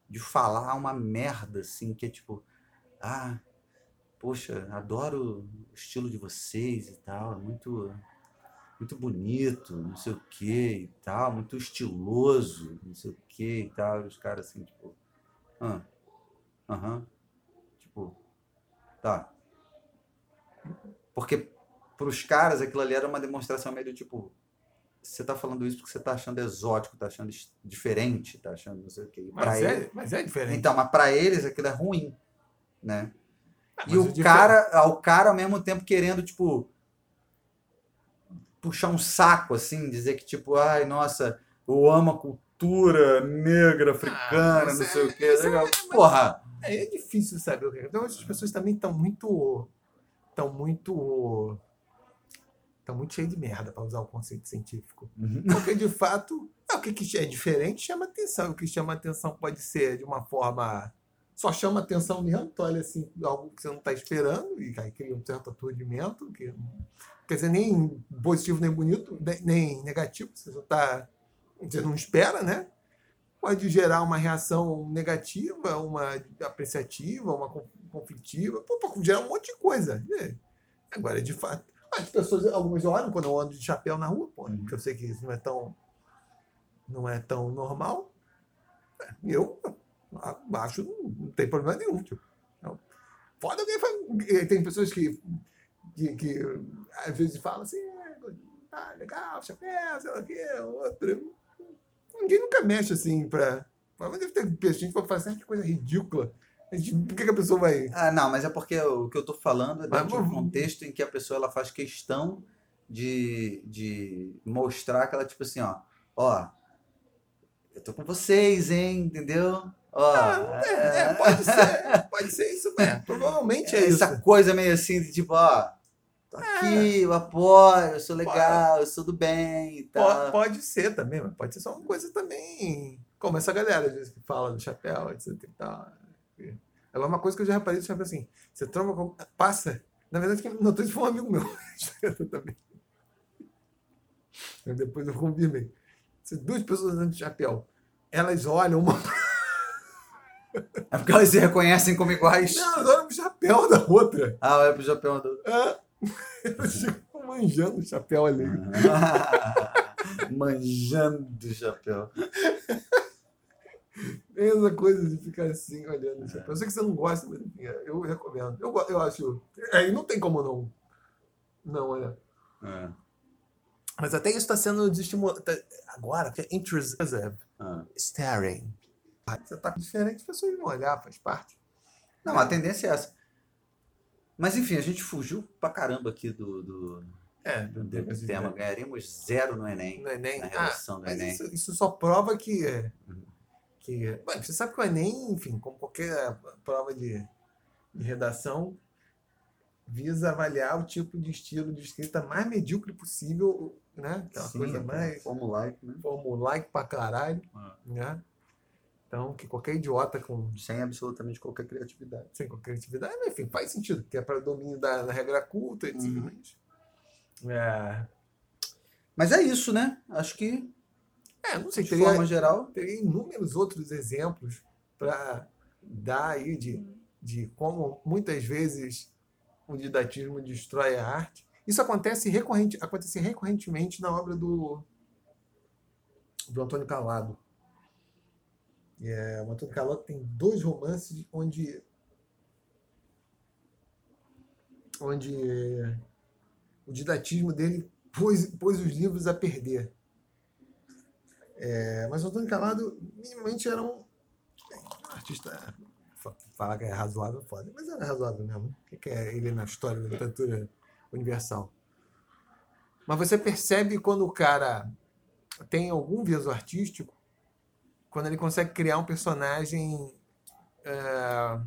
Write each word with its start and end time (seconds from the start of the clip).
de 0.10 0.20
falar 0.20 0.74
uma 0.76 0.94
merda, 0.94 1.60
assim, 1.60 1.94
que 1.94 2.06
é 2.06 2.10
tipo, 2.10 2.44
ah, 3.02 3.40
poxa, 4.20 4.68
adoro 4.72 5.42
o 5.42 5.74
estilo 5.74 6.10
de 6.10 6.18
vocês 6.18 6.90
e 6.90 6.98
tal, 6.98 7.34
é 7.34 7.38
muito, 7.38 7.94
muito 8.80 8.98
bonito, 8.98 9.76
não 9.76 9.96
sei 9.96 10.14
o 10.14 10.20
que 10.30 10.84
e 10.84 10.88
tal, 11.04 11.32
muito 11.32 11.58
estiloso, 11.58 12.80
não 12.84 12.94
sei 12.94 13.12
o 13.12 13.18
que 13.28 13.62
e 13.62 13.70
tal, 13.70 14.02
e 14.02 14.08
os 14.08 14.18
caras 14.18 14.48
assim, 14.48 14.64
tipo, 14.64 14.96
ah, 15.60 15.82
aham, 16.70 17.06
tipo, 17.80 18.16
tá. 19.02 19.32
Porque 21.14 21.50
para 21.98 22.08
os 22.08 22.24
caras 22.24 22.62
aquilo 22.62 22.82
ali 22.82 22.94
era 22.94 23.08
uma 23.08 23.20
demonstração 23.20 23.72
meio 23.72 23.94
tipo, 23.94 24.32
você 25.06 25.22
está 25.22 25.36
falando 25.36 25.66
isso 25.66 25.78
porque 25.78 25.92
você 25.92 26.00
está 26.00 26.14
achando 26.14 26.40
exótico, 26.40 26.96
está 26.96 27.08
achando 27.08 27.32
diferente, 27.64 28.38
está 28.38 28.52
achando 28.52 28.82
não 28.82 28.90
sei 28.90 29.04
o 29.04 29.08
quê. 29.08 29.30
Mas 29.32 29.62
é, 29.62 29.76
ele... 29.76 29.90
mas 29.94 30.14
é 30.14 30.24
diferente. 30.24 30.58
Então, 30.58 30.76
mas 30.76 30.90
para 30.90 31.12
eles 31.12 31.46
aquilo 31.46 31.68
é 31.68 31.72
ruim, 31.72 32.16
né? 32.82 33.12
Ah, 33.78 33.86
e 33.88 33.98
o 33.98 34.14
cara, 34.24 34.88
o 34.88 34.96
cara 34.98 35.30
ao 35.30 35.36
mesmo 35.36 35.62
tempo 35.62 35.86
querendo, 35.86 36.24
tipo, 36.24 36.68
puxar 38.60 38.90
um 38.90 38.98
saco, 38.98 39.54
assim, 39.54 39.90
dizer 39.90 40.16
que, 40.16 40.26
tipo, 40.26 40.56
ai, 40.56 40.86
nossa, 40.86 41.40
eu 41.68 41.90
amo 41.90 42.12
a 42.12 42.18
cultura 42.18 43.22
negra, 43.22 43.92
africana, 43.92 44.72
ah, 44.72 44.74
não 44.74 44.84
sei 44.84 45.02
é, 45.02 45.06
o 45.06 45.14
quê. 45.14 45.26
É, 45.26 45.92
Porra! 45.92 46.42
É, 46.64 46.84
é 46.84 46.86
difícil 46.88 47.38
saber 47.40 47.68
o 47.68 47.72
que. 47.72 47.80
Então, 47.80 48.04
as 48.04 48.24
pessoas 48.24 48.52
também 48.52 48.74
estão 48.74 48.92
muito. 48.92 49.70
estão 50.30 50.52
muito 50.52 51.60
Tá 52.86 52.94
muito 52.94 53.16
cheio 53.16 53.28
de 53.28 53.38
merda 53.38 53.72
para 53.72 53.84
usar 53.84 54.00
o 54.00 54.06
conceito 54.06 54.48
científico. 54.48 55.10
Uhum. 55.18 55.44
Porque, 55.44 55.74
de 55.74 55.90
fato, 55.90 56.50
é, 56.72 56.76
o 56.76 56.80
que 56.80 57.18
é 57.18 57.26
diferente 57.26 57.82
chama 57.82 58.06
atenção. 58.06 58.52
O 58.52 58.54
que 58.54 58.68
chama 58.68 58.94
atenção 58.94 59.36
pode 59.36 59.60
ser 59.60 59.98
de 59.98 60.04
uma 60.04 60.24
forma. 60.24 60.94
Só 61.36 61.52
chama 61.52 61.80
atenção 61.82 62.22
mesmo, 62.22 62.46
tu 62.48 62.64
olha 62.64 62.80
assim, 62.80 63.12
algo 63.22 63.50
que 63.50 63.62
você 63.62 63.68
não 63.68 63.80
está 63.80 63.92
esperando, 63.92 64.62
e 64.62 64.74
aí 64.80 64.90
cria 64.92 65.14
um 65.14 65.26
certo 65.26 65.50
aturdimento, 65.50 66.32
que 66.32 66.54
quer 67.28 67.36
dizer, 67.36 67.50
nem 67.50 68.02
positivo 68.24 68.62
nem 68.62 68.72
bonito, 68.72 69.20
nem 69.44 69.84
negativo, 69.84 70.32
você 70.34 70.52
só 70.52 70.62
tá. 70.62 71.10
Você 71.62 71.82
não 71.82 71.94
espera, 71.94 72.42
né? 72.42 72.68
Pode 73.42 73.68
gerar 73.68 74.02
uma 74.02 74.16
reação 74.16 74.88
negativa, 74.90 75.78
uma 75.78 76.14
apreciativa, 76.42 77.34
uma 77.34 77.50
conflitiva, 77.92 78.62
pode 78.62 79.04
gerar 79.04 79.20
um 79.20 79.30
monte 79.30 79.48
de 79.48 79.58
coisa. 79.58 80.06
Agora, 80.92 81.22
de 81.22 81.34
fato, 81.34 81.66
as 81.98 82.10
pessoas, 82.10 82.46
algumas 82.48 82.86
olham 82.86 83.12
quando 83.12 83.26
eu 83.26 83.40
ando 83.40 83.52
de 83.52 83.64
chapéu 83.64 83.98
na 83.98 84.08
rua, 84.08 84.30
pô, 84.36 84.46
porque 84.46 84.74
eu 84.74 84.80
sei 84.80 84.96
que 84.96 85.06
isso 85.06 85.24
não 85.24 85.32
é 85.32 85.38
tão, 85.38 85.76
não 86.88 87.10
é 87.10 87.20
tão 87.20 87.50
normal. 87.50 88.12
Eu 89.24 89.60
acho 90.54 90.84
não 90.84 91.32
tem 91.32 91.50
problema 91.50 91.78
nenhum. 91.78 92.02
Tipo. 92.02 92.22
Pode 93.40 93.62
alguém 93.62 93.80
falar. 93.80 94.48
Tem 94.48 94.64
pessoas 94.64 94.92
que, 94.92 95.20
que, 95.96 96.16
que 96.16 96.42
às 97.06 97.18
vezes 97.18 97.38
falam 97.38 97.62
assim, 97.62 97.78
ah, 98.72 98.94
legal, 98.98 99.42
chapéu, 99.42 100.02
sei 100.02 100.12
lá 100.12 100.20
o 100.20 100.26
quê, 100.26 100.48
outro. 100.62 101.36
Ninguém 102.14 102.40
nunca 102.40 102.64
mexe 102.64 102.94
assim 102.94 103.28
para. 103.28 103.66
Mas 103.98 104.20
deve 104.20 104.52
ter 104.58 104.74
gente 104.74 104.94
que 104.94 105.08
fazer 105.08 105.46
coisa 105.46 105.64
ridícula 105.64 106.34
por 106.70 107.16
que, 107.16 107.24
que, 107.24 107.30
a 107.30 107.36
pessoa 107.36 107.60
vai. 107.60 107.90
Ah, 107.94 108.12
não, 108.12 108.30
mas 108.30 108.44
é 108.44 108.50
porque 108.50 108.80
o 108.80 109.10
que 109.10 109.18
eu 109.18 109.22
estou 109.22 109.36
falando 109.36 109.84
é 109.84 109.88
dentro 109.88 110.08
de 110.08 110.16
um 110.16 110.30
contexto 110.30 110.84
em 110.84 110.92
que 110.92 111.04
a 111.04 111.08
pessoa 111.08 111.38
ela 111.38 111.52
faz 111.52 111.72
questão 111.72 112.44
de, 112.90 113.62
de 113.66 114.36
mostrar 114.46 115.08
que 115.08 115.16
ela, 115.16 115.26
tipo 115.26 115.44
assim, 115.44 115.60
ó, 115.60 115.78
ó, 116.16 116.48
eu 117.74 117.82
tô 117.82 117.94
com 117.94 118.04
vocês, 118.04 118.72
hein, 118.72 119.00
entendeu? 119.00 119.64
Ó, 119.92 120.16
ah, 120.16 120.62
é, 120.64 120.70
é, 120.70 120.98
é, 121.00 121.14
pode 121.14 121.44
ser, 121.44 122.10
pode 122.10 122.32
ser 122.32 122.52
isso 122.52 122.74
mesmo. 122.78 123.04
Provavelmente 123.06 123.76
é 123.76 123.80
Essa 123.80 123.88
isso. 123.88 124.04
Essa 124.04 124.22
coisa 124.22 124.54
meio 124.54 124.74
assim, 124.74 125.02
de 125.02 125.12
tipo, 125.12 125.34
ó, 125.34 125.70
tô 126.30 126.38
aqui, 126.38 127.02
eu 127.02 127.14
apoio, 127.14 127.94
eu 127.94 128.00
sou 128.00 128.16
legal, 128.16 128.80
eu 128.80 128.88
sou 128.88 129.04
do 129.04 129.14
bem 129.14 129.80
e 129.80 129.84
tal. 129.84 130.04
Pode, 130.06 130.32
pode 130.32 130.62
ser 130.62 130.94
também, 130.96 131.22
mas 131.22 131.34
pode 131.34 131.54
ser 131.54 131.62
só 131.62 131.76
uma 131.76 131.86
coisa 131.86 132.12
também. 132.12 133.00
Como 133.18 133.38
essa 133.38 133.54
galera 133.54 133.90
que 133.90 134.22
fala 134.28 134.52
do 134.52 134.60
chapéu, 134.60 135.10
etc 135.12 135.28
e 135.44 135.48
tal. 135.58 135.88
É 136.94 137.00
uma 137.00 137.20
coisa 137.20 137.36
que 137.36 137.44
eu 137.44 137.48
já 137.48 137.54
reparei, 137.54 137.82
sabe 137.82 138.04
assim, 138.04 138.28
você 138.54 138.66
tromba 138.66 138.94
com... 138.94 139.16
passa. 139.38 139.84
Na 140.10 140.20
verdade, 140.20 140.42
quem 140.42 140.54
notou 140.54 140.84
isso 140.84 140.94
foi 140.94 141.04
um 141.04 141.08
amigo 141.08 141.32
meu. 141.32 141.44
também. 142.32 142.56
Depois 144.66 145.08
eu 145.08 145.14
confirmei. 145.14 145.72
Se 146.24 146.38
duas 146.38 146.64
pessoas 146.64 146.94
andando 146.94 147.12
de 147.12 147.20
chapéu, 147.20 147.68
elas 148.12 148.46
olham 148.46 148.80
uma. 148.80 148.94
É 150.90 150.98
porque 150.98 151.12
elas 151.12 151.28
se 151.28 151.38
reconhecem 151.38 151.98
como 151.98 152.14
iguais. 152.14 152.56
Não, 152.56 152.76
elas 152.76 152.88
olham 152.88 153.08
pro 153.08 153.16
chapéu 153.16 153.70
da 153.70 153.86
outra. 153.90 154.38
Ah, 154.40 154.58
olha 154.60 154.74
pro 154.74 154.84
chapéu 154.84 155.20
da 155.20 155.30
outra. 155.30 155.52
É. 155.52 155.80
Elas 156.46 156.76
ficam 156.76 157.28
manjando 157.28 157.80
o 157.80 157.86
chapéu 157.86 158.26
ali. 158.26 158.46
manjando 160.32 161.28
o 161.44 161.54
chapéu. 161.54 162.10
Tem 164.36 164.50
essa 164.50 164.72
coisa 164.72 165.10
de 165.10 165.18
ficar 165.24 165.46
assim 165.46 165.86
olhando. 165.88 166.26
É. 166.38 166.46
Eu 166.48 166.56
sei 166.56 166.68
que 166.68 166.74
você 166.74 166.82
não 166.82 166.94
gosta, 166.94 167.28
mas 167.28 167.40
enfim, 167.42 167.64
eu 167.86 168.02
recomendo. 168.02 168.58
Eu, 168.60 168.74
eu 168.90 169.00
acho. 169.00 169.42
Aí 169.74 169.90
é, 169.90 169.92
não 169.92 170.04
tem 170.04 170.20
como 170.20 170.44
não. 170.44 170.72
Não, 171.64 171.90
olha. 171.90 172.18
É. 172.64 172.90
Mas 174.00 174.14
até 174.14 174.30
isso 174.30 174.40
está 174.40 174.58
sendo 174.58 174.90
desestimulado. 174.90 175.42
Tá, 175.42 175.54
agora, 175.88 176.32
que 176.32 176.42
é 176.42 176.48
intrusive. 176.52 176.98
Ah. 177.60 177.86
Staring. 177.96 178.72
Você 179.44 179.58
tá 179.58 179.72
diferente, 179.72 180.18
as 180.18 180.24
pessoas 180.24 180.56
vão 180.58 180.68
olhar, 180.68 181.02
faz 181.02 181.18
parte. 181.18 181.58
Não, 182.24 182.38
a 182.38 182.46
tendência 182.46 182.88
é 182.88 182.92
essa. 182.92 183.16
Mas 184.38 184.56
enfim, 184.56 184.76
a 184.76 184.82
gente 184.82 185.02
fugiu 185.02 185.48
pra 185.60 185.70
caramba 185.70 186.12
aqui 186.12 186.30
do, 186.30 186.62
do, 186.62 187.06
é, 187.44 187.66
do, 187.66 187.84
do 187.84 188.28
tema. 188.28 188.52
Ganharíamos 188.52 189.26
zero 189.26 189.56
no 189.56 189.68
Enem. 189.68 190.04
No 190.04 190.10
Enem. 190.10 190.42
Na 190.42 190.48
redação 190.48 190.98
ah, 190.98 191.00
do 191.00 191.10
Enem. 191.10 191.32
Isso, 191.32 191.46
isso, 191.46 191.74
só 191.74 191.90
prova 191.90 192.38
que. 192.38 192.66
Uhum 193.08 193.35
que 193.86 194.20
você 194.42 194.52
sabe 194.52 194.74
que 194.74 194.82
o 194.82 194.84
Enem, 194.84 195.32
enfim, 195.32 195.60
como 195.60 195.78
qualquer 195.78 196.36
prova 196.64 196.94
de, 196.94 197.24
de 197.94 198.04
redação, 198.04 198.78
visa 199.88 200.32
avaliar 200.32 200.80
o 200.80 200.86
tipo 200.86 201.20
de 201.20 201.30
estilo 201.30 201.72
de 201.72 201.84
escrita 201.84 202.24
mais 202.24 202.48
medíocre 202.48 202.92
possível, 202.92 203.78
né? 203.96 204.26
Aquela 204.28 204.48
Sim, 204.48 204.58
coisa 204.58 204.84
mais. 204.84 205.22
Formulaico, 205.22 205.78
né? 205.86 205.96
Formulaico 206.02 206.72
pra 206.72 206.84
caralho, 206.84 207.42
ah. 207.54 207.76
né? 207.86 208.24
Então, 209.08 209.34
que 209.34 209.48
qualquer 209.48 209.76
idiota 209.76 210.20
com. 210.20 210.56
Sem 210.58 210.82
absolutamente 210.82 211.40
qualquer 211.40 211.68
criatividade. 211.68 212.28
Sem 212.34 212.48
qualquer 212.48 212.72
criatividade, 212.72 213.16
mas, 213.20 213.28
enfim, 213.28 213.48
faz 213.48 213.72
sentido, 213.72 214.04
que 214.04 214.18
é 214.18 214.22
para 214.22 214.40
domínio 214.40 214.80
da, 214.80 215.04
da 215.04 215.14
regra 215.14 215.42
culta, 215.42 215.88
etc. 215.88 216.04
Uhum. 216.04 217.52
É... 217.52 218.08
Mas 219.16 219.32
é 219.32 219.42
isso, 219.42 219.72
né? 219.72 220.02
Acho 220.10 220.36
que 220.36 220.74
é, 221.52 221.60
não 221.60 221.72
sei, 221.72 221.84
de 221.84 221.90
teria, 221.90 222.06
forma 222.06 222.26
geral. 222.26 222.66
Teria 222.68 223.00
inúmeros 223.00 223.56
outros 223.56 223.92
exemplos 223.92 224.64
para 224.98 225.48
dar 225.82 226.30
aí 226.30 226.58
de, 226.58 226.84
de 227.22 227.48
como 227.56 228.02
muitas 228.06 228.44
vezes 228.44 229.12
o 229.68 229.76
didatismo 229.76 230.42
destrói 230.42 230.96
a 230.96 231.08
arte. 231.08 231.46
Isso 231.68 231.82
acontece, 231.82 232.30
recorrente, 232.30 232.78
acontece 232.82 233.20
recorrentemente 233.20 234.02
na 234.02 234.16
obra 234.16 234.36
do, 234.36 234.84
do 236.48 236.62
Antônio 236.62 236.86
Calado. 236.86 237.38
É, 239.02 239.44
o 239.46 239.52
Antônio 239.52 239.74
Calado 239.74 240.04
tem 240.04 240.24
dois 240.24 240.64
romances 240.64 241.26
onde 241.32 241.84
onde 245.02 245.36
o 246.88 246.92
didatismo 246.92 247.52
dele 247.52 247.90
pôs, 248.14 248.46
pôs 248.46 248.80
os 248.80 248.88
livros 248.88 249.28
a 249.28 249.34
perder. 249.34 249.92
É, 251.58 252.08
mas 252.08 252.24
o 252.24 252.28
Antônio 252.28 252.50
Calado, 252.50 252.98
minimamente, 253.16 253.68
era 253.68 253.82
um, 253.82 254.04
artista. 255.10 255.76
Falar 256.56 256.78
que 256.78 256.86
é 256.86 256.92
razoável, 256.92 257.42
foda, 257.44 257.72
mas 257.76 257.88
era 257.88 258.04
razoável 258.04 258.44
mesmo. 258.46 258.76
O 258.92 258.98
que 258.98 259.10
é 259.10 259.36
ele 259.36 259.52
na 259.52 259.64
história 259.64 260.02
da 260.02 260.08
literatura 260.08 260.68
universal? 261.12 261.72
Mas 263.06 263.20
você 263.20 263.38
percebe 263.38 264.00
quando 264.00 264.26
o 264.26 264.32
cara 264.32 264.90
tem 265.70 265.92
algum 265.92 266.24
viso 266.24 266.50
artístico, 266.50 267.14
quando 268.10 268.26
ele 268.28 268.38
consegue 268.38 268.72
criar 268.72 268.98
um 268.98 269.06
personagem 269.06 270.12
é, 270.84 271.60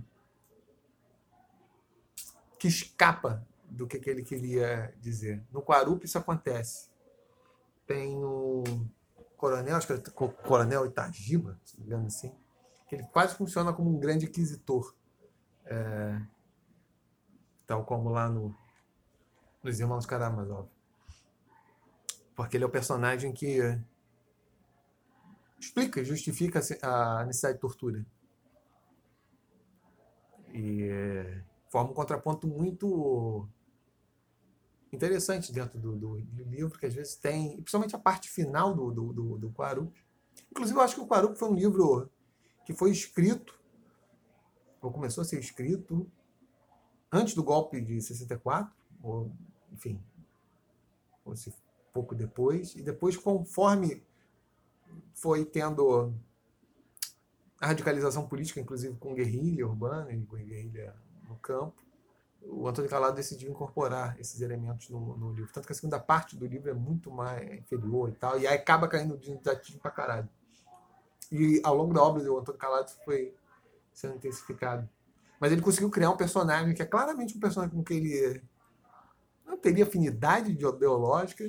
que 2.58 2.66
escapa 2.66 3.46
do 3.70 3.86
que, 3.86 4.00
que 4.00 4.10
ele 4.10 4.24
queria 4.24 4.92
dizer. 5.00 5.44
No 5.52 5.62
Quarup 5.62 6.04
isso 6.04 6.18
acontece. 6.18 6.88
Tem 7.86 8.16
o 8.24 8.64
coronel, 9.38 9.76
acho 9.76 9.86
que 9.86 9.92
é 9.94 9.98
coronel 10.42 10.84
Itagiba, 10.84 11.58
se 11.64 11.76
não 11.76 11.80
me 11.80 11.86
engano 11.86 12.06
assim, 12.08 12.34
que 12.88 12.96
ele 12.96 13.04
quase 13.04 13.34
funciona 13.36 13.72
como 13.72 13.88
um 13.88 13.98
grande 13.98 14.26
inquisitor. 14.26 14.94
É, 15.64 16.20
tal 17.66 17.84
como 17.84 18.08
lá 18.08 18.28
no, 18.28 18.54
nos 19.62 19.78
Irmãos 19.78 20.06
Karamazov. 20.06 20.68
Porque 22.34 22.56
ele 22.56 22.64
é 22.64 22.66
o 22.66 22.70
personagem 22.70 23.32
que 23.32 23.60
explica, 25.60 26.02
justifica 26.04 26.60
a 26.82 27.24
necessidade 27.26 27.56
de 27.56 27.60
tortura. 27.60 28.06
E 30.54 30.82
é, 30.84 31.44
forma 31.68 31.90
um 31.90 31.94
contraponto 31.94 32.48
muito 32.48 33.46
interessante 34.92 35.52
dentro 35.52 35.78
do, 35.78 35.96
do, 35.96 36.20
do, 36.20 36.44
livro, 36.44 36.78
que 36.78 36.86
às 36.86 36.94
vezes 36.94 37.16
tem, 37.16 37.56
principalmente 37.56 37.94
a 37.94 37.98
parte 37.98 38.28
final 38.28 38.74
do, 38.74 38.90
do, 38.90 39.12
do, 39.12 39.38
do 39.38 39.50
Quarup. 39.50 39.92
Inclusive, 40.50 40.78
eu 40.78 40.82
acho 40.82 40.94
que 40.94 41.00
o 41.00 41.06
Quarup 41.06 41.38
foi 41.38 41.48
um 41.48 41.54
livro 41.54 42.10
que 42.64 42.72
foi 42.72 42.90
escrito, 42.90 43.58
ou 44.80 44.90
começou 44.90 45.22
a 45.22 45.24
ser 45.24 45.38
escrito, 45.38 46.10
antes 47.12 47.34
do 47.34 47.42
golpe 47.42 47.80
de 47.80 48.00
64, 48.00 48.74
ou, 49.02 49.32
enfim, 49.72 50.02
ou 51.24 51.36
se 51.36 51.52
pouco 51.92 52.14
depois, 52.14 52.74
e 52.76 52.82
depois, 52.82 53.16
conforme 53.16 54.02
foi 55.14 55.44
tendo 55.44 56.14
a 57.60 57.66
radicalização 57.66 58.28
política, 58.28 58.60
inclusive 58.60 58.96
com 58.96 59.14
guerrilha 59.14 59.66
urbana 59.66 60.12
e 60.12 60.24
com 60.24 60.36
guerrilha 60.36 60.94
no 61.28 61.36
campo, 61.36 61.87
o 62.50 62.66
Antônio 62.66 62.90
Calado 62.90 63.14
decidiu 63.14 63.50
incorporar 63.50 64.18
esses 64.18 64.40
elementos 64.40 64.88
no, 64.88 65.16
no, 65.16 65.32
livro. 65.32 65.52
Tanto 65.52 65.66
que 65.66 65.72
a 65.72 65.76
segunda 65.76 66.00
parte 66.00 66.36
do 66.36 66.46
livro 66.46 66.70
é 66.70 66.74
muito 66.74 67.10
mais 67.10 67.46
inferior 67.58 68.08
e 68.08 68.12
tal, 68.12 68.38
e 68.38 68.46
aí 68.46 68.56
acaba 68.56 68.88
caindo 68.88 69.16
de 69.18 69.36
didatismo 69.36 69.80
pra 69.80 69.90
caralho. 69.90 70.28
E 71.30 71.60
ao 71.62 71.74
longo 71.74 71.92
da 71.92 72.02
obra 72.02 72.22
do 72.24 72.38
Antônio 72.38 72.58
Calado 72.58 72.90
foi 73.04 73.34
sendo 73.92 74.16
intensificado. 74.16 74.88
Mas 75.38 75.52
ele 75.52 75.60
conseguiu 75.60 75.90
criar 75.90 76.10
um 76.10 76.16
personagem 76.16 76.74
que 76.74 76.82
é 76.82 76.86
claramente 76.86 77.36
um 77.36 77.40
personagem 77.40 77.76
com 77.76 77.84
que 77.84 77.94
ele 77.94 78.42
não 79.46 79.58
teria 79.58 79.84
afinidade 79.84 80.50
ideológica, 80.50 81.44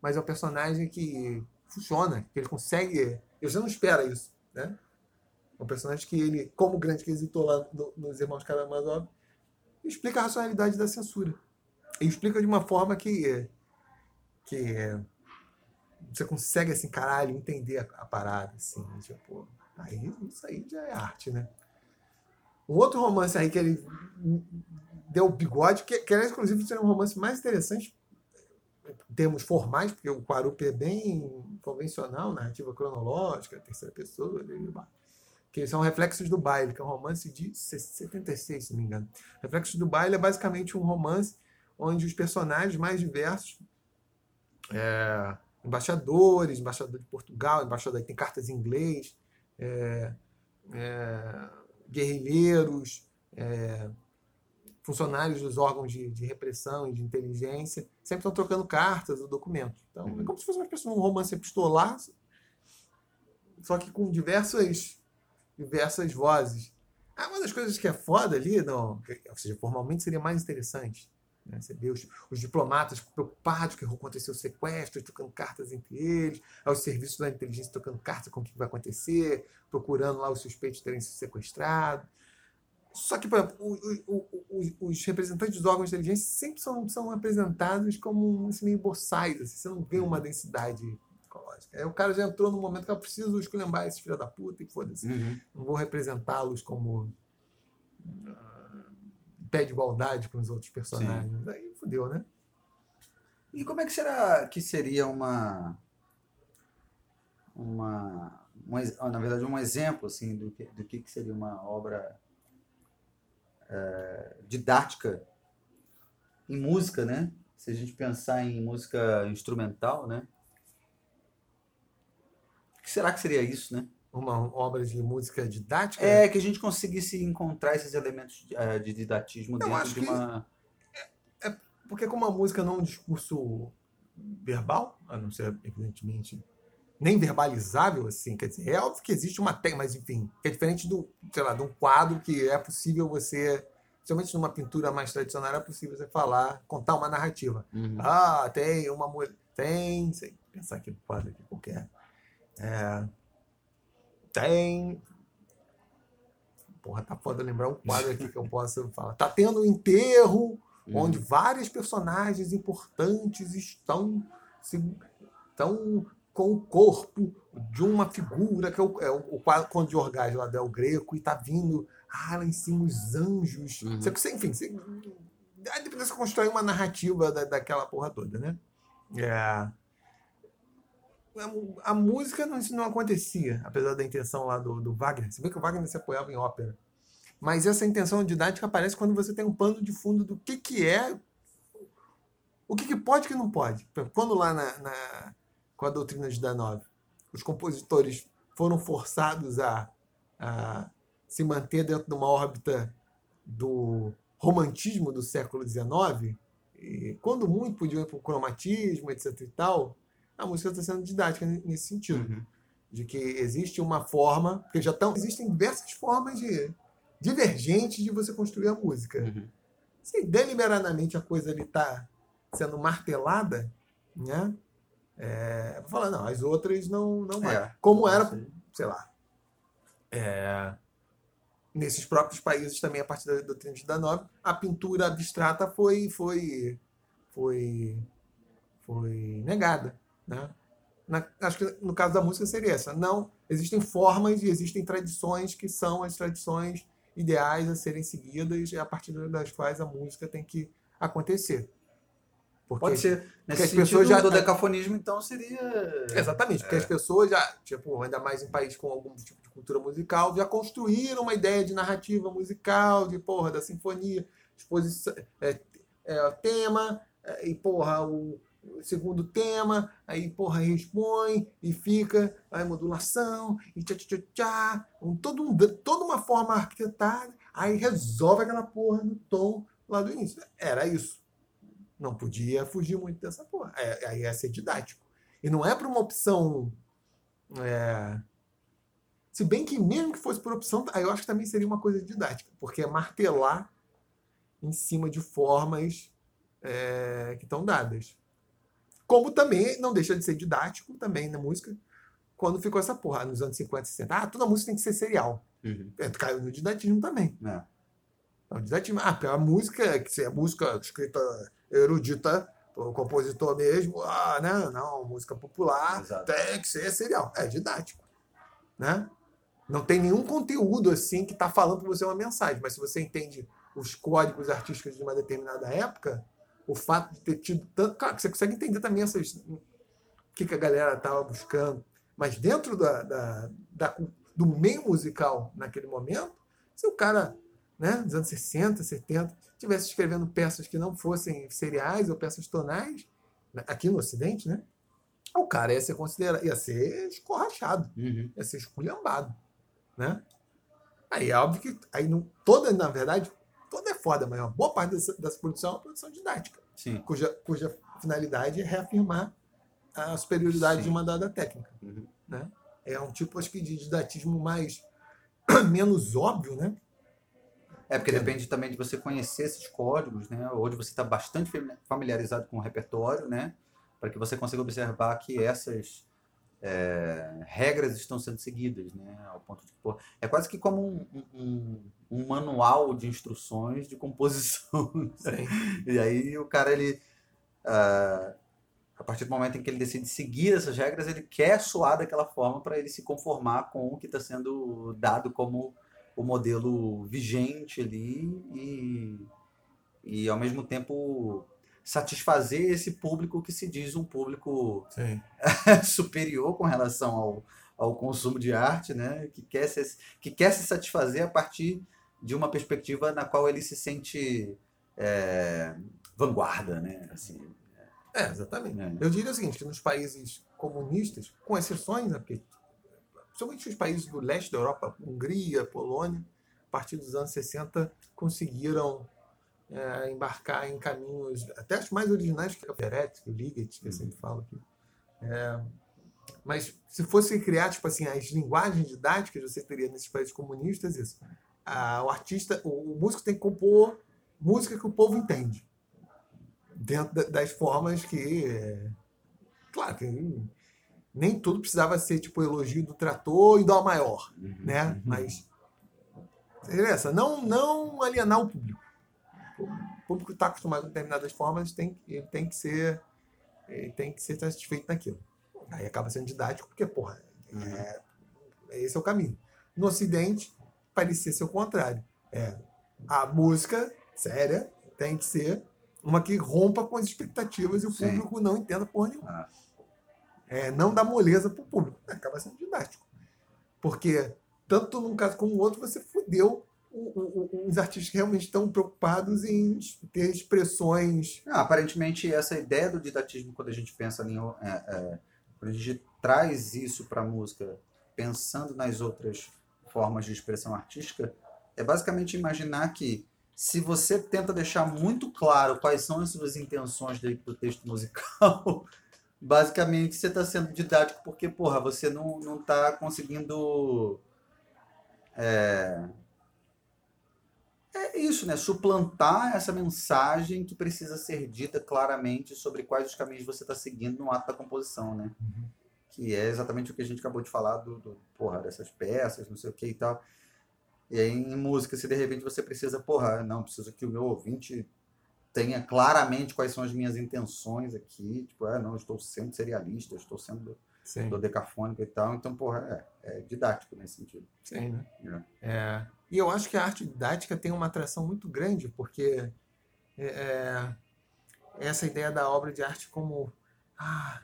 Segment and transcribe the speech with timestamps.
[0.00, 3.20] mas é um personagem que funciona, que ele consegue.
[3.40, 4.76] Você não espera isso, né?
[5.58, 9.08] Um personagem que ele, como grande quesito lá no, nos Irmãos Karamazov,
[9.84, 11.34] explica a racionalidade da censura.
[12.00, 13.48] E explica de uma forma que,
[14.46, 14.98] que
[16.12, 21.30] você consegue, assim, caralho, entender a, parada, assim, tipo, aí isso aí já é arte,
[21.30, 21.48] né?
[22.68, 23.84] Um outro romance aí que ele
[25.08, 27.94] deu bigode, que, que inclusive, seria um romance mais interessante
[29.10, 34.42] em termos formais, porque o Quarupi é bem convencional, narrativa cronológica, terceira pessoa,
[35.52, 39.08] que são Reflexos do Baile, que é um romance de 76, se não me engano.
[39.42, 41.36] Reflexos do Baile é basicamente um romance
[41.78, 43.58] onde os personagens mais diversos,
[44.72, 49.16] é, embaixadores, embaixador de Portugal, embaixador tem cartas em inglês,
[49.58, 50.14] é,
[50.72, 51.50] é,
[51.90, 53.06] guerrilheiros,
[53.36, 53.90] é,
[54.82, 59.84] funcionários dos órgãos de, de, repressão e de inteligência sempre estão trocando cartas ou documentos.
[59.90, 61.96] Então, é como se fosse uma pessoa, um romance epistolar,
[63.60, 65.00] só que com diversas,
[65.56, 66.72] diversas vozes.
[67.16, 71.10] Ah, uma das coisas que é foda ali, não, ou seja, formalmente seria mais interessante.
[71.44, 71.60] Né?
[71.60, 76.78] Você vê os, os, diplomatas preocupados que aconteceu o sequestro, trocando cartas entre eles, os
[76.78, 81.00] serviços da inteligência trocando cartas com o que vai acontecer, procurando lá os suspeitos terem
[81.00, 82.06] sido sequestrados.
[82.94, 87.10] Só que, por exemplo, o, o, os representantes dos órgãos de inteligência sempre são, são
[87.10, 90.98] apresentados como assim, meio boçais, assim, você não vê uma densidade
[91.62, 91.78] ecológica.
[91.78, 94.62] Aí o cara já entrou no momento que eu preciso esculhambar esses filhos da puta
[94.62, 95.06] e foda-se.
[95.06, 95.40] Uhum.
[95.54, 97.12] Não vou representá-los como
[98.04, 98.34] uh,
[99.50, 101.44] pé de igualdade com os outros personagens.
[101.44, 101.50] Sim.
[101.50, 102.24] Aí fodeu, né?
[103.52, 105.76] E como é que será que seria uma
[107.54, 108.80] uma, uma
[109.10, 112.18] na verdade um exemplo assim do que, do que seria uma obra
[113.68, 115.22] é, didática
[116.48, 117.30] em música, né?
[117.56, 120.26] Se a gente pensar em música instrumental, né?
[122.92, 123.86] Que será que seria isso, né?
[124.12, 126.04] Uma obra de música didática?
[126.04, 130.00] É, que a gente conseguisse encontrar esses elementos de, uh, de didatismo Eu dentro de
[130.00, 130.46] uma.
[131.42, 131.56] É, é,
[131.88, 133.72] porque, como a música não é um discurso
[134.14, 136.44] verbal, a não ser, evidentemente,
[137.00, 138.36] nem verbalizável, assim.
[138.36, 141.54] Quer dizer, é óbvio que existe uma técnica, mas enfim, é diferente do, sei lá,
[141.54, 143.66] de um quadro que é possível você,
[144.00, 147.64] principalmente numa pintura mais tradicional, é possível você falar, contar uma narrativa.
[147.72, 147.96] Uhum.
[148.00, 149.32] Ah, tem uma mulher.
[149.56, 151.88] Tem, sei, pensar aqui no quadro aqui qualquer.
[152.62, 153.04] É,
[154.32, 155.02] tem.
[156.80, 159.14] Porra, tá foda lembrar um quadro aqui que eu posso falar.
[159.14, 160.96] Tá tendo um enterro uhum.
[160.96, 164.24] onde vários personagens importantes estão
[164.60, 164.82] se,
[165.50, 167.34] estão com o corpo
[167.70, 171.14] de uma figura, que é o, é o, o Conde de Orgaz lá del Greco,
[171.14, 173.82] e tá vindo ah, lá em cima os anjos.
[173.82, 174.00] Uhum.
[174.00, 174.74] Você, enfim, você,
[175.70, 178.56] aí depois você constrói uma narrativa da, daquela porra toda, né?
[179.16, 179.68] É,
[181.82, 185.32] a, música não, não acontecia, apesar da intenção lá do, do Wagner.
[185.32, 186.76] Você vê que o Wagner se apoiava em ópera.
[187.40, 190.86] Mas essa intenção didática aparece quando você tem um pano de fundo do que, que
[190.86, 191.18] é,
[192.68, 193.88] o que, que pode e que não pode.
[194.12, 195.34] Quando lá na, na
[195.82, 196.80] com a doutrina de Danov.
[197.32, 199.90] Os compositores foram forçados a,
[200.38, 200.88] a
[201.26, 202.94] se manter dentro de uma órbita
[203.44, 206.36] do romantismo do século XIX,
[206.76, 209.40] e quando muito podiam ir para o cromatismo, etc.
[209.40, 209.96] e tal,
[210.36, 212.30] a música está sendo didática nesse sentido.
[212.30, 212.44] Uhum.
[212.90, 216.72] De que existe uma forma, porque já estão, existem diversas formas de,
[217.20, 219.22] divergentes de você construir a música.
[219.22, 219.48] Uhum.
[220.02, 222.06] Se deliberadamente a coisa está
[222.54, 223.72] sendo martelada,
[224.14, 224.52] né?
[225.16, 227.56] É, vou falar, não, as outras não, não vai.
[227.56, 228.28] É, Como era,
[228.72, 229.08] sei lá,
[230.10, 230.74] é,
[231.74, 236.78] nesses próprios países também, a partir da doutrina de Danov, a pintura abstrata foi, foi,
[237.34, 237.98] foi,
[238.84, 239.98] foi negada.
[240.26, 240.50] Né?
[241.08, 242.92] Na, acho que no caso da música seria essa.
[242.92, 246.86] Não, existem formas e existem tradições que são as tradições
[247.16, 251.68] ideais a serem seguidas e a partir das quais a música tem que acontecer.
[252.68, 253.30] Porque, Pode ser.
[253.46, 256.06] Nesse as pessoas já do decafonismo, então, seria.
[256.14, 256.78] Exatamente, porque é.
[256.78, 260.46] as pessoas já, tipo, ainda mais em países com algum tipo de cultura musical, já
[260.46, 264.26] construíram uma ideia de narrativa musical, de porra, da sinfonia,
[264.56, 265.60] exposição, é,
[266.04, 268.40] é, tema, é, e porra, o,
[268.82, 275.42] segundo tema, aí porra, responde e fica a modulação, e tchá tchá tchá, um, todo
[275.42, 280.42] um, toda uma forma arquitetada, aí resolve aquela porra no tom lá do início.
[280.58, 281.22] Era isso.
[281.98, 283.72] Não podia fugir muito dessa porra.
[283.76, 285.00] É, aí ia ser didático.
[285.42, 286.72] E não é para uma opção.
[287.60, 288.20] É...
[289.30, 291.80] Se bem que, mesmo que fosse por opção, aí eu acho que também seria uma
[291.80, 293.72] coisa didática, porque é martelar
[294.62, 296.12] em cima de formas
[296.60, 298.16] é, que estão dadas.
[299.06, 301.76] Como também não deixa de ser didático também na música,
[302.36, 304.14] quando ficou essa porra nos anos 50, 60.
[304.14, 305.44] Ah, toda música tem que ser serial.
[305.64, 305.92] Uhum.
[305.98, 307.38] É, caiu no didatismo também.
[307.44, 307.62] É.
[308.50, 309.00] Não, didatismo.
[309.00, 311.20] Ah, a música, que é música escrita
[311.70, 314.70] erudita, o compositor mesmo, ah, né?
[314.70, 316.32] Não, música popular, Exato.
[316.32, 317.32] tem que ser serial.
[317.36, 318.04] É didático.
[318.78, 319.08] Né?
[319.68, 323.00] Não tem nenhum conteúdo assim que está falando para você uma mensagem, mas se você
[323.00, 326.24] entende os códigos artísticos de uma determinada época,
[326.66, 327.96] o fato de ter tido tanto.
[327.96, 329.34] Claro, você consegue entender também essas.
[329.34, 329.60] O
[330.34, 331.84] que, que a galera estava buscando.
[332.16, 333.96] Mas dentro da, da, da,
[334.34, 336.32] do meio musical naquele momento,
[336.74, 337.36] se o cara,
[337.78, 343.06] né, dos anos 60, 70, estivesse escrevendo peças que não fossem seriais ou peças tonais,
[343.52, 344.62] né, aqui no Ocidente, né?
[345.34, 348.30] O cara ia ser considerado, ia ser escorrachado, uhum.
[348.36, 349.34] ia ser esculhambado,
[349.96, 350.22] né?
[351.10, 353.30] Aí é óbvio que aí não, toda, na verdade,
[353.72, 356.98] toda é foda, mas uma boa parte dessa, dessa produção é uma produção didática, Sim.
[356.98, 359.34] Cuja, cuja finalidade é reafirmar
[359.94, 360.82] a superioridade Sim.
[360.84, 361.70] de uma dada técnica.
[361.82, 362.06] Uhum.
[362.28, 362.50] Né?
[362.84, 364.84] É um tipo, acho que, de didatismo mais
[365.70, 366.76] menos óbvio, né?
[367.88, 370.50] É, porque depende também de você conhecer esses códigos, né?
[370.50, 371.50] Ou de você estar bastante
[371.84, 373.54] familiarizado com o repertório, né?
[374.00, 376.06] Para que você consiga observar que essas
[376.62, 379.18] é, regras estão sendo seguidas, né?
[379.28, 383.96] Ao ponto de, pô, é quase que como um, um, um manual de instruções de
[383.96, 384.92] composição.
[385.86, 387.00] e aí o cara, ele...
[387.64, 388.42] Uh,
[388.96, 392.24] a partir do momento em que ele decide seguir essas regras, ele quer soar daquela
[392.24, 395.74] forma para ele se conformar com o que está sendo dado como
[396.14, 399.18] o modelo vigente ali e,
[400.04, 401.44] e ao mesmo tempo
[401.84, 404.86] satisfazer esse público que se diz um público
[405.84, 407.44] superior com relação ao,
[407.76, 409.28] ao consumo de arte, né?
[409.28, 411.82] que, quer se, que quer se satisfazer a partir
[412.22, 414.56] de uma perspectiva na qual ele se sente
[414.96, 415.74] é,
[416.16, 416.80] vanguarda.
[416.80, 417.08] Né?
[417.12, 417.40] Assim,
[418.14, 418.80] é, exatamente.
[418.80, 419.04] É.
[419.04, 422.40] Eu diria o seguinte, que nos países comunistas, com exceções, né, porque
[423.30, 426.22] principalmente os países do leste da Europa, Hungria, Polônia,
[426.68, 429.08] a partir dos anos 60, conseguiram
[429.72, 433.88] é, embarcar em caminhos até os mais originais que é o Peretz, o Liget, que
[433.88, 434.60] eu sempre falo aqui.
[435.22, 435.60] É,
[436.44, 441.18] mas se fosse criar tipo assim as linguagens didáticas, você teria nesses países comunistas isso.
[442.04, 443.98] o artista, o, o, músico tem que compor
[444.40, 445.64] música que o povo entende
[446.74, 448.90] dentro das formas que, é,
[449.72, 450.42] claro que
[451.14, 454.56] nem tudo precisava ser tipo elogio do trator e do maior, uhum.
[454.60, 454.88] né?
[454.88, 455.02] Uhum.
[455.04, 455.48] Mas
[456.68, 458.81] essa, não não alienar o público.
[460.12, 463.00] O público está acostumado com determinadas formas, tem ele tem que ser
[463.68, 465.18] ele tem que ser satisfeito naquilo.
[465.70, 467.22] Aí acaba sendo didático porque porra,
[467.52, 467.62] uhum.
[467.62, 468.00] é,
[468.72, 469.38] esse é o caminho.
[469.76, 470.54] No Ocidente
[470.94, 472.04] parecia ser o contrário.
[472.30, 472.56] É,
[473.08, 475.62] a música séria tem que ser
[476.02, 478.08] uma que rompa com as expectativas e o Sim.
[478.08, 479.30] público não entenda porra nenhuma.
[479.30, 479.48] Ah
[480.52, 481.98] é, não dá moleza para o público.
[482.06, 483.06] Acaba sendo didático.
[483.80, 484.34] Porque,
[484.68, 486.66] tanto num caso como no outro, você fudeu
[487.66, 489.78] os artistas realmente estão preocupados em
[490.12, 491.42] ter expressões.
[491.46, 494.36] Não, aparentemente, essa ideia do didatismo, quando a gente pensa em.
[494.60, 495.18] É, é,
[495.58, 497.78] quando a gente traz isso para a música,
[498.14, 499.50] pensando nas outras
[499.88, 501.32] formas de expressão artística,
[501.76, 507.20] é basicamente imaginar que se você tenta deixar muito claro quais são as suas intenções
[507.20, 508.86] dentro do texto musical,
[509.40, 514.20] basicamente você está sendo didático porque, porra, você não, não tá conseguindo.
[515.36, 516.08] É...
[517.94, 518.56] é isso, né?
[518.56, 524.18] Suplantar essa mensagem que precisa ser dita claramente sobre quais os caminhos você está seguindo
[524.18, 525.30] no ato da composição, né?
[525.40, 525.64] Uhum.
[526.10, 529.48] Que é exatamente o que a gente acabou de falar do, do porra, dessas peças,
[529.48, 530.22] não sei o que e tal.
[531.10, 534.24] E aí em música, se de repente você precisa, porra, não, preciso que o meu
[534.24, 534.88] ouvinte
[535.52, 538.46] tenha claramente quais são as minhas intenções aqui.
[538.48, 542.34] Tipo, ah, não, estou sendo serialista, estou sendo Sim, dodecafônica e tal.
[542.34, 544.46] Então, porra, é, é didático nesse sentido.
[544.62, 544.88] sim,
[545.20, 545.44] né?
[545.60, 545.70] É.
[545.70, 549.52] É, e eu acho que a arte didática tem uma atração muito grande, porque
[550.16, 550.96] é, é,
[551.78, 553.52] essa ideia da obra de arte como.
[553.98, 554.42] Ah,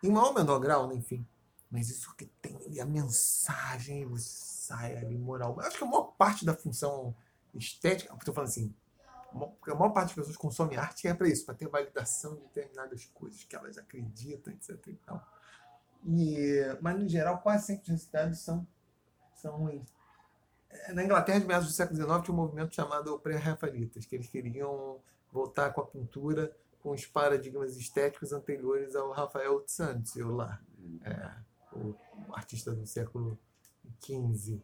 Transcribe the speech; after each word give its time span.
em 0.00 0.12
maior 0.12 0.28
ou 0.28 0.34
menor 0.34 0.60
grau, 0.60 0.86
né, 0.86 0.94
enfim. 0.94 1.26
Mas 1.68 1.90
isso 1.90 2.14
que 2.14 2.26
tem 2.40 2.80
a 2.80 2.86
mensagem, 2.86 4.06
você 4.06 4.28
sai 4.28 4.96
ali, 4.96 5.18
moral. 5.18 5.56
Eu 5.58 5.66
acho 5.66 5.76
que 5.76 5.82
a 5.82 5.88
maior 5.88 6.14
parte 6.16 6.44
da 6.44 6.54
função 6.54 7.16
estética. 7.52 8.14
Estou 8.14 8.32
falando 8.32 8.50
assim. 8.50 8.72
A 9.32 9.74
maior 9.74 9.90
parte 9.90 10.08
das 10.08 10.14
pessoas 10.14 10.36
consome 10.36 10.76
arte 10.76 11.08
é 11.08 11.14
para 11.14 11.28
isso, 11.28 11.44
para 11.44 11.54
ter 11.56 11.68
validação 11.68 12.36
de 12.36 12.42
determinadas 12.42 13.06
coisas 13.06 13.42
que 13.42 13.56
elas 13.56 13.76
acreditam, 13.76 14.52
etc. 14.52 14.94
E, 16.04 16.78
mas, 16.80 16.96
no 16.96 17.08
geral, 17.08 17.40
quase 17.40 17.66
sempre 17.66 17.82
os 17.82 17.88
resultados 17.88 18.38
são, 18.38 18.64
são 19.34 19.56
ruins. 19.56 19.99
Na 20.92 21.04
Inglaterra, 21.04 21.40
de 21.40 21.46
meados 21.46 21.68
do 21.68 21.72
século 21.72 21.96
XIX, 21.96 22.22
tinha 22.22 22.34
um 22.34 22.36
movimento 22.36 22.74
chamado 22.74 23.18
pré-rafaelitas, 23.18 24.06
que 24.06 24.14
eles 24.14 24.28
queriam 24.28 24.98
voltar 25.32 25.72
com 25.72 25.80
a 25.80 25.86
pintura 25.86 26.54
com 26.80 26.92
os 26.92 27.06
paradigmas 27.06 27.76
estéticos 27.76 28.32
anteriores 28.32 28.96
ao 28.96 29.10
Rafael 29.10 29.62
Santos, 29.66 30.16
eu 30.16 30.34
lá, 30.34 30.60
é, 31.04 31.30
o 31.72 31.94
artista 32.32 32.72
do 32.72 32.86
século 32.86 33.38
XV. 34.02 34.60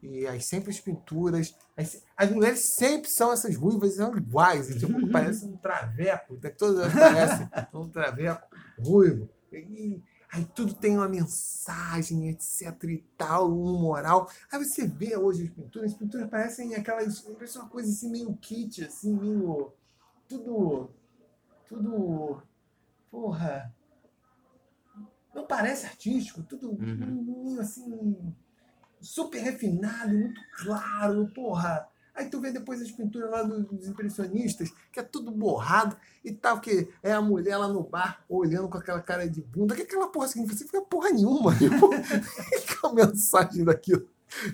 E 0.00 0.26
as 0.26 0.44
sempre 0.44 0.70
as 0.70 0.80
pinturas, 0.80 1.54
as, 1.76 2.02
as 2.16 2.30
mulheres 2.30 2.60
sempre 2.60 3.10
são 3.10 3.32
essas 3.32 3.56
ruivas, 3.56 3.94
são 3.94 4.16
iguais, 4.16 4.70
e, 4.70 4.78
tipo, 4.78 4.92
parece 5.10 5.44
um 5.44 5.56
traveco, 5.56 6.38
né? 6.42 6.50
todas 6.50 6.78
elas 6.78 6.94
parecem 6.94 7.48
um 7.74 7.88
traveco 7.88 8.48
ruivo. 8.78 9.28
E, 9.52 10.02
aí 10.32 10.44
tudo 10.46 10.74
tem 10.74 10.96
uma 10.96 11.08
mensagem, 11.08 12.28
etc 12.30 12.82
e 12.84 12.98
tal, 13.16 13.50
um 13.50 13.80
moral. 13.80 14.30
Aí 14.50 14.64
você 14.64 14.86
vê 14.86 15.16
hoje 15.16 15.44
as 15.44 15.50
pinturas, 15.50 15.92
as 15.92 15.98
pinturas 15.98 16.30
parecem 16.30 16.74
aquelas, 16.74 17.20
parece 17.20 17.58
uma 17.58 17.68
coisa 17.68 17.90
assim 17.90 18.10
meio 18.10 18.34
kit, 18.36 18.84
assim, 18.84 19.14
meio 19.16 19.72
tudo, 20.28 20.90
tudo, 21.68 22.42
porra, 23.10 23.74
não 25.34 25.46
parece 25.46 25.86
artístico, 25.86 26.42
tudo 26.42 26.70
Uhum. 26.70 27.44
meio 27.44 27.60
assim, 27.60 28.34
super 29.00 29.40
refinado, 29.40 30.12
muito 30.12 30.40
claro, 30.62 31.28
porra. 31.34 31.88
Aí 32.18 32.28
tu 32.28 32.40
vê 32.40 32.50
depois 32.50 32.82
as 32.82 32.90
pinturas 32.90 33.30
lá 33.30 33.42
do- 33.44 33.62
dos 33.62 33.86
impressionistas, 33.86 34.70
que 34.92 34.98
é 34.98 35.02
tudo 35.02 35.30
borrado 35.30 35.96
e 36.24 36.32
tal, 36.32 36.60
que 36.60 36.88
é 37.02 37.12
a 37.12 37.22
mulher 37.22 37.56
lá 37.56 37.68
no 37.68 37.82
bar 37.82 38.24
olhando 38.28 38.68
com 38.68 38.76
aquela 38.76 39.00
cara 39.00 39.28
de 39.28 39.40
bunda. 39.40 39.76
que 39.76 39.82
aquela 39.82 40.08
porra 40.08 40.26
significa? 40.26 40.58
Significa 40.58 40.82
porra 40.82 41.10
nenhuma. 41.10 41.52
que 41.56 41.64
é 41.64 42.88
a 42.88 42.92
mensagem 42.92 43.64
daquilo? 43.64 44.08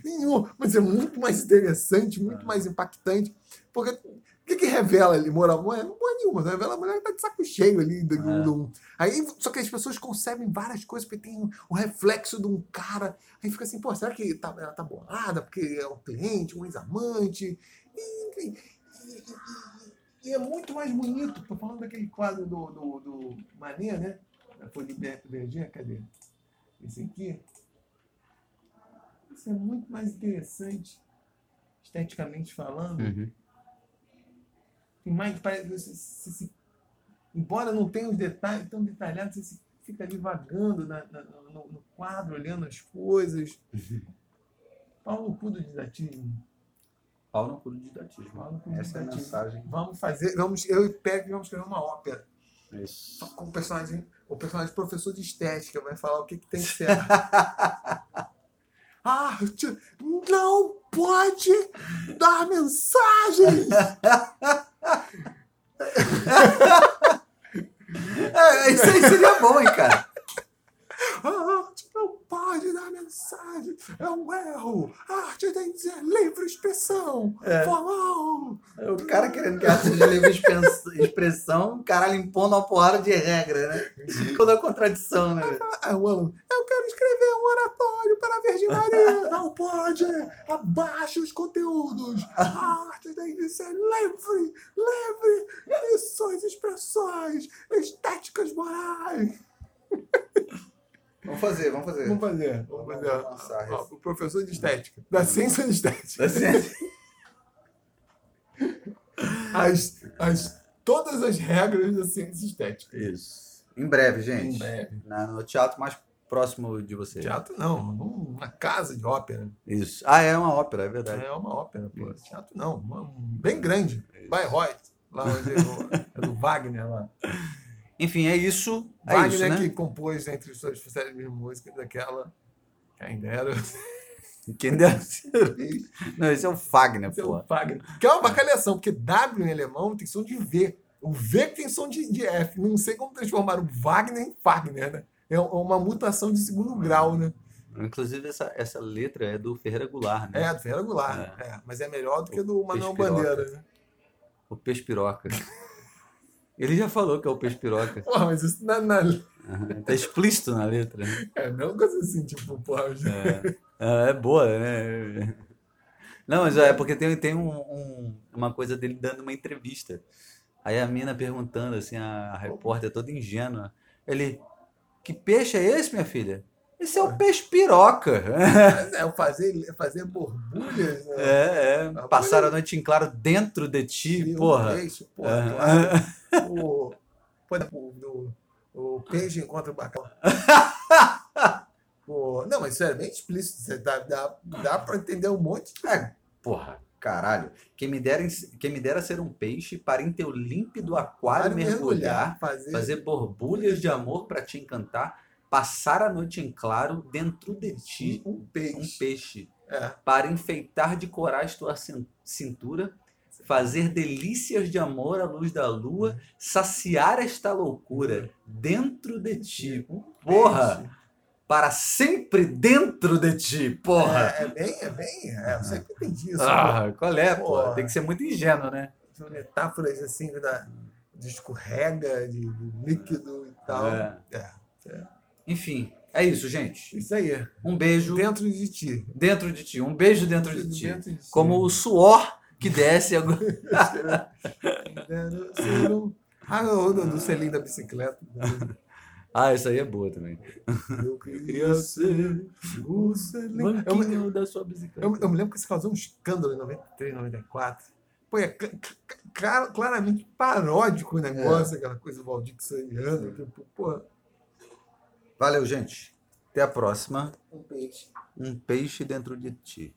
Nenhum. 0.04 0.46
Mas 0.58 0.74
é 0.76 0.80
muito 0.80 1.18
mais 1.18 1.42
interessante, 1.42 2.22
muito 2.22 2.46
mais 2.46 2.66
impactante. 2.66 3.34
Porque 3.72 3.98
o 4.44 4.46
que, 4.46 4.56
que 4.56 4.66
revela 4.66 5.14
ali, 5.14 5.30
moral? 5.30 5.62
Não 5.62 5.72
é 5.72 5.82
porra 5.84 6.14
nenhuma. 6.18 6.42
Revela 6.42 6.74
a 6.74 6.76
mulher 6.76 6.94
que 6.98 7.00
tá 7.00 7.12
de 7.12 7.20
saco 7.20 7.42
cheio 7.44 7.80
ali. 7.80 8.02
Do, 8.04 8.14
É. 8.14 8.42
do- 8.42 8.70
aí, 8.98 9.26
só 9.38 9.50
que 9.50 9.58
as 9.58 9.68
pessoas 9.70 9.98
concebem 9.98 10.50
várias 10.52 10.84
coisas, 10.84 11.08
porque 11.08 11.22
tem 11.30 11.50
o 11.68 11.74
reflexo 11.74 12.38
de 12.40 12.46
um 12.46 12.60
cara. 12.70 13.16
Aí 13.42 13.50
fica 13.50 13.64
assim, 13.64 13.80
pô, 13.80 13.94
será 13.94 14.14
que 14.14 14.34
tá- 14.34 14.54
ela 14.58 14.72
tá 14.72 14.82
bolada? 14.84 15.40
Porque 15.40 15.78
é 15.80 15.88
um 15.88 15.96
cliente, 15.98 16.58
um 16.58 16.64
ex-amante. 16.66 17.58
E, 17.96 18.28
enfim, 18.28 18.54
e- 19.06 19.22
e- 20.26 20.28
e- 20.30 20.34
é 20.34 20.38
muito 20.38 20.74
mais 20.74 20.92
bonito. 20.92 21.42
Tô 21.46 21.56
falando 21.56 21.80
daquele 21.80 22.06
quadro 22.08 22.44
do, 22.46 22.66
do, 22.70 23.00
do 23.00 23.36
Manet, 23.58 23.96
né? 23.98 24.18
Da 24.58 24.68
Folha 24.68 24.94
Verger, 25.24 25.70
cadê? 25.72 26.02
Esse 26.84 27.02
aqui. 27.02 27.40
Isso 29.32 29.48
é 29.50 29.52
muito 29.54 29.90
mais 29.90 30.10
interessante, 30.14 31.00
esteticamente 31.82 32.54
falando. 32.54 33.00
Uhum. 33.00 33.30
Tem 35.04 35.12
mais, 35.12 35.38
parece, 35.38 35.68
você, 35.68 35.94
você 35.94 36.30
se- 36.30 36.50
embora 37.34 37.70
não 37.72 37.88
tenha 37.88 38.08
os 38.10 38.16
detalhes 38.16 38.68
tão 38.70 38.82
detalhados, 38.82 39.36
você 39.36 39.56
fica 39.82 40.02
ali 40.04 40.16
vagando 40.16 40.86
na- 40.86 41.04
na- 41.10 41.22
no, 41.22 41.68
no 41.68 41.84
quadro, 41.96 42.34
olhando 42.34 42.66
as 42.66 42.80
coisas. 42.80 43.58
Pau 45.04 45.28
no 45.28 45.36
cu 45.36 45.50
do 45.50 45.62
didatismo. 45.62 46.34
Pau 47.30 47.46
no 47.48 47.60
cu 47.60 47.70
do 47.70 47.80
didatismo. 47.80 48.32
No 48.66 48.74
Essa 48.80 48.98
é 48.98 49.00
a 49.02 49.04
didatismo. 49.04 49.14
mensagem. 49.16 49.62
Vamos 49.66 50.00
fazer, 50.00 50.34
vamos, 50.34 50.64
eu 50.68 50.86
e 50.86 50.92
Pepe 50.92 51.30
vamos 51.30 51.46
escrever 51.48 51.66
uma 51.66 51.80
ópera. 51.82 52.26
Isso. 52.72 53.26
Com 53.36 53.44
o 53.44 53.52
personagem, 53.52 54.04
o 54.28 54.36
personagem 54.36 54.74
professor 54.74 55.12
de 55.12 55.20
estética 55.20 55.80
vai 55.82 55.96
falar 55.96 56.20
o 56.20 56.24
que, 56.24 56.38
que 56.38 56.46
tem 56.46 56.60
que 56.60 56.66
ser. 56.66 56.88
Arte 59.04 59.76
não 60.30 60.76
pode 60.90 61.50
dar 62.18 62.46
mensagem. 62.48 63.68
É, 68.34 68.70
isso 68.70 68.84
aí 68.84 69.00
seria 69.02 69.38
bom, 69.40 69.60
hein, 69.60 69.66
cara? 69.66 70.06
Pode 72.34 72.72
dar 72.72 72.90
mensagem. 72.90 73.76
É 73.96 74.10
um 74.10 74.32
erro. 74.32 74.92
A 75.08 75.14
arte 75.28 75.52
tem 75.52 75.70
que 75.70 75.78
ser 75.78 76.02
livre 76.02 76.44
expressão. 76.44 77.32
É. 77.44 77.62
Formal. 77.62 78.58
O 78.76 79.06
cara 79.06 79.30
querendo 79.30 79.60
que 79.60 79.66
a 79.66 79.74
arte 79.74 79.90
seja 79.90 80.06
livre 80.06 80.30
expressão, 80.30 81.76
o 81.76 81.84
caralho 81.84 82.16
impondo 82.16 82.56
uma 82.56 82.66
porrada 82.66 82.98
de 82.98 83.12
regra, 83.12 83.68
né? 83.68 83.92
Toda 84.36 84.58
contradição, 84.58 85.36
né? 85.36 85.42
Ah, 85.80 85.96
o 85.96 86.08
aluno, 86.08 86.34
eu 86.50 86.64
quero 86.64 86.86
escrever 86.86 87.34
um 87.36 87.46
oratório 87.46 88.18
para 88.18 88.36
a 88.36 88.40
Virgem 88.40 88.68
Maria. 88.68 89.20
Não 89.30 89.50
pode. 89.50 90.04
Abaixa 90.48 91.20
os 91.20 91.30
conteúdos. 91.30 92.20
A 92.36 92.88
arte 92.90 93.14
tem 93.14 93.36
que 93.36 93.48
ser 93.48 93.68
livre. 93.68 94.52
Livre. 94.76 95.46
Lições, 95.92 96.42
expressões, 96.42 97.46
estéticas 97.70 98.52
morais. 98.52 99.38
Vamos 101.24 101.40
fazer, 101.40 101.70
vamos 101.70 101.86
fazer. 101.86 102.06
Vamos 102.06 102.20
fazer. 102.20 102.62
Vamos 102.64 102.86
Vamos 102.86 103.42
fazer. 103.42 103.72
Ó, 103.72 103.82
isso. 103.82 103.94
O 103.94 103.98
professor 103.98 104.44
de 104.44 104.52
estética. 104.52 105.02
Da 105.10 105.24
ciência 105.24 105.64
de 105.64 105.70
estética. 105.70 106.22
Da 106.22 106.28
ciência. 106.28 106.76
As, 109.54 110.02
as, 110.18 110.60
todas 110.84 111.22
as 111.22 111.38
regras 111.38 111.96
da 111.96 112.04
ciência 112.04 112.44
estética. 112.46 112.96
Isso. 112.96 113.64
Em 113.76 113.86
breve, 113.86 114.20
gente. 114.22 114.56
Em 114.56 114.58
breve. 114.58 115.02
Na- 115.06 115.26
no 115.28 115.42
teatro 115.44 115.78
mais 115.80 115.96
próximo 116.28 116.82
de 116.82 116.94
você. 116.96 117.20
Teatro 117.20 117.54
não, 117.56 117.78
uma 117.78 118.48
casa 118.48 118.96
de 118.96 119.04
ópera. 119.06 119.48
Isso. 119.66 120.02
Ah, 120.06 120.20
é 120.20 120.36
uma 120.36 120.52
ópera, 120.52 120.84
é 120.84 120.88
verdade. 120.88 121.24
É 121.24 121.30
uma 121.30 121.54
ópera, 121.54 121.88
pô. 121.96 122.10
Isso. 122.10 122.24
Teatro 122.24 122.56
não, 122.56 122.76
uma- 122.76 123.02
um 123.02 123.14
bem 123.40 123.60
grande. 123.60 124.04
Bayreuth, 124.28 124.76
lá 125.12 125.24
onde 125.26 125.52
é 125.52 125.54
do, 125.54 125.94
é 125.94 126.26
do 126.26 126.34
Wagner 126.38 126.88
lá. 126.90 127.08
Enfim, 127.98 128.26
é 128.26 128.36
isso. 128.36 128.90
É 129.06 129.14
Wagner 129.14 129.32
isso, 129.32 129.48
né? 129.48 129.56
que 129.56 129.70
compôs 129.70 130.26
entre 130.26 130.54
suas 130.54 130.80
célebres 130.80 131.28
músicas 131.28 131.78
aquela. 131.78 132.32
Quem 132.98 133.20
dera. 133.20 133.54
Quem 134.58 134.76
isso? 134.76 135.30
Não, 136.18 136.30
esse 136.30 136.44
é 136.44 136.48
o 136.48 136.56
Fagner, 136.56 137.10
Esse 137.10 137.20
é 137.20 137.24
pô. 137.24 137.36
o 137.36 137.42
Wagner. 137.42 137.80
Que 137.98 138.06
é 138.06 138.12
uma 138.12 138.22
bacalhação, 138.22 138.74
porque 138.74 138.92
W 138.92 139.46
em 139.46 139.52
alemão 139.52 139.96
tem 139.96 140.06
som 140.06 140.22
de 140.22 140.36
V. 140.36 140.76
O 141.00 141.12
V 141.12 141.46
tem 141.48 141.68
som 141.68 141.88
de, 141.88 142.10
de 142.10 142.26
F. 142.26 142.60
Não 142.60 142.76
sei 142.76 142.94
como 142.94 143.14
transformar 143.14 143.58
o 143.58 143.68
Wagner 143.80 144.22
em 144.22 144.36
Wagner, 144.42 144.92
né? 144.92 145.04
É 145.30 145.40
uma 145.40 145.78
mutação 145.78 146.32
de 146.32 146.38
segundo 146.38 146.74
grau, 146.76 147.16
né? 147.16 147.32
Inclusive, 147.76 148.28
essa, 148.28 148.52
essa 148.54 148.78
letra 148.78 149.26
é 149.26 149.38
do 149.38 149.56
Ferreira 149.56 149.86
Goulart, 149.86 150.30
né? 150.30 150.42
É, 150.42 150.54
do 150.54 150.60
Ferreira 150.60 150.82
Goulart. 150.82 151.40
É. 151.40 151.48
É, 151.48 151.60
mas 151.64 151.80
é 151.80 151.88
melhor 151.88 152.22
do 152.22 152.30
que 152.30 152.42
do 152.42 152.62
Manuel. 152.64 152.94
Bandeira, 152.94 153.50
né? 153.50 153.64
O 154.48 154.56
peixe 154.56 154.82
piroca. 154.82 155.28
Ele 156.58 156.76
já 156.76 156.88
falou 156.88 157.20
que 157.20 157.26
é 157.26 157.30
o 157.30 157.36
peixe 157.36 157.56
piroca. 157.56 158.02
Porra, 158.02 158.26
mas 158.26 158.42
isso 158.42 158.64
na, 158.64 158.80
na, 158.80 158.98
Aham. 159.00 159.82
Tá 159.84 159.92
explícito 159.92 160.52
na 160.52 160.64
letra, 160.64 161.04
né? 161.04 161.28
é 161.34 161.46
a 161.46 161.50
mesma 161.50 161.76
coisa 161.76 161.98
assim, 161.98 162.24
tipo, 162.24 162.58
porra. 162.62 162.94
já- 162.94 163.10
É, 163.10 163.42
É, 163.80 164.10
é 164.10 164.12
boa, 164.12 164.46
né? 164.58 165.34
Não, 166.26 166.42
mas 166.44 166.56
é 166.56 166.72
porque 166.72 166.96
tem, 166.96 167.14
tem 167.16 167.34
um- 167.34 167.50
um- 167.50 168.16
uma 168.34 168.52
coisa 168.54 168.76
dele 168.76 168.94
dando 168.94 169.20
uma 169.20 169.32
entrevista. 169.32 170.00
Aí 170.64 170.80
a 170.80 170.86
mina 170.86 171.14
perguntando, 171.14 171.76
assim, 171.76 171.96
a, 171.96 172.32
a 172.32 172.38
repórter 172.38 172.90
toda 172.90 173.10
ingênua. 173.10 173.72
Ele, 174.06 174.40
que 175.02 175.12
peixe 175.12 175.58
é 175.58 175.62
esse, 175.78 175.92
minha 175.92 176.04
filha? 176.06 176.42
Esse 176.80 176.98
é 176.98 177.02
o 177.02 177.16
peixe 177.16 177.42
piroca. 177.42 178.12
É, 178.94 179.12
fazer, 179.12 179.74
fazer 179.76 180.04
borbulhas, 180.06 181.04
né? 181.06 181.14
É, 181.18 181.90
é. 181.94 182.08
Passar 182.08 182.44
a 182.44 182.50
noite 182.50 182.76
em 182.76 182.82
claro 182.82 183.10
dentro 183.10 183.68
de 183.68 183.84
ti, 183.84 184.22
E 184.30 184.34
porra. 184.34 184.74
Peixe, 184.76 185.04
porra, 185.14 185.30
Aham. 185.30 185.54
claro. 185.56 186.04
O, 186.50 186.92
exemplo, 187.56 187.92
do- 187.92 188.34
o 188.74 189.00
peixe 189.02 189.40
encontra 189.40 189.70
o 189.70 189.74
bacalhau. 189.74 190.10
Pô, 192.06 192.44
não, 192.46 192.60
mas 192.60 192.74
isso 192.74 192.84
é 192.84 192.92
bem 192.94 193.08
explícito. 193.08 193.62
Você 193.62 193.78
dá, 193.78 193.98
dá, 194.00 194.36
dá 194.62 194.78
pra 194.78 194.96
entender 194.96 195.28
um 195.28 195.38
monte. 195.38 195.72
É, 195.86 196.12
porra, 196.42 196.78
caralho. 197.00 197.50
Quem 197.76 197.88
me, 197.88 197.98
dera, 197.98 198.26
quem 198.60 198.70
me 198.70 198.78
dera 198.80 199.00
ser 199.00 199.20
um 199.20 199.32
peixe 199.32 199.78
para 199.78 200.02
em 200.02 200.12
teu 200.12 200.30
límpido 200.30 200.96
aquário 200.96 201.46
Para 201.46 201.54
mergulhar, 201.54 202.38
fazer. 202.38 202.70
fazer 202.72 202.96
borbulhas 202.96 203.80
de 203.80 203.88
amor 203.88 204.26
para 204.26 204.42
te 204.42 204.58
encantar, 204.58 205.18
passar 205.48 206.02
a 206.02 206.12
noite 206.12 206.40
em 206.42 206.52
claro 206.52 207.08
dentro 207.10 207.54
de 207.54 207.72
ti 207.74 208.22
Um 208.26 208.32
um 208.32 208.46
peixe. 208.52 208.98
peixe, 208.98 209.48
É. 209.70 209.88
para 210.04 210.26
enfeitar 210.26 210.96
de 210.98 211.06
corais 211.06 211.54
tua 211.54 211.74
cin- 211.74 212.06
cintura, 212.22 212.92
fazer 213.44 213.88
delícias 213.88 214.70
de 214.70 214.78
amor 214.78 215.20
à 215.20 215.24
luz 215.24 215.52
da 215.52 215.66
lua, 215.68 216.16
saciar 216.38 217.18
esta 217.18 217.52
loucura 217.52 218.30
dentro 218.46 219.20
de 219.20 219.36
ti, 219.36 219.86
Um 219.88 220.00
Porra! 220.24 220.90
para 221.46 221.70
sempre 221.70 222.46
dentro 222.46 223.18
de 223.18 223.36
ti, 223.36 223.70
porra! 223.70 224.34
É, 224.38 224.44
é 224.44 224.48
bem, 224.48 224.74
é 224.80 224.90
bem. 224.90 225.30
É, 225.36 225.56
eu 225.56 225.64
sempre 225.64 225.94
entendi 225.94 226.30
isso. 226.30 226.42
Ah, 226.42 226.92
qual 226.98 227.16
é, 227.18 227.34
pô? 227.34 227.44
Porra. 227.44 227.74
Tem 227.74 227.84
que 227.84 227.92
ser 227.92 228.00
muito 228.00 228.22
ingênuo, 228.24 228.70
né? 228.70 228.92
Metáforas 229.30 230.02
assim 230.02 230.32
da, 230.40 230.66
de 231.14 231.28
escorrega, 231.28 232.26
de, 232.28 232.40
de 232.40 232.72
líquido 232.84 233.46
e 233.46 233.66
tal. 233.66 233.86
É. 233.88 234.18
É. 234.32 235.02
Enfim, 235.46 235.92
é 236.12 236.24
isso, 236.24 236.48
gente. 236.48 236.96
Isso 236.96 237.14
aí. 237.14 237.46
Um 237.64 237.76
beijo 237.76 238.14
Dentro 238.16 238.50
de 238.50 238.68
ti. 238.68 239.06
dentro 239.14 239.52
de 239.52 239.62
ti, 239.64 239.80
um 239.80 239.94
beijo 239.94 240.26
dentro 240.26 240.50
de 240.54 240.68
ti. 240.70 240.86
Dentro 240.86 241.10
de 241.12 241.18
ti. 241.18 241.30
Como 241.30 241.58
o 241.60 241.68
suor 241.68 242.38
que 242.68 242.70
desce 242.70 243.14
agora. 243.16 244.30
Quero 245.06 245.54
ser 245.54 245.92
um- 245.92 246.12
Ah, 246.46 246.62
o 246.72 246.92
do, 246.92 247.06
do 247.06 247.20
selinho 247.20 247.52
da 247.52 247.58
bicicleta. 247.60 248.18
Ah, 249.36 249.52
isso 249.52 249.68
aí 249.68 249.80
é 249.80 249.84
boa 249.84 250.08
também. 250.12 250.38
Eu 251.04 251.18
queria 251.18 251.74
ser 251.74 252.46
o 252.86 253.12
selinho. 253.16 253.82
Eu, 253.84 253.96
me- 253.96 254.30
da 254.30 254.46
sua 254.46 254.62
bicicleta. 254.62 255.00
eu, 255.04 255.16
eu 255.20 255.28
me 255.28 255.36
lembro 255.36 255.52
que 255.52 255.58
isso 255.58 255.66
causou 255.66 255.90
um 255.90 255.94
escândalo 255.94 256.54
em 256.54 256.56
93, 256.56 257.12
94. 257.16 257.84
Pô, 258.30 258.38
é 258.38 258.46
cl- 258.46 258.78
cl- 258.80 258.96
cl- 259.36 259.72
claramente 259.72 260.24
paródico 260.38 261.16
o 261.16 261.20
negócio, 261.20 261.76
aquela 261.76 261.96
coisa 261.96 262.22
Valdir 262.22 262.54
Saniana. 262.60 263.32
Tipo, 263.32 263.66
pô, 263.74 264.00
Valeu, 265.36 265.66
gente. 265.66 266.14
Até 266.52 266.62
a 266.62 266.68
próxima. 266.68 267.32
um 267.52 267.60
peixe. 267.60 268.06
Um 268.38 268.56
peixe 268.56 269.04
dentro 269.04 269.36
de 269.36 269.50
ti. 269.50 269.92